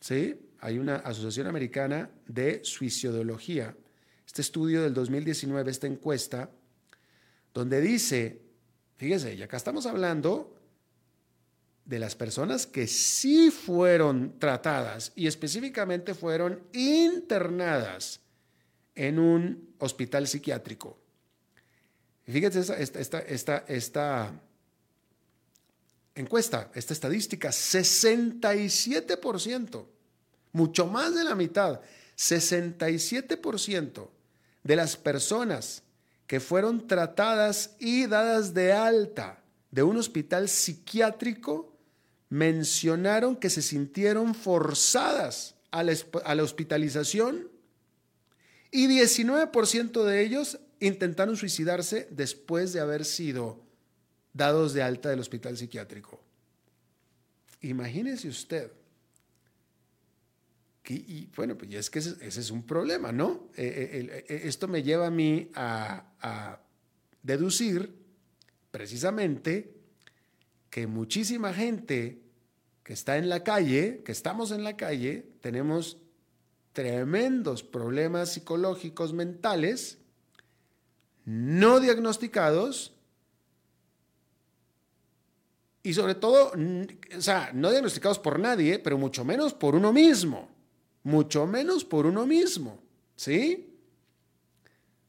¿sí? 0.00 0.34
Hay 0.58 0.78
una 0.78 0.96
Asociación 0.96 1.46
Americana 1.46 2.10
de 2.26 2.60
Suicidología, 2.64 3.76
este 4.26 4.42
estudio 4.42 4.82
del 4.82 4.94
2019, 4.94 5.70
esta 5.70 5.86
encuesta, 5.86 6.50
donde 7.54 7.80
dice, 7.80 8.42
fíjese, 8.96 9.34
y 9.34 9.42
acá 9.42 9.56
estamos 9.56 9.86
hablando 9.86 10.56
de 11.84 12.00
las 12.00 12.16
personas 12.16 12.66
que 12.66 12.88
sí 12.88 13.52
fueron 13.52 14.40
tratadas 14.40 15.12
y 15.14 15.28
específicamente 15.28 16.14
fueron 16.14 16.64
internadas 16.72 18.20
en 18.96 19.20
un 19.20 19.74
hospital 19.78 20.26
psiquiátrico. 20.26 20.99
Fíjense 22.30 22.60
esta, 22.60 22.76
esta, 23.20 23.64
esta, 23.66 24.32
encuesta, 26.14 26.70
esta 26.74 26.92
estadística, 26.92 27.48
67%, 27.50 29.86
mucho 30.52 30.86
más 30.86 31.14
de 31.14 31.24
la 31.24 31.34
mitad, 31.34 31.80
67% 32.16 34.08
de 34.62 34.76
las 34.76 34.96
personas 34.96 35.82
que 36.26 36.40
fueron 36.40 36.86
tratadas 36.86 37.74
y 37.78 38.06
dadas 38.06 38.52
de 38.54 38.72
alta 38.72 39.42
de 39.70 39.82
un 39.82 39.96
hospital 39.96 40.48
psiquiátrico 40.48 41.76
mencionaron 42.28 43.36
que 43.36 43.50
se 43.50 43.62
sintieron 43.62 44.34
forzadas 44.34 45.54
a 45.70 45.82
la, 45.82 46.42
hospitalización 46.42 47.48
y 48.70 48.88
19% 48.88 50.04
de 50.04 50.22
ellos 50.22 50.58
intentaron 50.80 51.36
suicidarse 51.36 52.08
después 52.10 52.72
de 52.72 52.80
haber 52.80 53.04
sido 53.04 53.62
dados 54.32 54.72
de 54.72 54.82
alta 54.82 55.10
del 55.10 55.20
hospital 55.20 55.56
psiquiátrico. 55.56 56.20
Imagínese 57.62 58.28
usted. 58.28 58.72
y 60.88 61.28
bueno, 61.36 61.56
pues 61.56 61.72
es 61.72 61.88
que 61.88 62.00
ese, 62.00 62.16
es 62.26 62.50
un 62.50 62.64
problema, 62.64 63.12
¿no? 63.12 63.48
Eh, 63.56 63.90
eh, 63.92 64.24
eh, 64.28 64.40
esto 64.44 64.66
me 64.66 64.82
lleva 64.82 65.06
a 65.06 65.10
mí 65.10 65.50
a 65.54 66.60
deducir 67.22 67.94
precisamente 68.70 69.74
que 70.70 70.86
muchísima 70.86 71.52
gente 71.52 72.22
que 72.82 72.92
está 72.92 73.18
en 73.18 73.28
la 73.28 73.44
calle, 73.44 74.02
que 74.04 74.12
estamos 74.12 74.50
en 74.50 74.64
la 74.64 74.76
calle, 74.76 75.26
tenemos 75.40 75.98
tremendos 76.72 77.62
problemas 77.62 78.32
psicológicos 78.32 79.12
mentales 79.12 79.98
no 81.24 81.80
diagnosticados 81.80 82.92
y 85.82 85.94
sobre 85.94 86.14
todo, 86.14 86.52
o 87.16 87.20
sea, 87.20 87.50
no 87.54 87.70
diagnosticados 87.70 88.18
por 88.18 88.38
nadie, 88.38 88.78
pero 88.78 88.98
mucho 88.98 89.24
menos 89.24 89.54
por 89.54 89.74
uno 89.74 89.92
mismo, 89.92 90.50
mucho 91.02 91.46
menos 91.46 91.84
por 91.84 92.06
uno 92.06 92.26
mismo, 92.26 92.78
¿sí? 93.16 93.74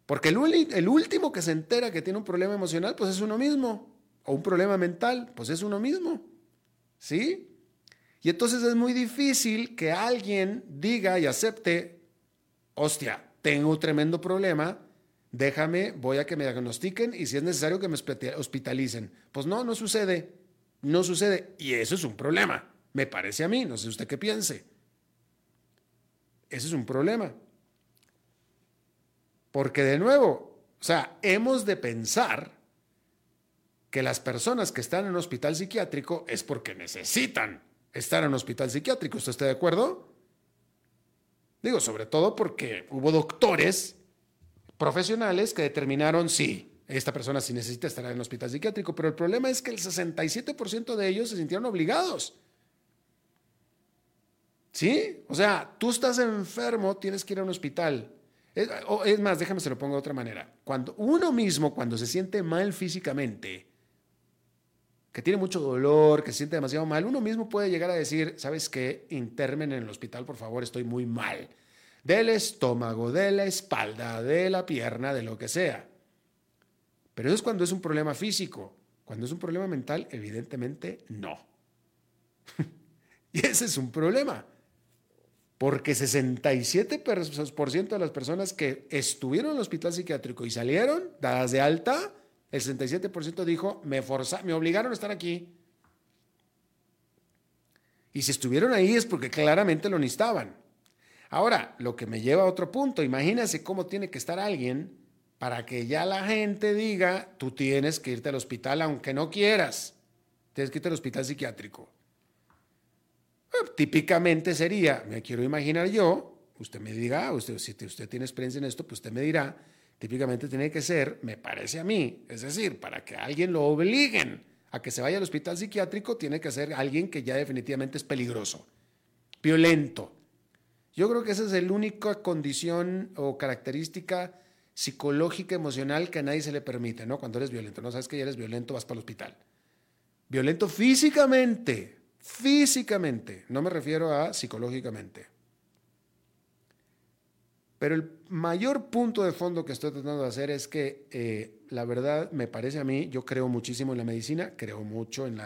Porque 0.06 0.30
el, 0.30 0.38
el 0.74 0.88
último 0.88 1.32
que 1.32 1.42
se 1.42 1.52
entera 1.52 1.92
que 1.92 2.02
tiene 2.02 2.20
un 2.20 2.26
problema 2.26 2.54
emocional, 2.54 2.96
pues 2.96 3.12
es 3.12 3.22
uno 3.22 3.38
mismo 3.38 3.90
o 4.26 4.34
un 4.34 4.44
problema 4.44 4.78
mental, 4.78 5.32
pues 5.36 5.50
es 5.50 5.62
uno 5.62 5.80
mismo. 5.80 6.22
¿Sí? 7.00 7.48
Y 8.22 8.30
entonces 8.30 8.62
es 8.62 8.76
muy 8.76 8.94
difícil 8.94 9.76
que 9.76 9.92
alguien 9.92 10.64
diga 10.68 11.18
y 11.18 11.26
acepte, 11.26 12.00
hostia, 12.76 13.24
tengo 13.42 13.72
un 13.72 13.80
tremendo 13.80 14.22
problema, 14.22 14.78
déjame, 15.32 15.92
voy 15.92 16.18
a 16.18 16.26
que 16.26 16.36
me 16.36 16.44
diagnostiquen 16.44 17.14
y 17.14 17.26
si 17.26 17.38
es 17.38 17.44
necesario 17.44 17.80
que 17.80 17.88
me 17.88 17.96
hospitalicen. 17.96 19.12
Pues 19.32 19.46
no, 19.46 19.64
no 19.64 19.76
sucede, 19.76 20.34
no 20.82 21.04
sucede. 21.04 21.56
Y 21.58 21.74
eso 21.74 21.96
es 21.96 22.04
un 22.04 22.16
problema, 22.16 22.72
me 22.94 23.08
parece 23.08 23.44
a 23.44 23.48
mí, 23.48 23.66
no 23.66 23.78
sé 23.78 23.88
usted 23.88 24.08
qué 24.08 24.18
piense. 24.18 24.66
Ese 26.50 26.68
es 26.68 26.74
un 26.74 26.86
problema. 26.86 27.34
Porque 29.52 29.84
de 29.84 29.98
nuevo, 29.98 30.66
o 30.80 30.84
sea, 30.84 31.18
hemos 31.22 31.66
de 31.66 31.78
pensar 31.78 32.52
que 33.90 34.04
las 34.04 34.20
personas 34.20 34.72
que 34.72 34.82
están 34.82 35.06
en 35.06 35.12
un 35.12 35.18
hospital 35.18 35.56
psiquiátrico 35.56 36.26
es 36.28 36.44
porque 36.44 36.76
necesitan 36.76 37.62
estar 37.94 38.24
en 38.24 38.30
un 38.30 38.36
hospital 38.36 38.70
psiquiátrico. 38.70 39.18
¿Usted 39.18 39.32
está 39.32 39.46
de 39.46 39.52
acuerdo? 39.52 40.10
Digo, 41.62 41.80
sobre 41.80 42.06
todo 42.06 42.36
porque 42.36 42.88
hubo 42.90 43.12
doctores 43.12 43.98
profesionales 44.82 45.54
que 45.54 45.62
determinaron, 45.62 46.28
sí, 46.28 46.72
esta 46.88 47.14
persona 47.14 47.40
sí 47.40 47.54
necesita 47.54 47.86
estar 47.86 48.04
en 48.04 48.14
un 48.14 48.22
hospital 48.22 48.50
psiquiátrico, 48.50 48.96
pero 48.96 49.10
el 49.10 49.14
problema 49.14 49.48
es 49.48 49.62
que 49.62 49.70
el 49.70 49.78
67% 49.78 50.96
de 50.96 51.08
ellos 51.08 51.30
se 51.30 51.38
sintieron 51.38 51.68
obligados. 51.68 52.34
¿Sí? 54.72 55.24
O 55.28 55.36
sea, 55.36 55.72
tú 55.78 55.92
estás 55.92 56.18
enfermo, 56.18 56.98
tienes 56.98 57.24
que 57.24 57.34
ir 57.34 57.40
a 57.40 57.44
un 57.44 57.50
hospital. 57.50 58.12
Es, 58.56 58.70
es 59.06 59.20
más, 59.20 59.38
déjame 59.38 59.60
se 59.60 59.70
lo 59.70 59.78
pongo 59.78 59.94
de 59.94 60.00
otra 60.00 60.14
manera. 60.14 60.52
Cuando 60.64 60.96
uno 60.98 61.32
mismo, 61.32 61.76
cuando 61.76 61.96
se 61.96 62.08
siente 62.08 62.42
mal 62.42 62.74
físicamente, 62.74 63.68
que 65.12 65.22
tiene 65.22 65.38
mucho 65.38 65.60
dolor, 65.60 66.24
que 66.24 66.32
se 66.32 66.40
siente 66.40 66.56
demasiado 66.56 66.88
mal, 66.88 67.06
uno 67.06 67.22
mismo 67.22 67.48
puede 67.48 67.70
llegar 67.70 67.92
a 67.92 67.94
decir, 67.94 68.34
¿sabes 68.38 68.68
qué? 68.68 69.06
Intermen 69.12 69.74
en 69.74 69.84
el 69.84 69.90
hospital, 69.90 70.26
por 70.26 70.38
favor, 70.38 70.64
estoy 70.64 70.84
muy 70.84 71.06
mal. 71.06 71.50
Del 72.04 72.30
estómago, 72.30 73.12
de 73.12 73.32
la 73.32 73.46
espalda, 73.46 74.22
de 74.24 74.50
la 74.50 74.66
pierna, 74.66 75.14
de 75.14 75.24
lo 75.24 75.38
que 75.38 75.48
sea. 75.48 75.88
Pero 77.14 77.30
eso 77.30 77.36
es 77.36 77.42
cuando 77.42 77.64
es 77.64 77.72
un 77.72 77.82
problema 77.82 78.14
físico. 78.14 78.76
Cuando 79.06 79.26
es 79.26 79.32
un 79.32 79.40
problema 79.40 79.68
mental, 79.68 80.08
evidentemente 80.10 81.06
no. 81.10 81.38
y 83.34 83.46
ese 83.46 83.66
es 83.66 83.78
un 83.78 83.92
problema. 83.92 84.46
Porque 85.58 85.92
67% 85.92 87.90
de 87.90 88.00
las 88.00 88.10
personas 88.12 88.54
que 88.54 88.88
estuvieron 88.90 89.52
en 89.52 89.58
el 89.58 89.62
hospital 89.62 89.94
psiquiátrico 89.94 90.46
y 90.46 90.50
salieron 90.50 91.12
dadas 91.20 91.52
de 91.52 91.62
alta, 91.62 92.14
el 92.52 92.62
67% 92.62 93.44
dijo, 93.46 93.82
me, 93.86 94.02
forza, 94.02 94.42
me 94.44 94.54
obligaron 94.54 94.92
a 94.92 94.96
estar 94.96 95.12
aquí. 95.12 95.50
Y 98.14 98.24
si 98.24 98.32
estuvieron 98.32 98.74
ahí 98.74 98.96
es 98.96 99.06
porque 99.06 99.30
claramente 99.30 99.90
lo 99.90 100.00
necesitaban. 100.00 100.61
Ahora, 101.32 101.76
lo 101.80 101.96
que 101.96 102.06
me 102.06 102.20
lleva 102.20 102.44
a 102.44 102.46
otro 102.46 102.72
punto, 102.72 103.02
imagínense 103.02 103.64
cómo 103.64 103.86
tiene 103.86 104.10
que 104.10 104.18
estar 104.18 104.38
alguien 104.38 104.98
para 105.40 105.66
que 105.66 105.88
ya 105.88 106.06
la 106.06 106.28
gente 106.28 106.74
diga, 106.74 107.30
tú 107.38 107.52
tienes 107.52 108.02
que 108.02 108.12
irte 108.12 108.30
al 108.30 108.36
hospital 108.36 108.82
aunque 108.82 109.14
no 109.14 109.30
quieras. 109.30 109.96
Tienes 110.54 110.70
que 110.70 110.80
irte 110.80 110.90
al 110.90 110.94
hospital 110.94 111.24
psiquiátrico. 111.24 111.90
Eh, 113.54 113.72
típicamente 113.78 114.54
sería, 114.54 115.06
me 115.08 115.22
quiero 115.22 115.42
imaginar 115.42 115.90
yo, 115.90 116.38
usted 116.60 116.82
me 116.82 116.92
diga, 116.92 117.30
ah, 117.30 117.34
usted, 117.34 117.58
si 117.60 117.72
usted 117.86 118.10
tiene 118.10 118.26
experiencia 118.26 118.60
en 118.60 118.66
esto, 118.66 118.84
pues 118.84 119.00
usted 119.00 119.14
me 119.14 119.22
dirá, 119.22 119.56
típicamente 119.98 120.50
tiene 120.50 120.70
que 120.70 120.82
ser, 120.82 121.20
me 121.22 121.38
parece 121.38 121.80
a 121.80 121.86
mí, 121.86 122.26
es 122.28 122.42
decir, 122.42 122.78
para 122.78 123.06
que 123.06 123.16
alguien 123.16 123.54
lo 123.54 123.64
obliguen 123.64 124.44
a 124.72 124.82
que 124.82 124.92
se 124.92 125.02
vaya 125.02 125.16
al 125.16 125.24
hospital 125.24 125.58
psiquiátrico, 125.58 126.18
tiene 126.18 126.42
que 126.42 126.52
ser 126.52 126.74
alguien 126.74 127.10
que 127.10 127.24
ya 127.24 127.38
definitivamente 127.38 127.98
es 127.98 128.04
peligroso, 128.04 128.68
violento. 129.42 130.21
Yo 130.94 131.10
creo 131.10 131.24
que 131.24 131.32
esa 131.32 131.44
es 131.44 131.64
la 131.64 131.74
única 131.74 132.22
condición 132.22 133.12
o 133.16 133.38
característica 133.38 134.34
psicológica, 134.74 135.56
emocional 135.56 136.10
que 136.10 136.20
a 136.20 136.24
nadie 136.24 136.42
se 136.42 136.52
le 136.52 136.62
permite, 136.62 137.06
¿no? 137.06 137.18
Cuando 137.18 137.38
eres 137.40 137.52
violento, 137.52 137.82
no 137.82 137.92
sabes 137.92 138.08
que 138.08 138.18
ya 138.18 138.24
eres 138.24 138.36
violento, 138.36 138.74
vas 138.74 138.86
para 138.86 138.96
el 138.96 139.00
hospital. 139.00 139.36
Violento 140.28 140.68
físicamente, 140.68 141.98
físicamente, 142.20 143.46
no 143.50 143.62
me 143.62 143.70
refiero 143.70 144.14
a 144.14 144.34
psicológicamente. 144.34 145.28
Pero 147.82 147.96
el 147.96 148.12
mayor 148.30 148.92
punto 148.92 149.24
de 149.24 149.32
fondo 149.32 149.66
que 149.66 149.72
estoy 149.72 149.92
tratando 149.92 150.22
de 150.22 150.28
hacer 150.28 150.52
es 150.52 150.68
que 150.68 151.08
eh, 151.10 151.62
la 151.70 151.84
verdad 151.84 152.32
me 152.32 152.48
parece 152.48 152.78
a 152.78 152.84
mí, 152.84 153.10
yo 153.10 153.26
creo 153.26 153.48
muchísimo 153.48 153.94
en 153.94 153.98
la 153.98 154.04
medicina, 154.04 154.54
creo 154.56 154.84
mucho 154.84 155.26
en, 155.26 155.42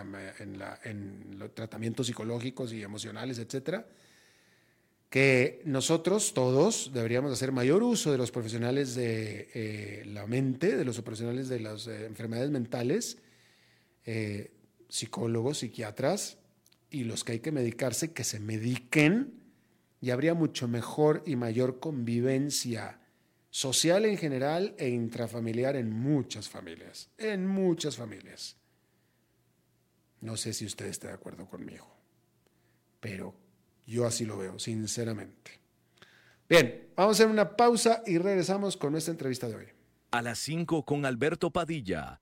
en, 0.84 1.39
los 1.39 1.55
tratamientos 1.55 2.08
psicológicos 2.08 2.73
y 2.73 2.84
emocionales, 2.84 3.39
etcétera, 3.39 3.88
que 5.10 5.62
nosotros 5.65 6.34
todos 6.34 6.91
deberíamos 6.94 7.32
hacer 7.32 7.52
mayor 7.52 7.84
uso 7.84 8.12
de 8.12 8.18
los 8.18 8.32
profesionales 8.32 8.96
de 8.96 9.50
eh, 9.54 10.04
la 10.08 10.28
mente, 10.28 10.76
de 10.76 10.86
los 10.86 11.00
profesionales 11.02 11.48
de 11.48 11.60
las 11.60 11.88
eh, 11.88 12.06
enfermedades 12.06 12.52
mentales, 12.52 13.18
psicólogos, 14.88 15.58
psiquiatras, 15.58 16.38
y 16.89 17.04
los 17.04 17.24
que 17.24 17.34
hay 17.34 17.39
que 17.39 17.52
medicarse, 17.52 18.13
que 18.13 18.24
se 18.24 18.39
mediquen 18.39 19.34
y 20.00 20.12
habría 20.12 20.34
mucho 20.34 20.68
mejor 20.68 21.24
y 21.26 21.36
mayor 21.36 21.80
convivencia 21.80 23.00
social 23.50 24.06
en 24.06 24.18
general 24.18 24.76
e 24.78 24.89
intrafamiliar 24.89 25.76
en 25.76 25.89
muchas 25.89 26.48
familias, 26.48 27.10
en 27.18 27.48
muchas 27.48 27.96
familias. 27.96 28.58
No 30.22 30.38
sé 30.38 30.54
si 30.54 30.65
usted 30.65 30.86
está 30.86 31.08
de 31.08 31.13
acuerdo 31.13 31.48
conmigo, 31.48 31.88
pero 33.00 33.34
yo 33.86 34.06
así 34.06 34.26
lo 34.26 34.38
veo, 34.38 34.60
sinceramente. 34.60 35.60
Bien, 36.48 36.89
vamos 36.95 37.19
a 37.19 37.24
hacer 37.24 37.32
una 37.32 37.56
pausa 37.56 38.04
y 38.06 38.17
regresamos 38.17 38.78
con 38.78 38.91
nuestra 38.91 39.12
entrevista 39.12 39.48
de 39.48 39.56
hoy. 39.56 39.65
A 40.12 40.21
las 40.21 40.39
5 40.39 40.86
con 40.86 41.06
Alberto 41.06 41.52
Padilla, 41.52 42.21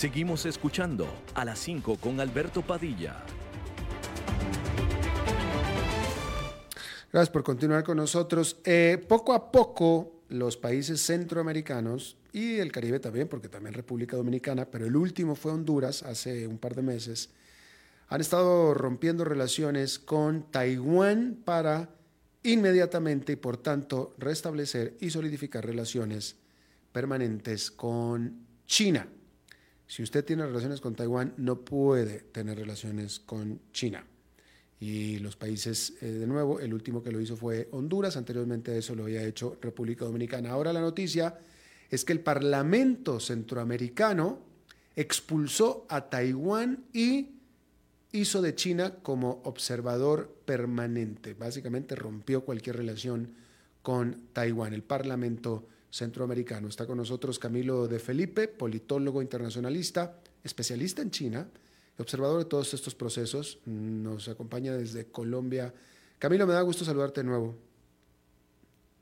Seguimos 0.00 0.46
escuchando 0.46 1.06
a 1.34 1.44
las 1.44 1.58
5 1.58 1.96
con 1.96 2.20
Alberto 2.20 2.62
Padilla. 2.62 3.22
Gracias 7.12 7.28
por 7.28 7.42
continuar 7.42 7.84
con 7.84 7.98
nosotros. 7.98 8.56
Eh, 8.64 9.04
poco 9.06 9.34
a 9.34 9.52
poco, 9.52 10.22
los 10.30 10.56
países 10.56 11.02
centroamericanos 11.04 12.16
y 12.32 12.56
el 12.60 12.72
Caribe 12.72 12.98
también, 12.98 13.28
porque 13.28 13.50
también 13.50 13.74
República 13.74 14.16
Dominicana, 14.16 14.64
pero 14.64 14.86
el 14.86 14.96
último 14.96 15.34
fue 15.34 15.52
Honduras 15.52 16.02
hace 16.02 16.46
un 16.46 16.56
par 16.56 16.74
de 16.74 16.80
meses, 16.80 17.28
han 18.08 18.22
estado 18.22 18.72
rompiendo 18.72 19.26
relaciones 19.26 19.98
con 19.98 20.50
Taiwán 20.50 21.42
para 21.44 21.90
inmediatamente 22.42 23.32
y 23.32 23.36
por 23.36 23.58
tanto 23.58 24.14
restablecer 24.16 24.96
y 24.98 25.10
solidificar 25.10 25.66
relaciones 25.66 26.36
permanentes 26.90 27.70
con 27.70 28.46
China. 28.64 29.06
Si 29.90 30.04
usted 30.04 30.24
tiene 30.24 30.46
relaciones 30.46 30.80
con 30.80 30.94
Taiwán, 30.94 31.34
no 31.36 31.64
puede 31.64 32.20
tener 32.20 32.56
relaciones 32.56 33.18
con 33.18 33.58
China 33.72 34.06
y 34.78 35.18
los 35.18 35.34
países, 35.34 35.94
eh, 36.00 36.06
de 36.06 36.28
nuevo, 36.28 36.60
el 36.60 36.72
último 36.72 37.02
que 37.02 37.10
lo 37.10 37.20
hizo 37.20 37.36
fue 37.36 37.66
Honduras, 37.72 38.16
anteriormente 38.16 38.78
eso 38.78 38.94
lo 38.94 39.02
había 39.02 39.24
hecho 39.24 39.58
República 39.60 40.04
Dominicana. 40.04 40.50
Ahora 40.50 40.72
la 40.72 40.80
noticia 40.80 41.40
es 41.90 42.04
que 42.04 42.12
el 42.12 42.20
Parlamento 42.20 43.18
Centroamericano 43.18 44.38
expulsó 44.94 45.86
a 45.88 46.08
Taiwán 46.08 46.84
y 46.92 47.30
hizo 48.12 48.42
de 48.42 48.54
China 48.54 48.94
como 49.02 49.42
observador 49.42 50.32
permanente. 50.44 51.34
Básicamente 51.34 51.96
rompió 51.96 52.44
cualquier 52.44 52.76
relación 52.76 53.34
con 53.82 54.28
Taiwán. 54.32 54.72
El 54.72 54.84
Parlamento 54.84 55.66
Centroamericano. 55.90 56.68
Está 56.68 56.86
con 56.86 56.98
nosotros 56.98 57.38
Camilo 57.38 57.88
de 57.88 57.98
Felipe, 57.98 58.48
politólogo 58.48 59.22
internacionalista, 59.22 60.16
especialista 60.42 61.02
en 61.02 61.10
China 61.10 61.46
observador 62.00 62.38
de 62.38 62.44
todos 62.46 62.72
estos 62.74 62.94
procesos. 62.94 63.60
Nos 63.66 64.28
acompaña 64.28 64.72
desde 64.74 65.06
Colombia. 65.06 65.72
Camilo, 66.18 66.46
me 66.46 66.54
da 66.54 66.62
gusto 66.62 66.84
saludarte 66.84 67.20
de 67.20 67.26
nuevo. 67.26 67.56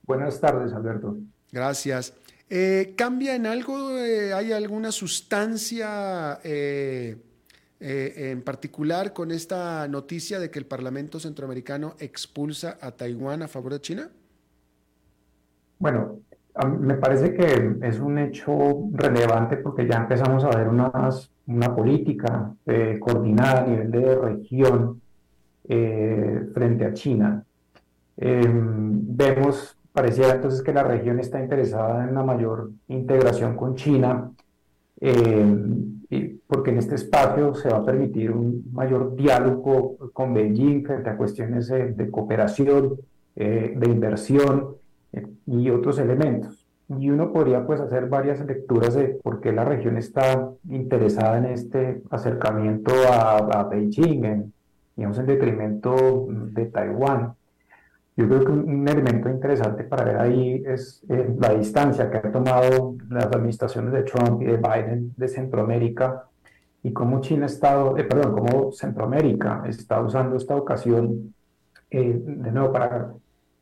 Buenas 0.03 0.41
tardes, 0.41 0.73
Alberto. 0.73 1.19
Gracias. 1.53 2.15
Eh, 2.51 2.95
¿Cambia 2.97 3.35
en 3.35 3.47
algo? 3.47 3.99
Eh, 3.99 4.33
¿Hay 4.33 4.53
alguna 4.53 4.91
sustancia 4.91 6.41
eh, 6.43 7.17
en 7.81 8.43
particular 8.43 9.13
con 9.13 9.31
esta 9.31 9.87
noticia 9.87 10.41
de 10.41 10.51
que 10.51 10.59
el 10.59 10.67
Parlamento 10.67 11.21
Centroamericano 11.21 11.95
expulsa 11.99 12.79
a 12.81 12.93
Taiwán 12.93 13.43
a 13.43 13.49
favor 13.49 13.73
de 13.75 13.81
China? 13.81 14.11
Bueno, 15.79 16.21
me 16.67 16.95
parece 16.95 17.35
que 17.35 17.77
es 17.83 18.01
un 18.01 18.19
hecho 18.19 18.89
relevante 18.93 19.57
porque 19.59 19.87
ya 19.87 19.97
empezamos 19.97 20.45
a 20.45 20.51
ver 20.51 20.69
unas 20.69 21.31
una 21.49 21.75
política 21.75 22.55
eh, 22.67 22.99
coordinada 23.01 23.63
a 23.63 23.67
nivel 23.67 23.91
de 23.91 24.15
región 24.15 25.01
eh, 25.67 26.47
frente 26.53 26.85
a 26.85 26.93
China. 26.93 27.43
Em, 28.17 29.01
vemos, 29.17 29.77
pareciera 29.93 30.35
entonces 30.35 30.63
que 30.63 30.73
la 30.73 30.83
región 30.83 31.19
está 31.19 31.41
interesada 31.41 32.05
en 32.05 32.11
una 32.11 32.23
mayor 32.23 32.71
integración 32.89 33.57
con 33.57 33.75
China, 33.75 34.31
em, 35.01 36.01
porque 36.47 36.71
en 36.71 36.79
este 36.79 36.95
espacio 36.97 37.55
se 37.55 37.69
va 37.69 37.79
a 37.79 37.85
permitir 37.85 38.31
un 38.31 38.65
mayor 38.73 39.15
diálogo 39.15 39.97
con 40.13 40.35
Beijing 40.35 40.85
frente 40.85 41.11
a 41.11 41.17
cuestiones 41.17 41.69
de 41.69 42.11
cooperación, 42.11 42.97
eh, 43.37 43.75
de 43.77 43.89
inversión 43.89 44.77
y 45.47 45.71
otros 45.71 45.99
elementos. 45.99 46.65
y 46.89 47.11
uno 47.11 47.33
podría 47.33 47.67
pues 47.67 47.81
hacer 47.81 48.09
varias 48.09 48.45
lecturas 48.47 48.95
de 48.95 49.09
por 49.23 49.41
qué 49.41 49.53
la 49.53 49.65
región 49.65 49.99
está 49.99 50.51
interesada 50.71 51.37
en 51.37 51.45
este 51.47 52.03
acercamiento 52.11 52.93
a, 53.11 53.65
Beijing, 53.65 54.25
en, 54.25 54.53
digamos 54.97 55.19
en 55.19 55.27
detrimento 55.27 56.27
de 56.31 56.67
Taiwán. 56.67 57.35
Yo 58.17 58.27
creo 58.27 58.45
que 58.45 58.53
un, 58.53 58.89
elemento 58.89 59.29
interesante 59.29 59.85
para 59.85 60.05
ver 60.05 60.17
ahí 60.17 60.63
es 60.67 61.05
eh, 61.09 61.37
la 61.39 61.55
distancia 61.55 62.11
que 62.11 62.17
han 62.17 62.33
tomado 62.33 62.97
las 63.11 63.27
administraciones 63.27 63.93
de 63.93 64.03
Trump 64.03 64.43
y 64.43 64.47
de 64.47 64.57
Biden 64.57 65.13
de 65.17 65.29
Centroamérica 65.29 66.25
y 66.83 66.93
cómo 66.93 67.21
China 67.21 67.47
estado, 67.47 67.97
eh, 67.97 68.05
perdón, 68.05 68.33
cómo 68.33 68.73
Centroamérica 68.73 69.63
está 69.69 70.01
usando 70.01 70.37
esta 70.37 70.57
ocasión 70.57 71.35
eh, 71.91 72.21
de 72.25 72.51
nuevo 72.51 72.73
para 72.73 73.13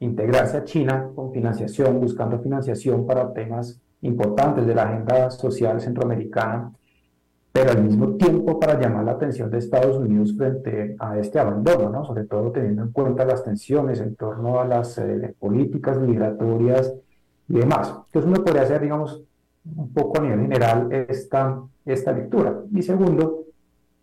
integrarse 0.01 0.59
a 0.59 0.65
China 0.65 1.11
con 1.15 1.33
financiación, 1.33 2.01
buscando 2.01 2.39
financiación 2.41 3.07
para 3.07 3.33
temas 3.33 3.81
importantes 4.03 4.67
de 4.67 4.75
la 4.75 4.85
agenda 4.85 5.31
social 5.31 5.81
centroamericana, 5.81 6.73
pero 7.53 7.71
al 7.71 7.83
mismo 7.83 8.17
tiempo 8.17 8.61
para 8.61 8.79
llamar 8.79 9.05
la 9.05 9.13
atención 9.13 9.51
de 9.51 9.59
Estados 9.59 9.97
Unidos 9.97 10.35
frente 10.37 10.95
a 10.99 11.19
este 11.19 11.39
abandono, 11.39 11.89
¿no? 11.89 12.05
sobre 12.05 12.25
todo 12.25 12.53
teniendo 12.53 12.83
en 12.83 12.93
cuenta 12.93 13.25
las 13.25 13.43
tensiones 13.45 14.01
en 14.01 14.15
torno 14.15 14.61
a 14.61 14.67
las 14.67 14.99
eh, 14.99 15.35
políticas 15.39 15.99
migratorias 15.99 16.93
y 17.49 17.55
demás. 17.55 17.95
Entonces 18.07 18.31
uno 18.31 18.45
podría 18.45 18.63
hacer, 18.63 18.83
digamos, 18.83 19.23
un 19.75 19.93
poco 19.93 20.19
a 20.19 20.23
nivel 20.23 20.43
general 20.43 20.89
esta, 20.93 21.63
esta 21.87 22.13
lectura. 22.13 22.61
Y 22.75 22.83
segundo, 22.83 23.45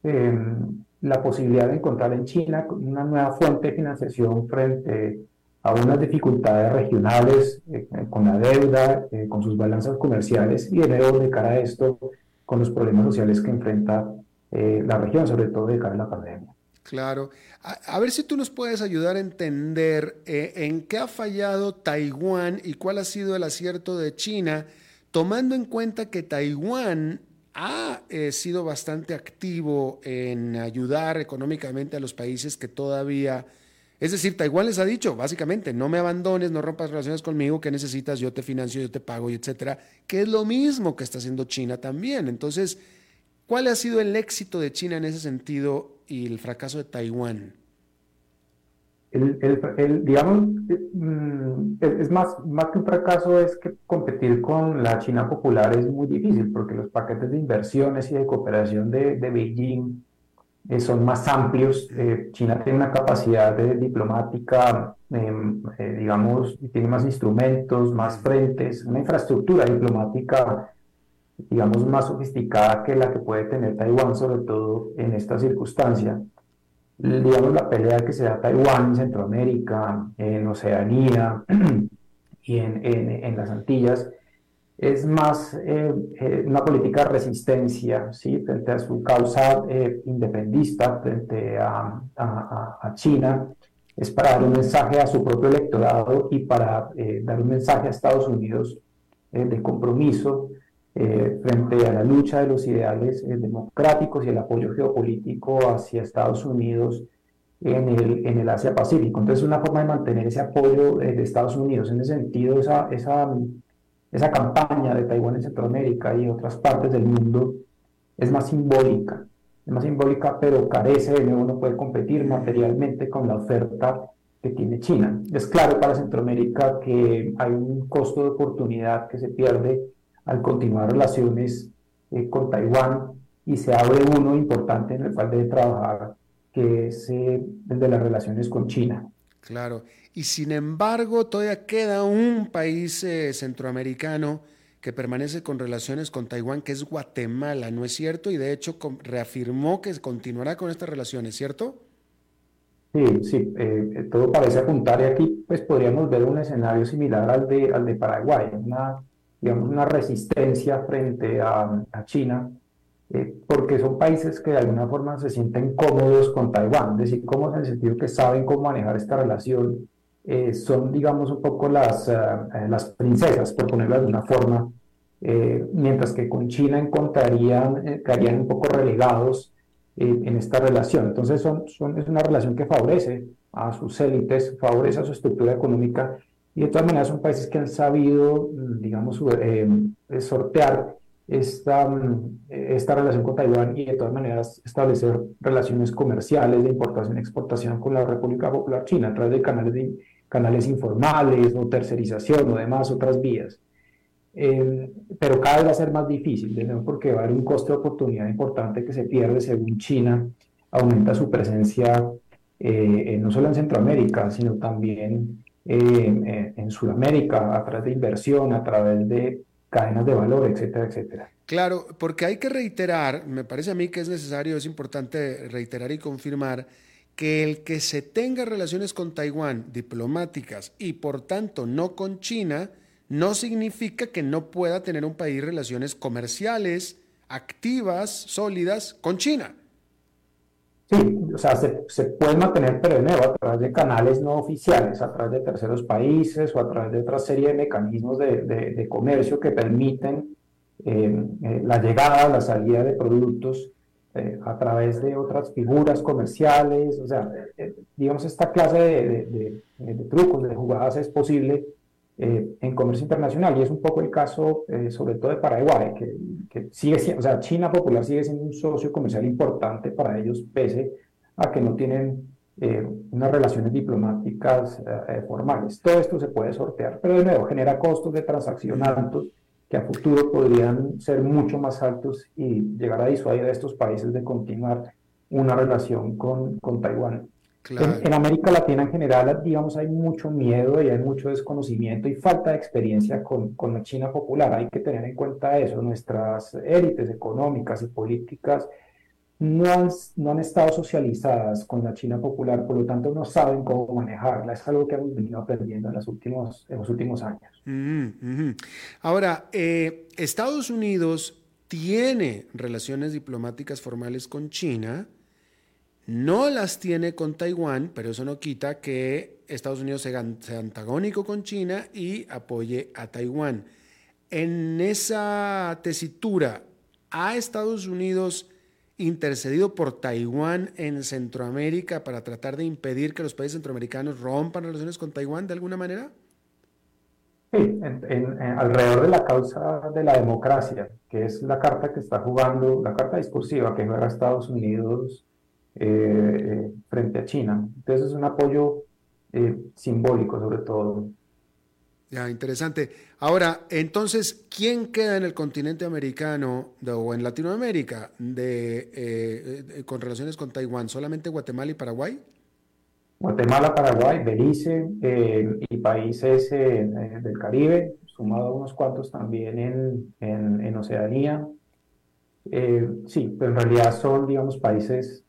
em, 0.01 0.83
la 1.01 1.21
posibilidad 1.21 1.67
de 1.67 1.75
encontrar 1.75 2.11
en 2.13 2.25
China 2.25 2.65
una 2.69 3.03
nueva 3.03 3.33
fuente 3.33 3.67
de 3.67 3.73
financiación 3.73 4.47
frente 4.47 5.19
a 5.63 5.73
unas 5.73 5.99
dificultades 5.99 6.73
regionales 6.73 7.61
eh, 7.71 7.87
con 8.09 8.25
la 8.25 8.37
deuda, 8.37 9.07
eh, 9.11 9.27
con 9.29 9.41
sus 9.41 9.55
balanzas 9.55 9.97
comerciales 9.97 10.69
y 10.71 10.77
de 10.77 10.87
nuevo 10.89 11.19
de 11.19 11.29
cara 11.29 11.51
a 11.51 11.59
esto 11.59 11.97
con 12.45 12.59
los 12.59 12.69
problemas 12.69 13.05
sociales 13.05 13.39
que 13.41 13.49
enfrenta 13.49 14.13
eh, 14.51 14.83
la 14.85 14.97
región, 14.97 15.25
sobre 15.25 15.47
todo 15.47 15.67
de 15.67 15.79
cara 15.79 15.93
a 15.93 15.97
la 15.97 16.09
pandemia. 16.09 16.53
Claro. 16.83 17.29
A, 17.61 17.97
ver 17.97 18.11
si 18.11 18.23
tú 18.23 18.35
nos 18.35 18.49
puedes 18.49 18.81
ayudar 18.81 19.15
a 19.15 19.19
entender 19.21 20.17
en 20.25 20.81
qué 20.81 20.97
ha 20.97 21.07
fallado 21.07 21.73
Taiwán 21.73 22.59
y 22.61 22.73
cuál 22.73 22.97
ha 22.97 23.05
sido 23.05 23.37
el 23.37 23.43
acierto 23.43 23.97
de 23.97 24.13
China, 24.13 24.65
tomando 25.11 25.55
en 25.55 25.63
cuenta 25.63 26.07
que 26.07 26.23
Taiwán 26.23 27.21
ha 27.53 28.01
sido 28.31 28.65
bastante 28.65 29.13
activo 29.13 30.01
en 30.03 30.57
ayudar 30.57 31.19
económicamente 31.19 31.95
a 31.95 32.01
los 32.01 32.13
países 32.13 32.57
que 32.57 32.67
todavía 32.67 33.45
es 34.03 34.11
decir, 34.11 34.35
Taiwán 34.35 34.65
les 34.65 34.79
ha 34.79 34.83
dicho, 34.83 35.15
básicamente, 35.15 35.73
no 35.73 35.87
me 35.87 35.97
abandones, 35.97 36.51
no 36.51 36.61
rompas 36.61 36.89
relaciones 36.89 37.21
conmigo, 37.21 37.61
¿qué 37.61 37.71
necesitas? 37.71 38.19
Yo 38.19 38.33
te 38.33 38.43
financio, 38.43 38.81
yo 38.81 38.91
te 38.91 38.99
pago, 38.99 39.29
y 39.29 39.35
etcétera, 39.35 39.79
que 40.05 40.23
es 40.23 40.27
lo 40.27 40.43
mismo 40.43 40.97
que 40.97 41.05
está 41.05 41.19
haciendo 41.19 41.45
China 41.45 41.77
también. 41.77 42.27
Entonces, 42.27 42.77
¿cuál 43.47 43.67
ha 43.67 43.75
sido 43.75 44.01
el 44.01 44.13
éxito 44.17 44.59
de 44.59 44.73
China 44.73 44.97
en 44.97 45.05
ese 45.05 45.19
sentido 45.19 45.99
y 46.05 46.25
el 46.25 46.37
fracaso 46.37 46.79
de 46.79 46.83
Taiwán? 46.83 47.53
El, 49.11 50.03
digamos, 50.03 50.49
mm, 50.91 51.75
es 51.79 52.11
más, 52.11 52.45
más 52.45 52.71
que 52.73 52.79
un 52.79 52.85
fracaso, 52.85 53.39
es 53.39 53.55
que 53.55 53.75
competir 53.87 54.41
con 54.41 54.83
la 54.83 54.99
China 54.99 55.29
popular 55.29 55.77
es 55.77 55.89
muy 55.89 56.07
difícil, 56.07 56.51
porque 56.51 56.75
los 56.75 56.89
paquetes 56.89 57.31
de 57.31 57.37
inversiones 57.37 58.11
y 58.11 58.15
de 58.15 58.25
cooperación 58.25 58.91
de 58.91 59.15
Beijing 59.15 60.03
eh, 60.69 60.79
son 60.79 61.03
más 61.03 61.27
amplios. 61.27 61.89
Eh, 61.91 62.29
China 62.31 62.63
tiene 62.63 62.77
una 62.77 62.91
capacidad 62.91 63.55
de 63.55 63.75
diplomática, 63.75 64.95
em, 65.09 65.61
eh, 65.77 65.97
digamos, 65.99 66.57
tiene 66.71 66.87
más 66.87 67.03
instrumentos, 67.03 67.91
más 67.93 68.17
frentes, 68.19 68.85
una 68.85 68.99
infraestructura 68.99 69.65
diplomática, 69.65 70.73
digamos, 71.37 71.85
más 71.85 72.07
sofisticada 72.07 72.83
que 72.83 72.95
la 72.95 73.11
que 73.11 73.19
puede 73.19 73.45
tener 73.45 73.75
Taiwán, 73.75 74.15
sobre 74.15 74.43
todo 74.43 74.91
en 74.97 75.13
esta 75.13 75.37
circunstancia. 75.37 76.21
Digamos, 76.97 77.53
la 77.53 77.69
pelea 77.69 77.97
que 77.97 78.13
se 78.13 78.23
da 78.23 78.39
Taiwán 78.39 78.89
en 78.89 78.95
Centroamérica, 78.95 80.07
en 80.17 80.47
Oceanía 80.47 81.43
y 82.43 82.59
en, 82.59 82.85
en, 82.85 83.09
en 83.25 83.35
las 83.35 83.49
Antillas, 83.49 84.09
es 84.77 85.05
más 85.05 85.53
eh, 85.53 85.93
eh, 86.19 86.43
una 86.45 86.63
política 86.63 87.03
de 87.03 87.09
resistencia 87.09 88.11
¿sí? 88.11 88.39
frente 88.39 88.71
a 88.71 88.79
su 88.79 89.03
causa 89.03 89.63
eh, 89.69 90.01
independista, 90.05 90.99
frente 90.99 91.57
a, 91.57 92.01
China, 92.95 93.47
es 93.95 94.11
para 94.11 94.31
dar 94.31 94.43
un 94.43 94.51
mensaje 94.51 94.99
a 94.99 95.07
su 95.07 95.23
propio 95.23 95.49
electorado 95.49 96.27
y 96.29 96.39
para 96.39 96.89
dar 97.23 97.41
un 97.41 97.47
mensaje 97.47 97.87
a 97.87 97.89
Estados 97.89 98.27
Unidos 98.27 98.77
de 99.31 99.61
compromiso 99.63 100.49
frente 100.93 101.87
a 101.87 101.93
la 101.93 102.03
lucha 102.03 102.41
de 102.41 102.47
los 102.47 102.67
ideales 102.67 103.27
democráticos 103.27 104.25
y 104.25 104.29
el 104.29 104.37
apoyo 104.37 104.73
geopolítico 104.75 105.57
hacia 105.69 106.03
Estados 106.03 106.45
Unidos 106.45 107.03
en 107.61 107.89
el, 107.89 108.27
en 108.27 108.39
el 108.39 108.49
Asia-Pacífico. 108.49 109.19
Entonces, 109.19 109.43
una 109.43 109.59
forma 109.59 109.81
de 109.81 109.87
mantener 109.87 110.27
ese 110.27 110.41
apoyo 110.41 110.97
de 110.97 111.23
Estados 111.23 111.55
Unidos 111.55 111.89
en 111.89 112.01
ese 112.01 112.13
sentido, 112.13 112.59
esa, 112.59 112.89
esa 112.91 113.27
esa 114.13 114.31
campaña 114.31 114.93
de 114.93 115.03
Taiwán 115.03 115.35
en 115.35 115.41
Centroamérica 115.41 116.15
y 116.15 116.29
otras 116.29 116.55
partes 116.57 116.91
del 116.91 117.03
mundo 117.03 117.55
es 118.15 118.31
más 118.31 118.47
simbólica, 118.47 119.25
es 119.65 119.73
más 119.73 119.83
simbólica, 119.83 120.39
pero 120.39 120.69
carece 120.69 121.13
de 121.13 121.23
nuevo, 121.23 121.43
no 121.45 121.59
puede 121.59 121.75
competir 121.75 122.23
materialmente 122.23 123.09
con 123.09 123.27
la 123.27 123.35
oferta 123.35 124.05
que 124.41 124.51
tiene 124.51 124.79
China. 124.79 125.19
Es 125.33 125.47
claro 125.47 125.79
para 125.79 125.95
Centroamérica 125.95 126.79
que 126.79 127.33
hay 127.37 127.51
un 127.51 127.87
costo 127.87 128.21
de 128.21 128.29
oportunidad 128.29 129.07
que 129.07 129.17
se 129.17 129.29
pierde 129.29 129.81
al 130.25 130.41
continuar 130.43 130.91
relaciones 130.91 131.71
eh, 132.11 132.29
con 132.29 132.51
Taiwán 132.51 133.13
y 133.45 133.57
se 133.57 133.73
abre 133.73 133.99
uno 134.15 134.35
importante 134.35 134.93
en 134.93 135.05
el 135.05 135.13
cual 135.13 135.31
debe 135.31 135.45
trabajar, 135.45 136.13
que 136.51 136.87
es 136.87 137.09
eh, 137.09 137.43
el 137.69 137.79
de 137.79 137.87
las 137.87 138.01
relaciones 138.01 138.47
con 138.47 138.67
China. 138.67 139.07
Claro. 139.45 139.83
Y 140.13 140.23
sin 140.23 140.51
embargo, 140.51 141.25
todavía 141.27 141.65
queda 141.65 142.03
un 142.03 142.49
país 142.51 143.03
eh, 143.03 143.33
centroamericano 143.33 144.41
que 144.79 144.93
permanece 144.93 145.43
con 145.43 145.59
relaciones 145.59 146.11
con 146.11 146.27
Taiwán, 146.27 146.61
que 146.61 146.71
es 146.71 146.83
Guatemala, 146.83 147.71
¿no 147.71 147.85
es 147.85 147.95
cierto? 147.95 148.31
Y 148.31 148.37
de 148.37 148.51
hecho 148.51 148.77
reafirmó 149.01 149.81
que 149.81 149.93
continuará 149.99 150.57
con 150.57 150.69
estas 150.69 150.89
relaciones, 150.89 151.35
¿cierto? 151.35 151.83
Sí, 152.93 153.23
sí, 153.23 153.53
eh, 153.57 154.07
todo 154.11 154.31
parece 154.31 154.59
apuntar 154.59 155.01
y 155.01 155.05
aquí 155.05 155.45
pues 155.47 155.61
podríamos 155.61 156.09
ver 156.09 156.23
un 156.23 156.37
escenario 156.37 156.85
similar 156.85 157.29
al 157.29 157.47
de, 157.47 157.73
al 157.73 157.85
de 157.85 157.95
Paraguay, 157.95 158.49
una, 158.53 159.01
digamos, 159.41 159.69
una 159.69 159.85
resistencia 159.85 160.83
frente 160.83 161.41
a, 161.41 161.85
a 161.91 162.05
China 162.05 162.51
eh, 163.09 163.35
porque 163.45 163.79
son 163.79 163.97
países 163.97 164.39
que 164.39 164.51
de 164.51 164.57
alguna 164.57 164.87
forma 164.87 165.17
se 165.17 165.29
sienten 165.29 165.75
cómodos 165.75 166.31
con 166.31 166.51
Taiwán, 166.51 166.93
es 166.93 167.11
decir, 167.11 167.25
cómodos 167.25 167.55
en 167.55 167.59
el 167.59 167.65
sentido 167.65 167.97
que 167.97 168.07
saben 168.07 168.45
cómo 168.45 168.61
manejar 168.61 168.95
esta 168.95 169.17
relación, 169.17 169.87
eh, 170.23 170.53
son, 170.53 170.91
digamos, 170.91 171.29
un 171.29 171.41
poco 171.41 171.67
las, 171.67 172.07
eh, 172.07 172.15
las 172.69 172.85
princesas, 172.91 173.53
por 173.53 173.67
ponerlo 173.67 173.95
de 173.95 173.99
alguna 173.99 174.21
forma, 174.21 174.69
mientras 175.71 176.11
que 176.11 176.27
con 176.27 176.49
China 176.49 176.77
encontrarían, 176.77 178.01
quedarían 178.03 178.41
un 178.41 178.47
poco 178.47 178.67
relegados 178.67 179.53
en 179.95 180.35
esta 180.35 180.59
relación. 180.59 181.07
Entonces, 181.07 181.39
son, 181.39 181.65
son, 181.69 181.97
es 181.97 182.09
una 182.09 182.19
relación 182.19 182.57
que 182.57 182.65
favorece 182.65 183.23
a 183.53 183.71
sus 183.71 184.01
élites, 184.01 184.57
favorece 184.59 184.99
a 184.99 185.05
su 185.05 185.13
estructura 185.13 185.53
económica, 185.53 186.17
y 186.53 186.61
de 186.61 186.67
todas 186.67 186.87
maneras 186.87 187.07
son 187.07 187.21
países 187.21 187.47
que 187.47 187.57
han 187.57 187.69
sabido, 187.69 188.49
digamos, 188.81 189.23
sortear 190.19 190.97
esta, 191.27 191.89
esta 192.49 192.95
relación 192.95 193.23
con 193.23 193.35
Taiwán 193.35 193.77
y 193.77 193.85
de 193.85 193.95
todas 193.95 194.13
maneras 194.13 194.61
establecer 194.65 195.19
relaciones 195.39 195.91
comerciales 195.91 196.63
de 196.63 196.69
importación 196.69 197.17
y 197.17 197.19
exportación 197.19 197.79
con 197.79 197.93
la 197.93 198.05
República 198.05 198.51
Popular 198.51 198.83
China 198.85 199.09
a 199.09 199.13
través 199.13 199.33
de 199.33 199.41
canales, 199.41 199.89
canales 200.27 200.67
informales 200.67 201.55
o 201.55 201.67
tercerización 201.67 202.51
o 202.51 202.55
demás 202.55 202.91
otras 202.91 203.21
vías. 203.21 203.59
Em, 204.35 204.89
pero 205.19 205.39
cada 205.39 205.57
vez 205.57 205.67
va 205.67 205.71
a 205.71 205.75
ser 205.75 205.91
más 205.91 206.07
difícil, 206.07 206.55
porque 206.83 207.13
va 207.13 207.21
a 207.21 207.23
haber 207.25 207.35
un 207.35 207.45
coste 207.45 207.71
de 207.71 207.77
oportunidad 207.77 208.27
importante 208.27 208.83
que 208.83 208.91
se 208.91 209.03
pierde 209.03 209.39
según 209.39 209.77
China 209.77 210.27
aumenta 210.71 211.13
su 211.13 211.29
presencia 211.29 212.03
eh, 212.59 213.17
no 213.21 213.29
solo 213.29 213.49
en 213.49 213.55
Centroamérica, 213.55 214.31
sino 214.31 214.55
también 214.55 215.43
eh, 215.65 216.53
en 216.55 216.71
Sudamérica 216.71 217.55
a 217.55 217.63
través 217.63 217.85
de 217.85 217.91
inversión, 217.91 218.53
a 218.53 218.63
través 218.63 219.07
de 219.07 219.41
cadenas 219.73 220.05
de 220.05 220.13
valor, 220.13 220.49
etcétera, 220.49 220.85
etcétera. 220.87 221.29
Claro, 221.45 221.87
porque 221.97 222.25
hay 222.25 222.37
que 222.37 222.49
reiterar, 222.49 223.25
me 223.27 223.43
parece 223.43 223.71
a 223.71 223.75
mí 223.75 223.89
que 223.89 223.99
es 223.99 224.07
necesario, 224.07 224.55
es 224.55 224.65
importante 224.65 225.49
reiterar 225.49 225.91
y 225.91 225.97
confirmar 225.97 226.67
que 227.15 227.43
el 227.43 227.63
que 227.63 227.79
se 227.79 228.01
tenga 228.01 228.45
relaciones 228.45 228.93
con 228.93 229.13
Taiwán 229.13 229.65
diplomáticas 229.71 230.71
y 230.77 230.93
por 230.93 231.21
tanto 231.21 231.65
no 231.65 231.95
con 231.95 232.19
China, 232.19 232.71
no 233.09 233.35
significa 233.35 234.07
que 234.07 234.23
no 234.23 234.49
pueda 234.49 234.81
tener 234.83 235.05
un 235.05 235.15
país 235.15 235.43
relaciones 235.43 235.95
comerciales 235.95 236.97
activas, 237.27 238.09
sólidas 238.11 238.95
con 239.01 239.17
China. 239.17 239.55
Sí, 240.93 241.19
o 241.33 241.37
sea, 241.37 241.55
se, 241.55 241.85
se 241.87 242.05
puede 242.05 242.37
mantener, 242.37 242.79
pero 242.79 242.95
de 242.95 243.01
nuevo, 243.01 243.23
a 243.23 243.33
través 243.33 243.59
de 243.61 243.71
canales 243.71 244.21
no 244.21 244.35
oficiales, 244.35 245.01
a 245.01 245.11
través 245.11 245.31
de 245.31 245.39
terceros 245.39 245.81
países 245.83 246.55
o 246.55 246.59
a 246.59 246.69
través 246.69 246.91
de 246.91 246.99
otra 246.99 247.17
serie 247.17 247.47
de 247.47 247.53
mecanismos 247.55 248.19
de, 248.19 248.43
de, 248.43 248.89
comercio 248.89 249.39
que 249.39 249.51
permiten 249.51 250.35
eh, 250.85 251.25
eh, 251.41 251.61
la 251.65 251.81
llegada, 251.81 252.29
la 252.29 252.41
salida 252.41 252.83
de 252.83 252.93
productos 252.93 253.71
eh, 254.13 254.39
a 254.45 254.57
través 254.59 255.01
de 255.01 255.15
otras 255.15 255.51
figuras 255.53 256.03
comerciales, 256.03 256.99
o 256.99 257.07
sea, 257.07 257.31
digamos, 257.95 258.25
esta 258.25 258.51
clase 258.51 258.77
de, 258.77 259.61
de, 259.79 260.03
trucos, 260.05 260.43
de 260.43 260.53
jugadas 260.53 260.97
es 260.97 261.09
posible 261.09 261.65
en 262.17 262.75
comercio 262.75 263.03
internacional 263.03 263.57
y 263.57 263.63
es 263.63 263.71
un 263.71 263.81
poco 263.81 264.01
el 264.01 264.09
caso 264.09 264.65
sobre 264.89 265.15
todo 265.15 265.31
de 265.31 265.37
Paraguay, 265.37 265.93
que, 265.97 266.15
que 266.49 266.67
sigue 266.71 266.99
siendo, 266.99 267.19
o 267.19 267.23
sea, 267.23 267.39
China 267.39 267.71
Popular 267.71 268.05
sigue 268.05 268.23
siendo 268.23 268.43
un 268.43 268.53
socio 268.53 268.91
comercial 268.91 269.25
importante 269.25 269.91
para 269.91 270.19
ellos, 270.19 270.43
pese 270.53 270.93
a 271.35 271.51
que 271.51 271.59
no 271.59 271.75
tienen 271.75 272.27
unas 273.11 273.31
relaciones 273.31 273.73
diplomáticas 273.73 274.81
formales. 275.27 275.81
Todo 275.81 275.99
esto 275.99 276.19
se 276.19 276.27
puede 276.27 276.53
sortear, 276.53 276.99
pero 277.01 277.17
de 277.17 277.25
nuevo 277.25 277.45
genera 277.45 277.79
costos 277.79 278.13
de 278.13 278.21
transacción 278.21 278.85
altos 278.85 279.27
que 279.73 279.77
a 279.77 279.81
futuro 279.81 280.31
podrían 280.31 281.01
ser 281.01 281.23
mucho 281.23 281.57
más 281.57 281.81
altos 281.81 282.27
y 282.35 282.61
llegar 282.77 283.01
a 283.01 283.07
disuadir 283.07 283.45
a 283.45 283.51
estos 283.51 283.73
países 283.73 284.13
de 284.13 284.23
continuar 284.23 284.93
una 285.31 285.55
relación 285.55 286.15
con, 286.15 286.59
con 286.59 286.79
Taiwán. 286.79 287.27
En, 287.69 288.13
América 288.13 288.51
Latina 288.51 288.83
en 288.83 288.91
general, 288.91 289.41
digamos, 289.43 289.77
hay 289.77 289.87
mucho 289.87 290.29
miedo 290.29 290.81
y 290.81 290.89
hay 290.89 290.97
mucho 290.99 291.29
desconocimiento 291.29 292.09
y 292.09 292.15
falta 292.15 292.51
de 292.51 292.57
experiencia 292.57 293.23
con, 293.23 293.53
con 293.55 293.73
la 293.73 293.83
China 293.83 294.11
popular. 294.11 294.53
Hay 294.53 294.67
que 294.69 294.79
tener 294.79 295.05
en 295.05 295.15
cuenta 295.15 295.57
eso. 295.57 295.81
Nuestras 295.81 296.53
élites 296.55 297.09
económicas 297.09 297.81
y 297.81 297.87
políticas 297.87 298.67
no 299.39 299.71
han, 299.71 299.89
no 300.15 300.31
han 300.31 300.39
estado 300.39 300.71
socializadas 300.71 301.65
con 301.65 301.83
la 301.83 301.93
China 301.93 302.19
popular, 302.19 302.65
por 302.65 302.77
lo 302.77 302.85
tanto 302.85 303.13
no 303.13 303.25
saben 303.25 303.63
cómo 303.63 303.93
manejarla. 303.93 304.53
Es 304.53 304.67
algo 304.67 304.87
que 304.87 304.95
hemos 304.95 305.13
venido 305.13 305.39
aprendiendo 305.39 305.89
en 305.89 305.95
los 305.95 306.07
últimos, 306.07 306.65
en 306.69 306.77
los 306.77 306.89
últimos 306.89 307.23
años. 307.23 307.41
Ahora, 309.01 309.49
eh, 309.51 310.07
Estados 310.17 310.69
Unidos 310.69 311.41
tiene 311.67 312.47
relaciones 312.53 313.11
diplomáticas 313.13 313.81
formales 313.81 314.27
con 314.27 314.49
China, 314.49 315.07
no 316.05 316.49
las 316.49 316.79
tiene 316.79 317.15
con 317.15 317.35
Taiwán, 317.35 317.91
pero 317.93 318.11
eso 318.11 318.25
no 318.25 318.39
quita 318.39 318.79
que 318.79 319.43
Estados 319.47 319.81
Unidos 319.81 320.01
sea, 320.01 320.19
antagónico 320.19 321.23
con 321.23 321.43
China 321.43 321.87
y 321.93 322.27
apoye 322.29 322.91
a 322.95 323.07
Taiwán. 323.07 323.65
En 324.29 324.81
esa 324.81 325.79
tesitura, 325.81 326.63
¿a 327.11 327.35
Estados 327.35 327.87
Unidos 327.87 328.49
intercedido 328.97 329.75
por 329.75 329.99
Taiwán 329.99 330.71
en 330.75 331.03
Centroamérica 331.03 332.03
para 332.03 332.23
tratar 332.23 332.57
de 332.57 332.63
impedir 332.63 333.13
que 333.13 333.23
los 333.23 333.33
países 333.33 333.53
centroamericanos 333.53 334.19
rompan 334.19 334.63
relaciones 334.63 334.97
con 334.97 335.11
Taiwán 335.11 335.47
de 335.47 335.53
alguna 335.53 335.77
manera? 335.77 336.11
Sí, 337.51 337.79
alrededor 337.83 339.03
de 339.03 339.09
la 339.09 339.23
causa 339.23 339.91
de 339.93 340.03
la 340.03 340.13
democracia, 340.13 340.89
que 341.07 341.25
es 341.25 341.43
la 341.43 341.59
carta 341.59 341.93
que 341.93 341.99
está 341.99 342.19
jugando, 342.19 342.81
la 342.81 342.95
carta 342.95 343.17
discursiva 343.17 343.75
que 343.75 343.85
juega 343.85 344.07
Estados 344.07 344.49
Unidos 344.49 345.23
eh, 345.75 346.71
frente 346.89 347.19
a 347.19 347.25
China. 347.25 347.67
Entonces 347.75 348.07
es 348.07 348.13
un 348.13 348.23
apoyo 348.23 348.83
eh, 349.33 349.57
simbólico 349.75 350.39
sobre 350.39 350.59
todo. 350.59 351.09
Ya, 352.11 352.29
interesante. 352.29 352.91
Ahora, 353.19 353.61
entonces, 353.71 354.45
¿quién 354.55 354.91
queda 354.91 355.17
en 355.17 355.23
el 355.23 355.33
continente 355.33 355.85
americano 355.85 356.73
o 356.85 357.13
en 357.15 357.23
Latinoamérica 357.23 358.11
de, 358.19 358.91
eh, 358.93 359.83
con 359.83 359.99
relaciones 359.99 360.37
con 360.37 360.51
Taiwán? 360.51 360.87
¿Solamente 360.87 361.31
Guatemala 361.31 361.71
y 361.71 361.73
Paraguay? 361.73 362.19
Guatemala, 363.19 363.73
Paraguay, 363.73 364.23
Belice 364.23 364.87
eh, 365.01 365.59
y 365.67 365.77
países 365.77 366.51
del 366.51 367.39
Caribe, 367.39 367.95
sumado 368.05 368.53
unos 368.53 368.75
cuantos 368.75 369.09
también 369.09 369.57
en, 370.19 370.61
en, 370.61 370.77
Oceanía. 370.77 371.47
sí, 373.07 373.35
pero 373.39 373.51
en 373.51 373.57
realidad 373.57 373.91
son, 373.91 374.27
digamos, 374.27 374.57
países 374.57 375.23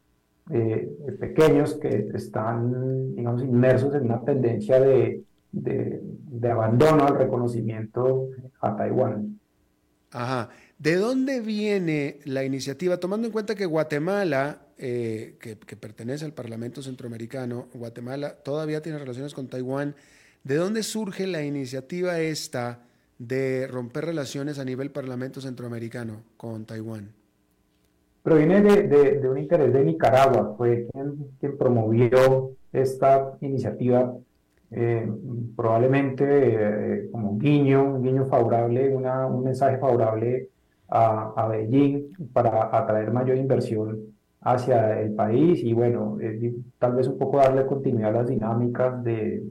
pequeños 0.46 1.74
que 1.74 2.08
están, 2.14 3.14
digamos, 3.14 3.42
inmersos 3.42 3.94
en 3.94 4.04
una 4.04 4.20
tendencia 4.20 4.78
de 4.80 5.24
de, 5.54 6.50
abandono 6.50 7.06
al 7.06 7.18
reconocimiento 7.18 8.28
a 8.60 8.76
Taiwán. 8.76 9.40
Ajá. 10.10 10.50
¿De 10.78 10.96
dónde 10.96 11.40
viene 11.40 12.20
la 12.24 12.44
iniciativa? 12.44 12.98
Tomando 12.98 13.26
en 13.26 13.32
cuenta 13.32 13.54
que 13.54 13.66
Guatemala, 13.66 14.66
eh, 14.76 15.36
que, 15.40 15.76
pertenece 15.76 16.24
al 16.24 16.32
Parlamento 16.32 16.82
Centroamericano, 16.82 17.68
Guatemala 17.74 18.34
todavía 18.34 18.82
tiene 18.82 18.98
relaciones 18.98 19.34
con 19.34 19.48
Taiwán, 19.48 19.94
¿de 20.42 20.56
dónde 20.56 20.82
surge 20.82 21.26
la 21.26 21.42
iniciativa 21.42 22.20
esta 22.20 22.80
de 23.18 23.66
romper 23.66 24.04
relaciones 24.04 24.58
a 24.58 24.64
nivel 24.64 24.90
Parlamento 24.90 25.40
Centroamericano 25.40 26.22
con 26.36 26.64
Taiwán? 26.64 27.12
Proviene 28.24 28.62
de, 28.62 29.28
un 29.28 29.36
interés 29.36 29.70
de 29.70 29.84
Nicaragua, 29.84 30.54
fue 30.56 30.88
quien, 30.90 31.28
quien 31.38 31.58
promovió 31.58 32.52
esta 32.72 33.36
iniciativa 33.42 34.16
eh, 34.70 35.06
probablemente 35.54 36.24
eh, 36.26 37.08
como 37.12 37.32
un 37.32 37.38
guiño, 37.38 37.84
un 37.84 38.02
guiño 38.02 38.24
favorable, 38.24 38.92
una, 38.96 39.26
un 39.26 39.44
mensaje 39.44 39.76
favorable 39.76 40.48
a, 40.88 41.32
a, 41.36 41.48
Beijing 41.48 42.30
para 42.32 42.76
atraer 42.76 43.12
mayor 43.12 43.36
inversión 43.36 44.00
hacia 44.40 45.00
el 45.00 45.14
país 45.14 45.62
y 45.62 45.74
bueno, 45.74 46.16
eh, 46.20 46.54
tal 46.78 46.94
vez 46.94 47.06
un 47.06 47.18
poco 47.18 47.36
darle 47.36 47.66
continuidad 47.66 48.16
a 48.16 48.18
las 48.22 48.28
dinámicas 48.28 49.04
de, 49.04 49.44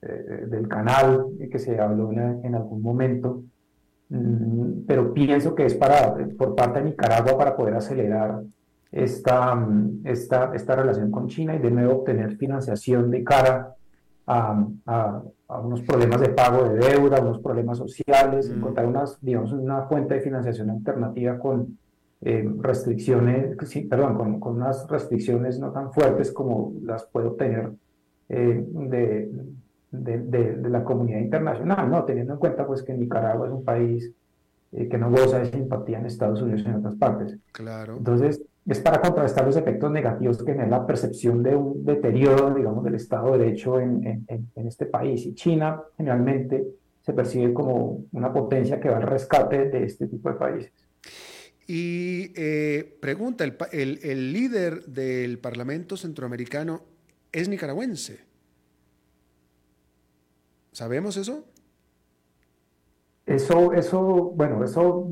del 0.00 0.68
canal 0.68 1.28
que 1.48 1.58
se 1.60 1.80
habló 1.80 2.10
en, 2.12 2.56
algún 2.56 2.82
momento, 2.82 3.44
pero 4.08 5.12
pienso 5.12 5.54
que 5.54 5.66
es 5.66 5.74
para, 5.74 6.14
por 6.38 6.54
parte 6.54 6.78
de 6.78 6.86
Nicaragua 6.86 7.36
para 7.36 7.56
poder 7.56 7.74
acelerar 7.74 8.42
esta, 8.92 9.68
esta, 10.04 10.52
esta 10.54 10.76
relación 10.76 11.10
con 11.10 11.26
China 11.28 11.54
y 11.54 11.58
de 11.58 11.70
nuevo 11.70 11.96
obtener 11.96 12.36
financiación 12.36 13.10
de 13.10 13.24
cara 13.24 13.74
a, 14.26 15.22
unos 15.62 15.82
problemas 15.82 16.20
de 16.20 16.30
pago 16.30 16.68
de 16.68 16.78
deuda, 16.78 17.20
unos 17.20 17.38
problemas 17.40 17.78
sociales, 17.78 18.48
mm. 18.50 18.54
encontrar 18.54 18.86
unas, 18.86 19.18
digamos, 19.20 19.52
una 19.52 19.82
fuente 19.82 20.14
de 20.14 20.20
financiación 20.20 20.70
alternativa 20.70 21.38
con 21.38 21.78
eh, 22.20 22.48
restricciones, 22.58 23.56
sí, 23.66 23.82
perdón, 23.82 24.16
con, 24.16 24.40
con, 24.40 24.56
unas 24.56 24.88
restricciones 24.88 25.60
no 25.60 25.70
tan 25.70 25.92
fuertes 25.92 26.32
como 26.32 26.72
las 26.82 27.04
puede 27.06 27.28
obtener 27.28 27.70
eh, 28.28 28.64
de, 28.66 29.30
de, 29.90 30.18
de, 30.18 30.68
la 30.68 30.84
comunidad 30.84 31.20
internacional, 31.20 31.90
¿no? 31.90 32.04
Teniendo 32.04 32.34
en 32.34 32.38
cuenta 32.38 32.66
pues 32.66 32.82
que 32.82 32.94
Nicaragua 32.94 33.46
es 33.46 33.52
un 33.52 33.64
país 33.64 34.12
eh, 34.72 34.88
que 34.88 34.98
no 34.98 35.10
goza 35.10 35.38
de 35.38 35.50
simpatía 35.50 35.98
en 35.98 36.06
Estados 36.06 36.42
Unidos 36.42 36.62
y 36.64 36.68
en 36.68 36.74
otras 36.76 36.96
partes. 36.96 37.38
Claro. 37.52 37.96
Entonces, 37.98 38.42
es 38.66 38.80
para 38.80 39.00
contrarrestar 39.00 39.46
los 39.46 39.56
efectos 39.56 39.90
negativos 39.92 40.38
que 40.38 40.52
genera 40.52 40.68
la 40.68 40.86
percepción 40.86 41.42
de 41.42 41.54
un 41.54 41.84
deterioro, 41.84 42.52
digamos, 42.52 42.84
del 42.84 42.96
Estado 42.96 43.32
de 43.32 43.38
Derecho 43.38 43.80
en, 43.80 44.24
en, 44.26 44.66
este 44.66 44.86
país. 44.86 45.24
Y 45.24 45.34
China 45.34 45.80
generalmente 45.96 46.66
se 47.00 47.12
percibe 47.12 47.54
como 47.54 48.04
una 48.12 48.32
potencia 48.32 48.80
que 48.80 48.88
va 48.88 48.96
al 48.96 49.04
rescate 49.04 49.70
de 49.70 49.84
este 49.84 50.08
tipo 50.08 50.30
de 50.30 50.34
países. 50.34 50.72
Y 51.68 52.32
eh, 52.34 52.98
pregunta, 53.00 53.44
el, 53.44 53.56
el, 53.70 54.00
el, 54.02 54.32
líder 54.32 54.84
del 54.86 55.38
Parlamento 55.38 55.96
Centroamericano 55.96 56.82
es 57.30 57.48
nicaragüense. 57.48 58.18
¿Sabemos 60.76 61.16
eso? 61.16 61.42
Eso, 63.24 63.72
eso, 63.72 63.98
bueno, 64.34 64.62
eso 64.62 65.10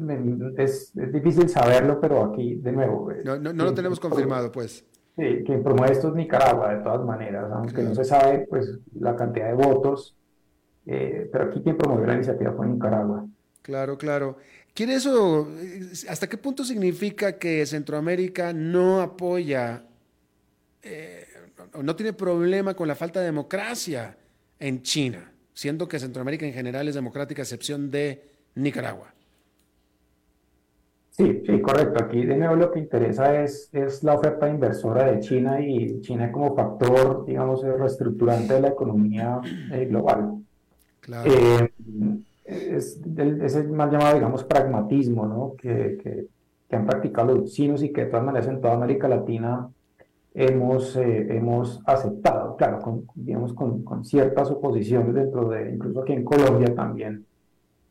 es, 0.59 0.93
difícil 0.95 1.49
saberlo, 1.49 1.99
pero 2.03 2.23
aquí, 2.23 2.57
de 2.57 2.71
nuevo. 2.71 3.11
Eh, 3.11 3.23
no, 3.25 3.39
no, 3.39 3.65
lo 3.65 3.73
tenemos 3.73 3.99
confirmado, 3.99 4.53
pues. 4.53 4.85
Sí, 5.17 5.43
quien 5.47 5.63
promueve 5.63 5.95
esto 5.95 6.09
es 6.09 6.15
Nicaragua, 6.17 6.75
de 6.75 6.83
todas 6.83 7.03
maneras, 7.07 7.51
aunque 7.51 7.83
no 7.83 7.95
se 7.95 8.05
sabe, 8.05 8.47
pues, 8.47 8.79
la 8.93 9.17
cantidad 9.17 9.47
de 9.47 9.55
votos, 9.55 10.15
eh, 10.85 11.31
pero 11.33 11.45
aquí 11.47 11.63
quien 11.63 11.79
promovió 11.79 12.09
la 12.09 12.17
iniciativa 12.17 12.53
fue 12.53 12.67
Nicaragua. 12.67 13.27
Claro, 13.63 13.97
claro. 13.97 14.37
¿Quiere 14.75 14.97
eso, 14.97 15.49
hasta 16.11 16.29
qué 16.29 16.37
punto 16.37 16.63
significa 16.63 17.39
que 17.39 17.65
Centroamérica 17.65 18.53
no 18.53 19.01
apoya, 19.01 19.87
eh, 20.83 21.27
no 21.83 21.97
tiene 21.97 22.13
problema 22.13 22.75
con 22.75 22.87
la 22.87 22.95
falta 22.95 23.21
de 23.21 23.27
democracia 23.27 24.19
en 24.59 24.83
China? 24.83 25.31
Siendo 25.55 25.89
que 25.89 25.99
Centroamérica 25.99 26.45
en 26.45 26.53
general 26.53 26.89
es 26.89 26.95
democrática, 26.95 27.43
a 27.43 27.45
excepción 27.45 27.91
de 27.91 28.23
Nicaragua. 28.57 29.15
Sí, 31.11 31.43
sí, 31.47 31.61
correcto. 31.61 32.05
Aquí 32.05 32.27
de 32.27 32.37
nuevo 32.37 32.57
lo 32.57 32.73
que 32.73 32.81
interesa 32.81 33.41
es, 33.41 33.71
es 33.73 34.03
la 34.03 34.15
oferta 34.15 34.49
inversora 34.49 35.13
de 35.13 35.21
China 35.21 35.61
y 35.61 36.01
China 36.01 36.33
como 36.33 36.57
factor, 36.57 37.25
digamos, 37.25 37.63
reestructurante 37.63 38.55
de 38.55 38.61
la 38.61 38.69
economía 38.69 39.41
eh, 39.73 39.87
global. 39.87 40.43
Claro. 40.99 41.31
Eh, 41.33 41.71
es, 42.45 43.01
es, 43.17 43.55
el 43.55 43.69
mal 43.69 43.93
llamado, 43.93 44.15
digamos, 44.15 44.43
pragmatismo, 44.43 45.25
¿no? 45.25 45.55
Que, 45.57 45.99
que, 46.03 46.27
que 46.69 46.77
han 46.77 46.85
practicado 46.85 47.33
los 47.33 47.53
chinos 47.53 47.85
y 47.85 47.93
que 47.93 48.07
de 48.07 48.11
todas 48.11 48.27
maneras 48.27 48.49
en 48.49 48.61
toda 48.61 48.75
América 48.75 49.07
Latina 49.07 49.69
hemos, 50.35 50.97
eh, 50.97 51.37
hemos 51.37 51.81
aceptado, 51.87 52.57
claro, 52.57 52.81
con, 52.81 53.07
digamos, 53.15 53.55
con, 53.55 53.85
con, 53.85 54.05
ciertas 54.05 54.51
oposiciones 54.51 55.15
dentro 55.15 55.49
de, 55.49 55.71
incluso 55.71 56.03
aquí 56.03 56.13
en 56.13 56.25
Colombia 56.25 56.75
también, 56.75 57.25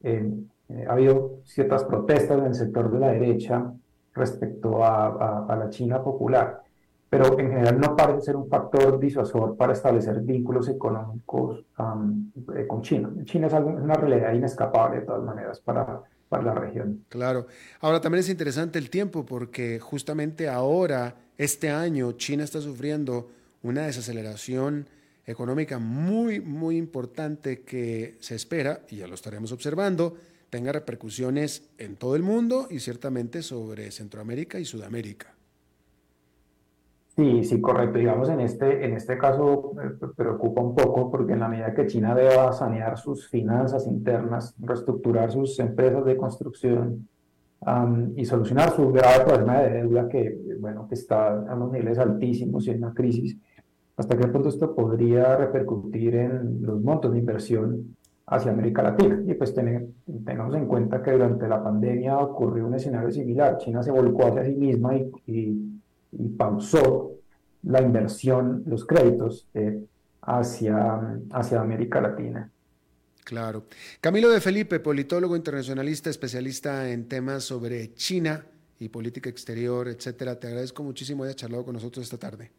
eh, 0.03 0.29
eh, 0.67 0.85
ha 0.87 0.91
habido 0.91 1.39
ciertas 1.45 1.85
protestas 1.85 2.39
en 2.39 2.45
el 2.47 2.53
sector 2.53 2.91
de 2.91 2.99
la 2.99 3.11
derecha 3.11 3.73
respecto 4.13 4.83
a, 4.83 5.45
a, 5.47 5.55
la 5.55 5.69
China 5.69 6.03
popular, 6.03 6.61
pero 7.09 7.39
en 7.39 7.49
general 7.49 7.79
no 7.79 7.95
parece 7.95 8.21
ser 8.21 8.35
un 8.35 8.47
factor 8.49 8.99
disuasor 8.99 9.55
para 9.55 9.73
establecer 9.73 10.19
vínculos 10.21 10.67
económicos 10.67 11.65
con 11.75 12.81
China. 12.81 13.09
China 13.23 13.47
es, 13.47 13.53
algo, 13.53 13.71
es 13.71 13.83
una 13.83 13.95
realidad 13.95 14.33
inescapable 14.33 14.99
de 14.99 15.05
todas 15.05 15.23
maneras 15.23 15.59
para, 15.59 16.01
para 16.29 16.43
la 16.43 16.53
región. 16.53 17.03
Claro. 17.09 17.47
Ahora 17.81 18.01
también 18.01 18.19
es 18.19 18.29
interesante 18.29 18.77
el 18.77 18.89
tiempo 18.89 19.25
porque 19.25 19.79
justamente 19.79 20.47
ahora 20.47 21.15
este 21.37 21.69
año 21.69 22.13
China 22.13 22.43
está 22.43 22.61
sufriendo 22.61 23.29
una 23.61 23.85
desaceleración 23.85 24.87
económica 25.25 25.79
muy, 25.79 26.39
muy 26.39 26.77
importante 26.77 27.61
que 27.61 28.17
se 28.19 28.35
espera, 28.35 28.81
y 28.89 28.97
ya 28.97 29.07
lo 29.07 29.15
estaremos 29.15 29.51
observando, 29.51 30.15
tenga 30.49 30.71
repercusiones 30.71 31.69
en 31.77 31.95
todo 31.95 32.15
el 32.15 32.23
mundo 32.23 32.67
y 32.69 32.79
ciertamente 32.79 33.41
sobre 33.41 33.89
Centroamérica 33.91 34.59
y 34.59 34.65
Sudamérica. 34.65 35.33
Sí, 37.15 37.43
sí, 37.43 37.61
correcto. 37.61 37.99
Digamos, 37.99 38.27
en 38.29 38.39
este, 38.39 38.85
en 38.85 38.93
este 38.93 39.19
caso 39.19 39.73
eh, 39.83 40.07
preocupa 40.15 40.61
un 40.61 40.75
poco 40.75 41.11
porque 41.11 41.33
en 41.33 41.41
la 41.41 41.47
medida 41.47 41.73
que 41.73 41.85
China 41.85 42.15
deba 42.15 42.51
sanear 42.53 42.97
sus 42.97 43.29
finanzas 43.29 43.85
internas, 43.85 44.55
reestructurar 44.59 45.31
sus 45.31 45.59
empresas 45.59 46.03
de 46.05 46.17
construcción, 46.17 47.07
y 48.15 48.25
solucionar 48.25 48.71
su 48.75 48.91
grave 48.91 49.23
problema 49.25 49.59
de 49.59 49.81
deuda 49.81 50.09
que, 50.09 50.37
bueno, 50.59 50.87
que 50.87 50.95
está 50.95 51.27
a 51.27 51.55
unos 51.55 51.71
niveles 51.71 51.97
altísimos 51.97 52.67
y 52.67 52.71
en 52.71 52.83
una 52.83 52.93
crisis, 52.93 53.37
hasta 53.95 54.17
qué 54.17 54.27
punto 54.27 54.49
esto 54.49 54.73
podría 54.75 55.35
repercutir 55.37 56.15
en 56.15 56.61
los 56.61 56.81
montos 56.81 57.11
de 57.11 57.19
inversión 57.19 57.95
hacia 58.25 58.51
América 58.51 58.81
Latina. 58.81 59.21
Y 59.25 59.33
pues 59.35 59.53
tengamos 59.53 60.55
en 60.55 60.67
cuenta 60.67 61.01
que 61.01 61.11
durante 61.11 61.47
la 61.47 61.63
pandemia 61.63 62.17
ocurrió 62.17 62.65
un 62.65 62.75
escenario 62.75 63.11
similar. 63.11 63.57
China 63.57 63.83
se 63.83 63.91
volcó 63.91 64.27
hacia 64.27 64.45
sí 64.45 64.55
misma 64.55 64.95
y, 64.95 65.11
y, 65.27 66.29
pausó 66.37 67.11
la 67.63 67.81
inversión, 67.81 68.63
los 68.65 68.85
créditos 68.85 69.47
eh, 69.53 69.83
hacia, 70.21 71.19
hacia 71.31 71.61
América 71.61 72.01
Latina. 72.01 72.49
Claro. 73.23 73.65
Camilo 74.01 74.29
de 74.29 74.41
Felipe, 74.41 74.79
politólogo 74.79 75.35
internacionalista, 75.35 76.09
especialista 76.09 76.89
en 76.89 77.07
temas 77.07 77.43
sobre 77.43 77.93
China 77.93 78.45
y 78.79 78.89
política 78.89 79.29
exterior, 79.29 79.87
etcétera. 79.87 80.39
Te 80.39 80.47
agradezco 80.47 80.83
muchísimo 80.83 81.23
haber 81.23 81.35
charlado 81.35 81.65
con 81.65 81.73
nosotros 81.73 82.03
esta 82.03 82.17
tarde. 82.17 82.51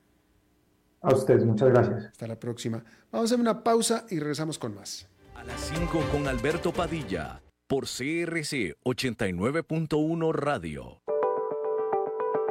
A 1.03 1.15
ustedes, 1.15 1.45
muchas 1.45 1.69
gracias. 1.69 2.07
Hasta 2.07 2.27
la 2.27 2.41
próxima. 2.41 2.83
Vamos 3.13 3.31
a 3.31 3.35
hacer 3.35 3.41
una 3.41 3.63
pausa 3.63 4.07
y 4.09 4.19
regresamos 4.19 4.59
con 4.59 4.75
más. 4.75 5.07
A 5.35 5.45
las 5.45 5.61
5 5.61 6.09
con 6.11 6.27
Alberto 6.29 6.73
Padilla, 6.73 7.43
por 7.67 7.85
CRC 7.85 8.77
89.1 8.85 10.33
Radio. 10.33 11.03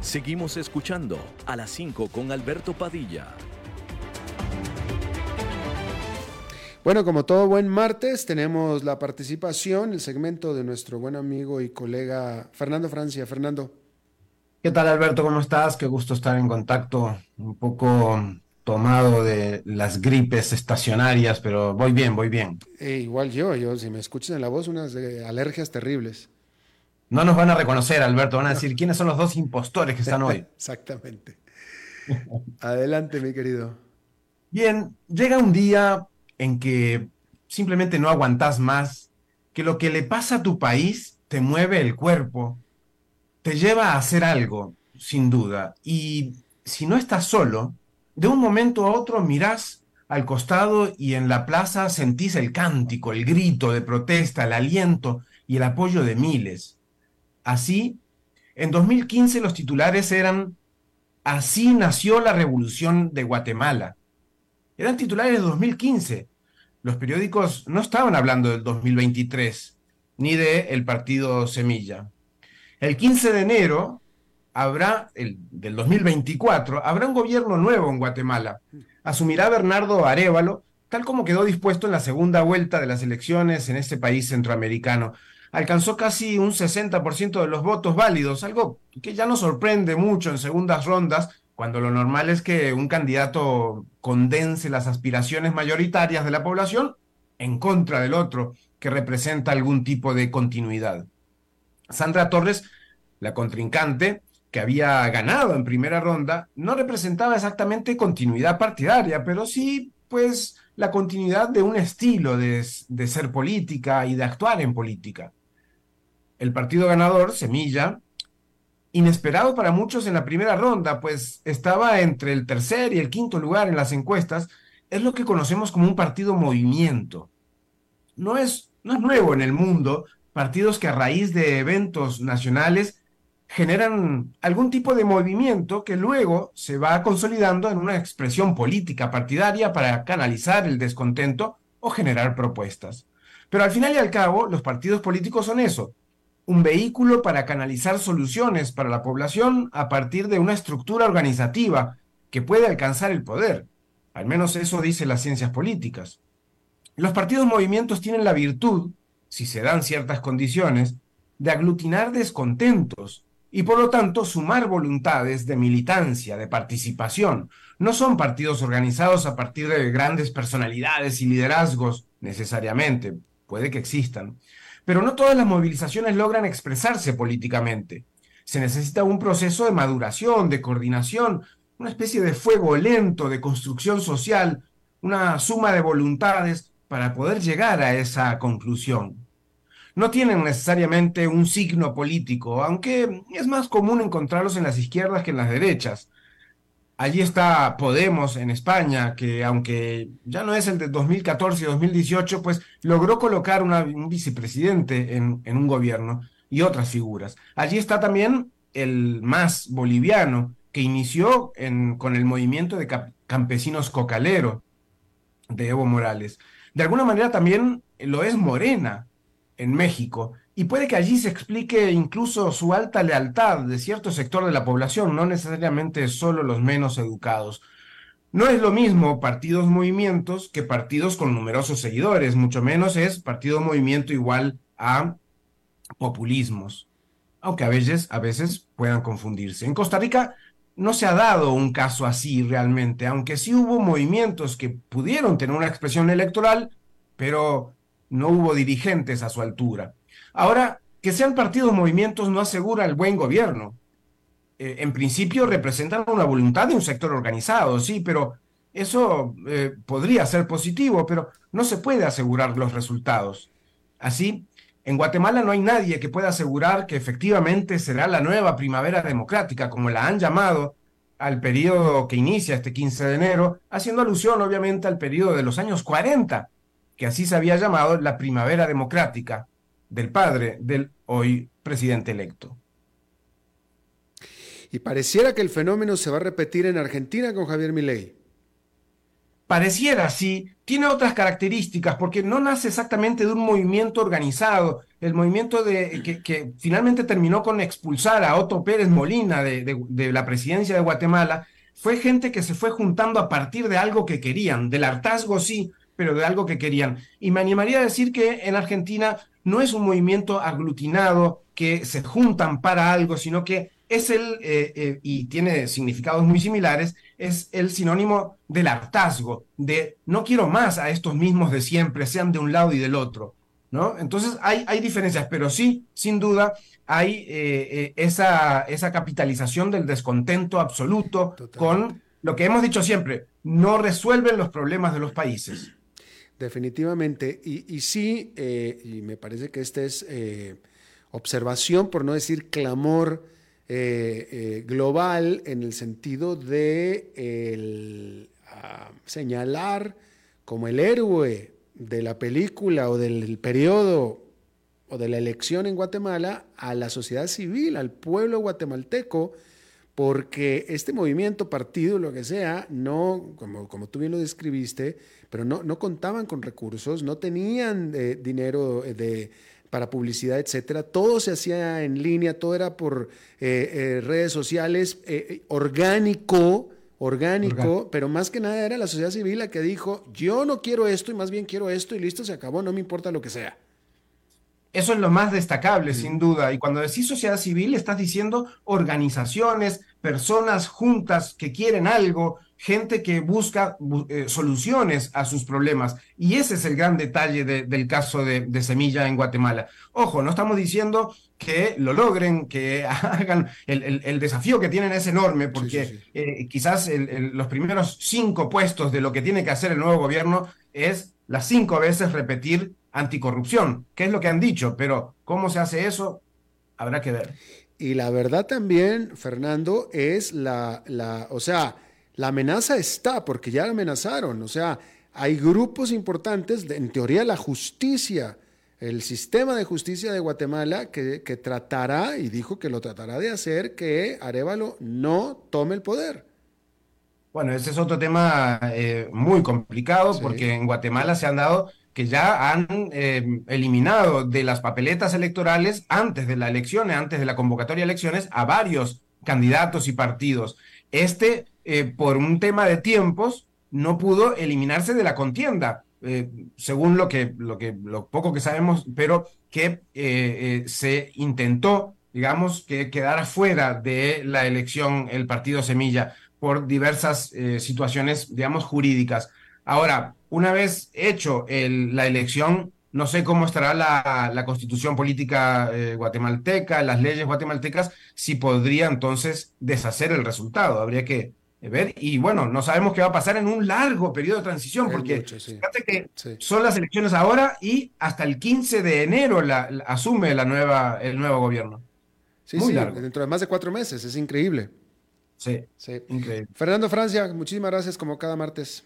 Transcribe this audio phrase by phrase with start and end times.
[0.00, 3.34] Seguimos escuchando a las 5 con Alberto Padilla.
[6.82, 11.68] Bueno, como todo buen martes, tenemos la participación, el segmento de nuestro buen amigo y
[11.68, 13.26] colega Fernando Francia.
[13.26, 13.74] Fernando.
[14.62, 15.22] ¿Qué tal, Alberto?
[15.22, 15.76] ¿Cómo estás?
[15.76, 17.18] Qué gusto estar en contacto.
[17.36, 18.18] Un poco
[18.64, 22.58] tomado de las gripes estacionarias, pero voy bien, voy bien.
[22.78, 24.96] Eh, igual yo, yo, si me escuchas en la voz, unas
[25.26, 26.30] alergias terribles.
[27.10, 30.02] No nos van a reconocer, Alberto, van a decir quiénes son los dos impostores que
[30.02, 30.46] están hoy.
[30.56, 31.38] Exactamente.
[32.60, 33.76] Adelante, mi querido.
[34.50, 36.06] Bien, llega un día
[36.38, 37.08] en que
[37.48, 39.10] simplemente no aguantas más,
[39.52, 42.58] que lo que le pasa a tu país te mueve el cuerpo,
[43.42, 45.74] te lleva a hacer algo, sin duda.
[45.82, 46.34] Y
[46.64, 47.74] si no estás solo,
[48.14, 53.12] de un momento a otro mirás al costado y en la plaza sentís el cántico,
[53.12, 56.79] el grito de protesta, el aliento y el apoyo de miles.
[57.44, 57.98] Así,
[58.54, 60.56] en 2015 los titulares eran
[61.24, 63.96] Así nació la revolución de Guatemala.
[64.78, 66.28] Eran titulares de 2015.
[66.82, 69.76] Los periódicos no estaban hablando del 2023
[70.16, 72.10] ni de el partido Semilla.
[72.78, 74.00] El 15 de enero
[74.54, 78.60] habrá, el, del 2024, habrá un gobierno nuevo en Guatemala.
[79.02, 83.76] Asumirá Bernardo Arevalo, tal como quedó dispuesto en la segunda vuelta de las elecciones en
[83.76, 85.12] este país centroamericano
[85.52, 90.38] alcanzó casi un 60% de los votos válidos, algo que ya no sorprende mucho en
[90.38, 96.42] segundas rondas, cuando lo normal es que un candidato condense las aspiraciones mayoritarias de la
[96.42, 96.96] población
[97.38, 101.06] en contra del otro, que representa algún tipo de continuidad.
[101.88, 102.64] Sandra Torres,
[103.18, 109.92] la contrincante, que había ganado en primera ronda, no representaba exactamente continuidad partidaria, pero sí,
[110.08, 115.32] pues, la continuidad de un estilo de, de ser política y de actuar en política
[116.40, 118.00] el partido ganador, Semilla,
[118.90, 123.38] inesperado para muchos en la primera ronda, pues estaba entre el tercer y el quinto
[123.38, 124.48] lugar en las encuestas,
[124.90, 127.30] es lo que conocemos como un partido movimiento.
[128.16, 133.02] No es no es nuevo en el mundo, partidos que a raíz de eventos nacionales
[133.48, 139.72] generan algún tipo de movimiento que luego se va consolidando en una expresión política partidaria
[139.72, 143.06] para canalizar el descontento o generar propuestas.
[143.48, 145.92] Pero al final y al cabo, los partidos políticos son eso,
[146.50, 151.98] un vehículo para canalizar soluciones para la población a partir de una estructura organizativa
[152.28, 153.66] que puede alcanzar el poder.
[154.14, 156.18] Al menos eso dicen las ciencias políticas.
[156.96, 158.90] Los partidos movimientos tienen la virtud,
[159.28, 160.96] si se dan ciertas condiciones,
[161.38, 167.48] de aglutinar descontentos y por lo tanto sumar voluntades de militancia, de participación.
[167.78, 173.14] No son partidos organizados a partir de grandes personalidades y liderazgos necesariamente,
[173.46, 174.36] puede que existan,
[174.84, 178.04] pero no todas las movilizaciones logran expresarse políticamente.
[178.44, 181.42] Se necesita un proceso de maduración, de coordinación,
[181.78, 184.62] una especie de fuego lento, de construcción social,
[185.02, 189.16] una suma de voluntades para poder llegar a esa conclusión
[189.94, 195.30] no tienen necesariamente un signo político, aunque es más común encontrarlos en las izquierdas que
[195.30, 196.08] en las derechas.
[197.00, 202.42] Allí está Podemos en España, que aunque ya no es el de 2014 y 2018,
[202.42, 206.20] pues logró colocar un vicepresidente en, un gobierno
[206.50, 207.36] y otras figuras.
[207.56, 211.54] Allí está también el más boliviano, que inició
[211.96, 212.86] con el movimiento de
[213.26, 214.62] campesinos cocalero
[215.48, 216.38] de Evo Morales.
[216.74, 219.06] De alguna manera también lo es Morena,
[219.56, 224.44] en México, y puede que allí se explique incluso su alta lealtad de cierto sector
[224.44, 227.62] de la población, no necesariamente solo los menos educados.
[228.32, 233.60] No es lo mismo partidos movimientos que partidos con numerosos seguidores, mucho menos es partido
[233.60, 235.16] movimiento igual a
[235.98, 236.88] populismos,
[237.40, 239.66] aunque a veces, a veces puedan confundirse.
[239.66, 240.36] En Costa Rica
[240.76, 245.56] no se ha dado un caso así realmente, aunque sí hubo movimientos que pudieron tener
[245.56, 246.70] una expresión electoral,
[247.16, 247.74] pero
[248.08, 249.94] no hubo dirigentes a su altura.
[250.32, 253.74] Ahora, que sean partidos movimientos no asegura el buen gobierno.
[254.58, 258.34] Eh, en principio representan una voluntad de un sector organizado, sí, pero
[258.72, 263.50] eso eh, podría ser positivo, pero no se puede asegurar los resultados.
[263.98, 264.46] Así,
[264.84, 269.70] en Guatemala no hay nadie que pueda asegurar que efectivamente será la nueva primavera democrática,
[269.70, 270.74] como la han llamado
[271.18, 275.58] al periodo que inicia este 15 de enero, haciendo alusión obviamente al periodo de los
[275.58, 276.48] años 40,
[276.96, 279.46] que así se había llamado la primavera democrática
[279.90, 282.56] del padre del hoy presidente electo.
[284.72, 288.14] Y pareciera que el fenómeno se va a repetir en Argentina con Javier Milei.
[289.46, 294.82] Pareciera, sí, tiene otras características, porque no nace exactamente de un movimiento organizado.
[295.00, 300.76] El movimiento de, que, finalmente terminó con expulsar a Otto Pérez Molina de la presidencia
[300.76, 304.84] de Guatemala, fue gente que se fue juntando a partir de algo que querían, del
[304.84, 306.98] hartazgo sí, pero de algo que querían.
[307.18, 312.02] Y me animaría a decir que en Argentina no es un movimiento aglutinado que se
[312.02, 317.48] juntan para algo, sino que es el, eh, eh, y tiene significados muy similares, es
[317.52, 322.38] el sinónimo del hartazgo, de no quiero más a estos mismos de siempre, sean de
[322.38, 323.34] un lado y del otro.
[323.72, 323.98] ¿no?
[323.98, 326.54] Entonces hay, hay diferencias, pero sí, sin duda,
[326.86, 333.78] hay eh, esa, esa capitalización del descontento absoluto con lo que hemos dicho siempre, no
[333.78, 335.72] resuelven los problemas de los países.
[336.40, 337.38] Definitivamente.
[337.44, 340.56] Y, sí, eh, y me parece que esta es eh,
[341.10, 343.26] observación, por no decir clamor
[343.68, 349.96] eh, global, en el sentido de ah, señalar
[350.46, 354.24] como el héroe de la película o del periodo
[354.88, 359.34] o de la elección en Guatemala a la sociedad civil, al pueblo guatemalteco,
[360.00, 364.96] porque este movimiento, partido, lo que sea, no, como, como tú bien lo describiste,
[365.28, 369.30] pero no, no contaban con recursos, no tenían eh, dinero eh, de,
[369.68, 370.84] para publicidad, etcétera.
[370.84, 375.00] Todo se hacía en línea, todo era por eh, redes sociales,
[375.48, 380.62] orgánico, orgánico, pero más que nada era la sociedad civil la que dijo, yo no
[380.62, 383.20] quiero esto y más bien quiero esto y listo, se acabó, no me importa lo
[383.20, 383.54] que sea.
[384.72, 386.52] Eso es lo más destacable, sin duda.
[386.52, 393.20] Y cuando decís sociedad civil, estás diciendo organizaciones, personas juntas que quieren algo, gente que
[393.20, 393.76] busca
[394.08, 395.96] eh, soluciones a sus problemas.
[396.18, 399.68] Y ese es el gran detalle del caso de, Semilla en Guatemala.
[399.92, 405.48] Ojo, no estamos diciendo que lo logren, que hagan, el, desafío que tienen es enorme,
[405.48, 406.90] porque eh, quizás
[407.32, 411.46] los primeros cinco puestos de lo que tiene que hacer el nuevo gobierno es las
[411.46, 416.20] cinco veces repetir anticorrupción, que es lo que han dicho, pero cómo se hace eso,
[416.76, 417.34] habrá que ver.
[417.80, 421.74] Y la verdad también, Fernando, es la, la, o sea,
[422.14, 424.78] la amenaza está, porque ya amenazaron, o sea,
[425.14, 428.36] hay grupos importantes, en teoría la justicia
[428.80, 433.74] el sistema de justicia de Guatemala que, tratará, y dijo que lo tratará de hacer,
[433.74, 436.24] que Arevalo no tome el poder.
[437.32, 441.70] Bueno, ese es otro tema eh, muy complicado porque en Guatemala se han dado
[442.00, 447.26] que ya han eh, eliminado de las papeletas electorales antes de la elección, antes de
[447.26, 450.56] la convocatoria de elecciones, a varios candidatos y partidos.
[450.92, 456.96] Este, eh, por un tema de tiempos, no pudo eliminarse de la contienda, eh, según
[456.96, 459.82] lo que, lo que, lo poco que sabemos, pero que
[460.66, 468.34] se intentó, digamos, que quedara fuera de la elección el partido Semilla por diversas situaciones,
[468.34, 469.28] digamos, jurídicas.
[469.66, 476.82] Ahora, una vez hecho la elección, no sé cómo estará la, constitución política eh, guatemalteca,
[476.82, 480.80] las leyes guatemaltecas, si podría entonces deshacer el resultado.
[480.80, 481.34] Habría que
[481.68, 481.94] ver.
[481.98, 485.22] Y bueno, no sabemos qué va a pasar en un largo periodo de transición, porque
[485.22, 490.44] fíjate que son las elecciones ahora y hasta el 15 de enero la, asume la
[490.44, 491.82] nueva, el nuevo gobierno.
[492.44, 493.00] Sí, Muy sí, largo.
[493.00, 494.70] dentro de más de cuatro meses, es increíble.
[495.36, 496.48] Sí, sí, increíble.
[496.54, 498.84] Fernando Francia, muchísimas gracias como cada martes.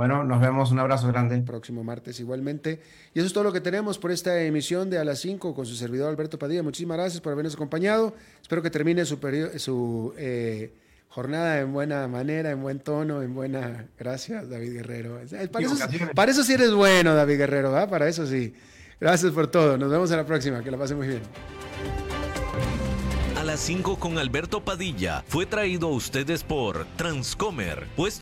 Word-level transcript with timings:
Bueno, 0.00 0.24
nos 0.24 0.40
vemos, 0.40 0.70
un 0.70 0.78
abrazo 0.78 1.08
grande. 1.08 1.42
Próximo 1.42 1.84
martes 1.84 2.18
igualmente. 2.20 2.80
Y 3.12 3.18
eso 3.18 3.26
es 3.26 3.34
todo 3.34 3.44
lo 3.44 3.52
que 3.52 3.60
tenemos 3.60 3.98
por 3.98 4.10
esta 4.10 4.40
emisión 4.40 4.88
de 4.88 4.96
A 4.96 5.04
las 5.04 5.18
5 5.18 5.54
con 5.54 5.66
su 5.66 5.74
servidor 5.74 6.08
Alberto 6.08 6.38
Padilla. 6.38 6.62
Muchísimas 6.62 6.96
gracias 6.96 7.20
por 7.20 7.34
habernos 7.34 7.54
acompañado. 7.54 8.14
Espero 8.40 8.62
que 8.62 8.70
termine 8.70 9.04
su, 9.04 9.18
su 9.58 10.14
eh, 10.16 10.72
jornada 11.10 11.60
en 11.60 11.74
buena 11.74 12.08
manera, 12.08 12.50
en 12.50 12.62
buen 12.62 12.80
tono, 12.80 13.20
en 13.20 13.34
buena... 13.34 13.88
Gracias, 13.98 14.48
David 14.48 14.72
Guerrero. 14.72 15.20
Para, 15.52 15.66
eso, 15.66 15.76
para 16.14 16.30
eso, 16.32 16.44
sí 16.44 16.54
eres 16.54 16.72
bueno, 16.72 17.14
David 17.14 17.36
Guerrero, 17.36 17.70
¿va? 17.70 17.86
Para 17.86 18.08
eso 18.08 18.26
sí. 18.26 18.54
Gracias 18.98 19.32
por 19.32 19.48
todo. 19.48 19.76
Nos 19.76 19.90
vemos 19.90 20.10
en 20.10 20.16
la 20.16 20.24
próxima. 20.24 20.62
Que 20.62 20.70
la 20.70 20.78
pasen 20.78 20.96
muy 20.96 21.08
bien. 21.08 21.20
A 23.40 23.44
las 23.44 23.60
5 23.60 23.96
con 23.96 24.18
Alberto 24.18 24.62
Padilla 24.62 25.24
fue 25.26 25.46
traído 25.46 25.88
a 25.88 25.92
ustedes 25.92 26.44
por 26.44 26.84
Transcomer, 26.96 27.86
puesto 27.96 28.18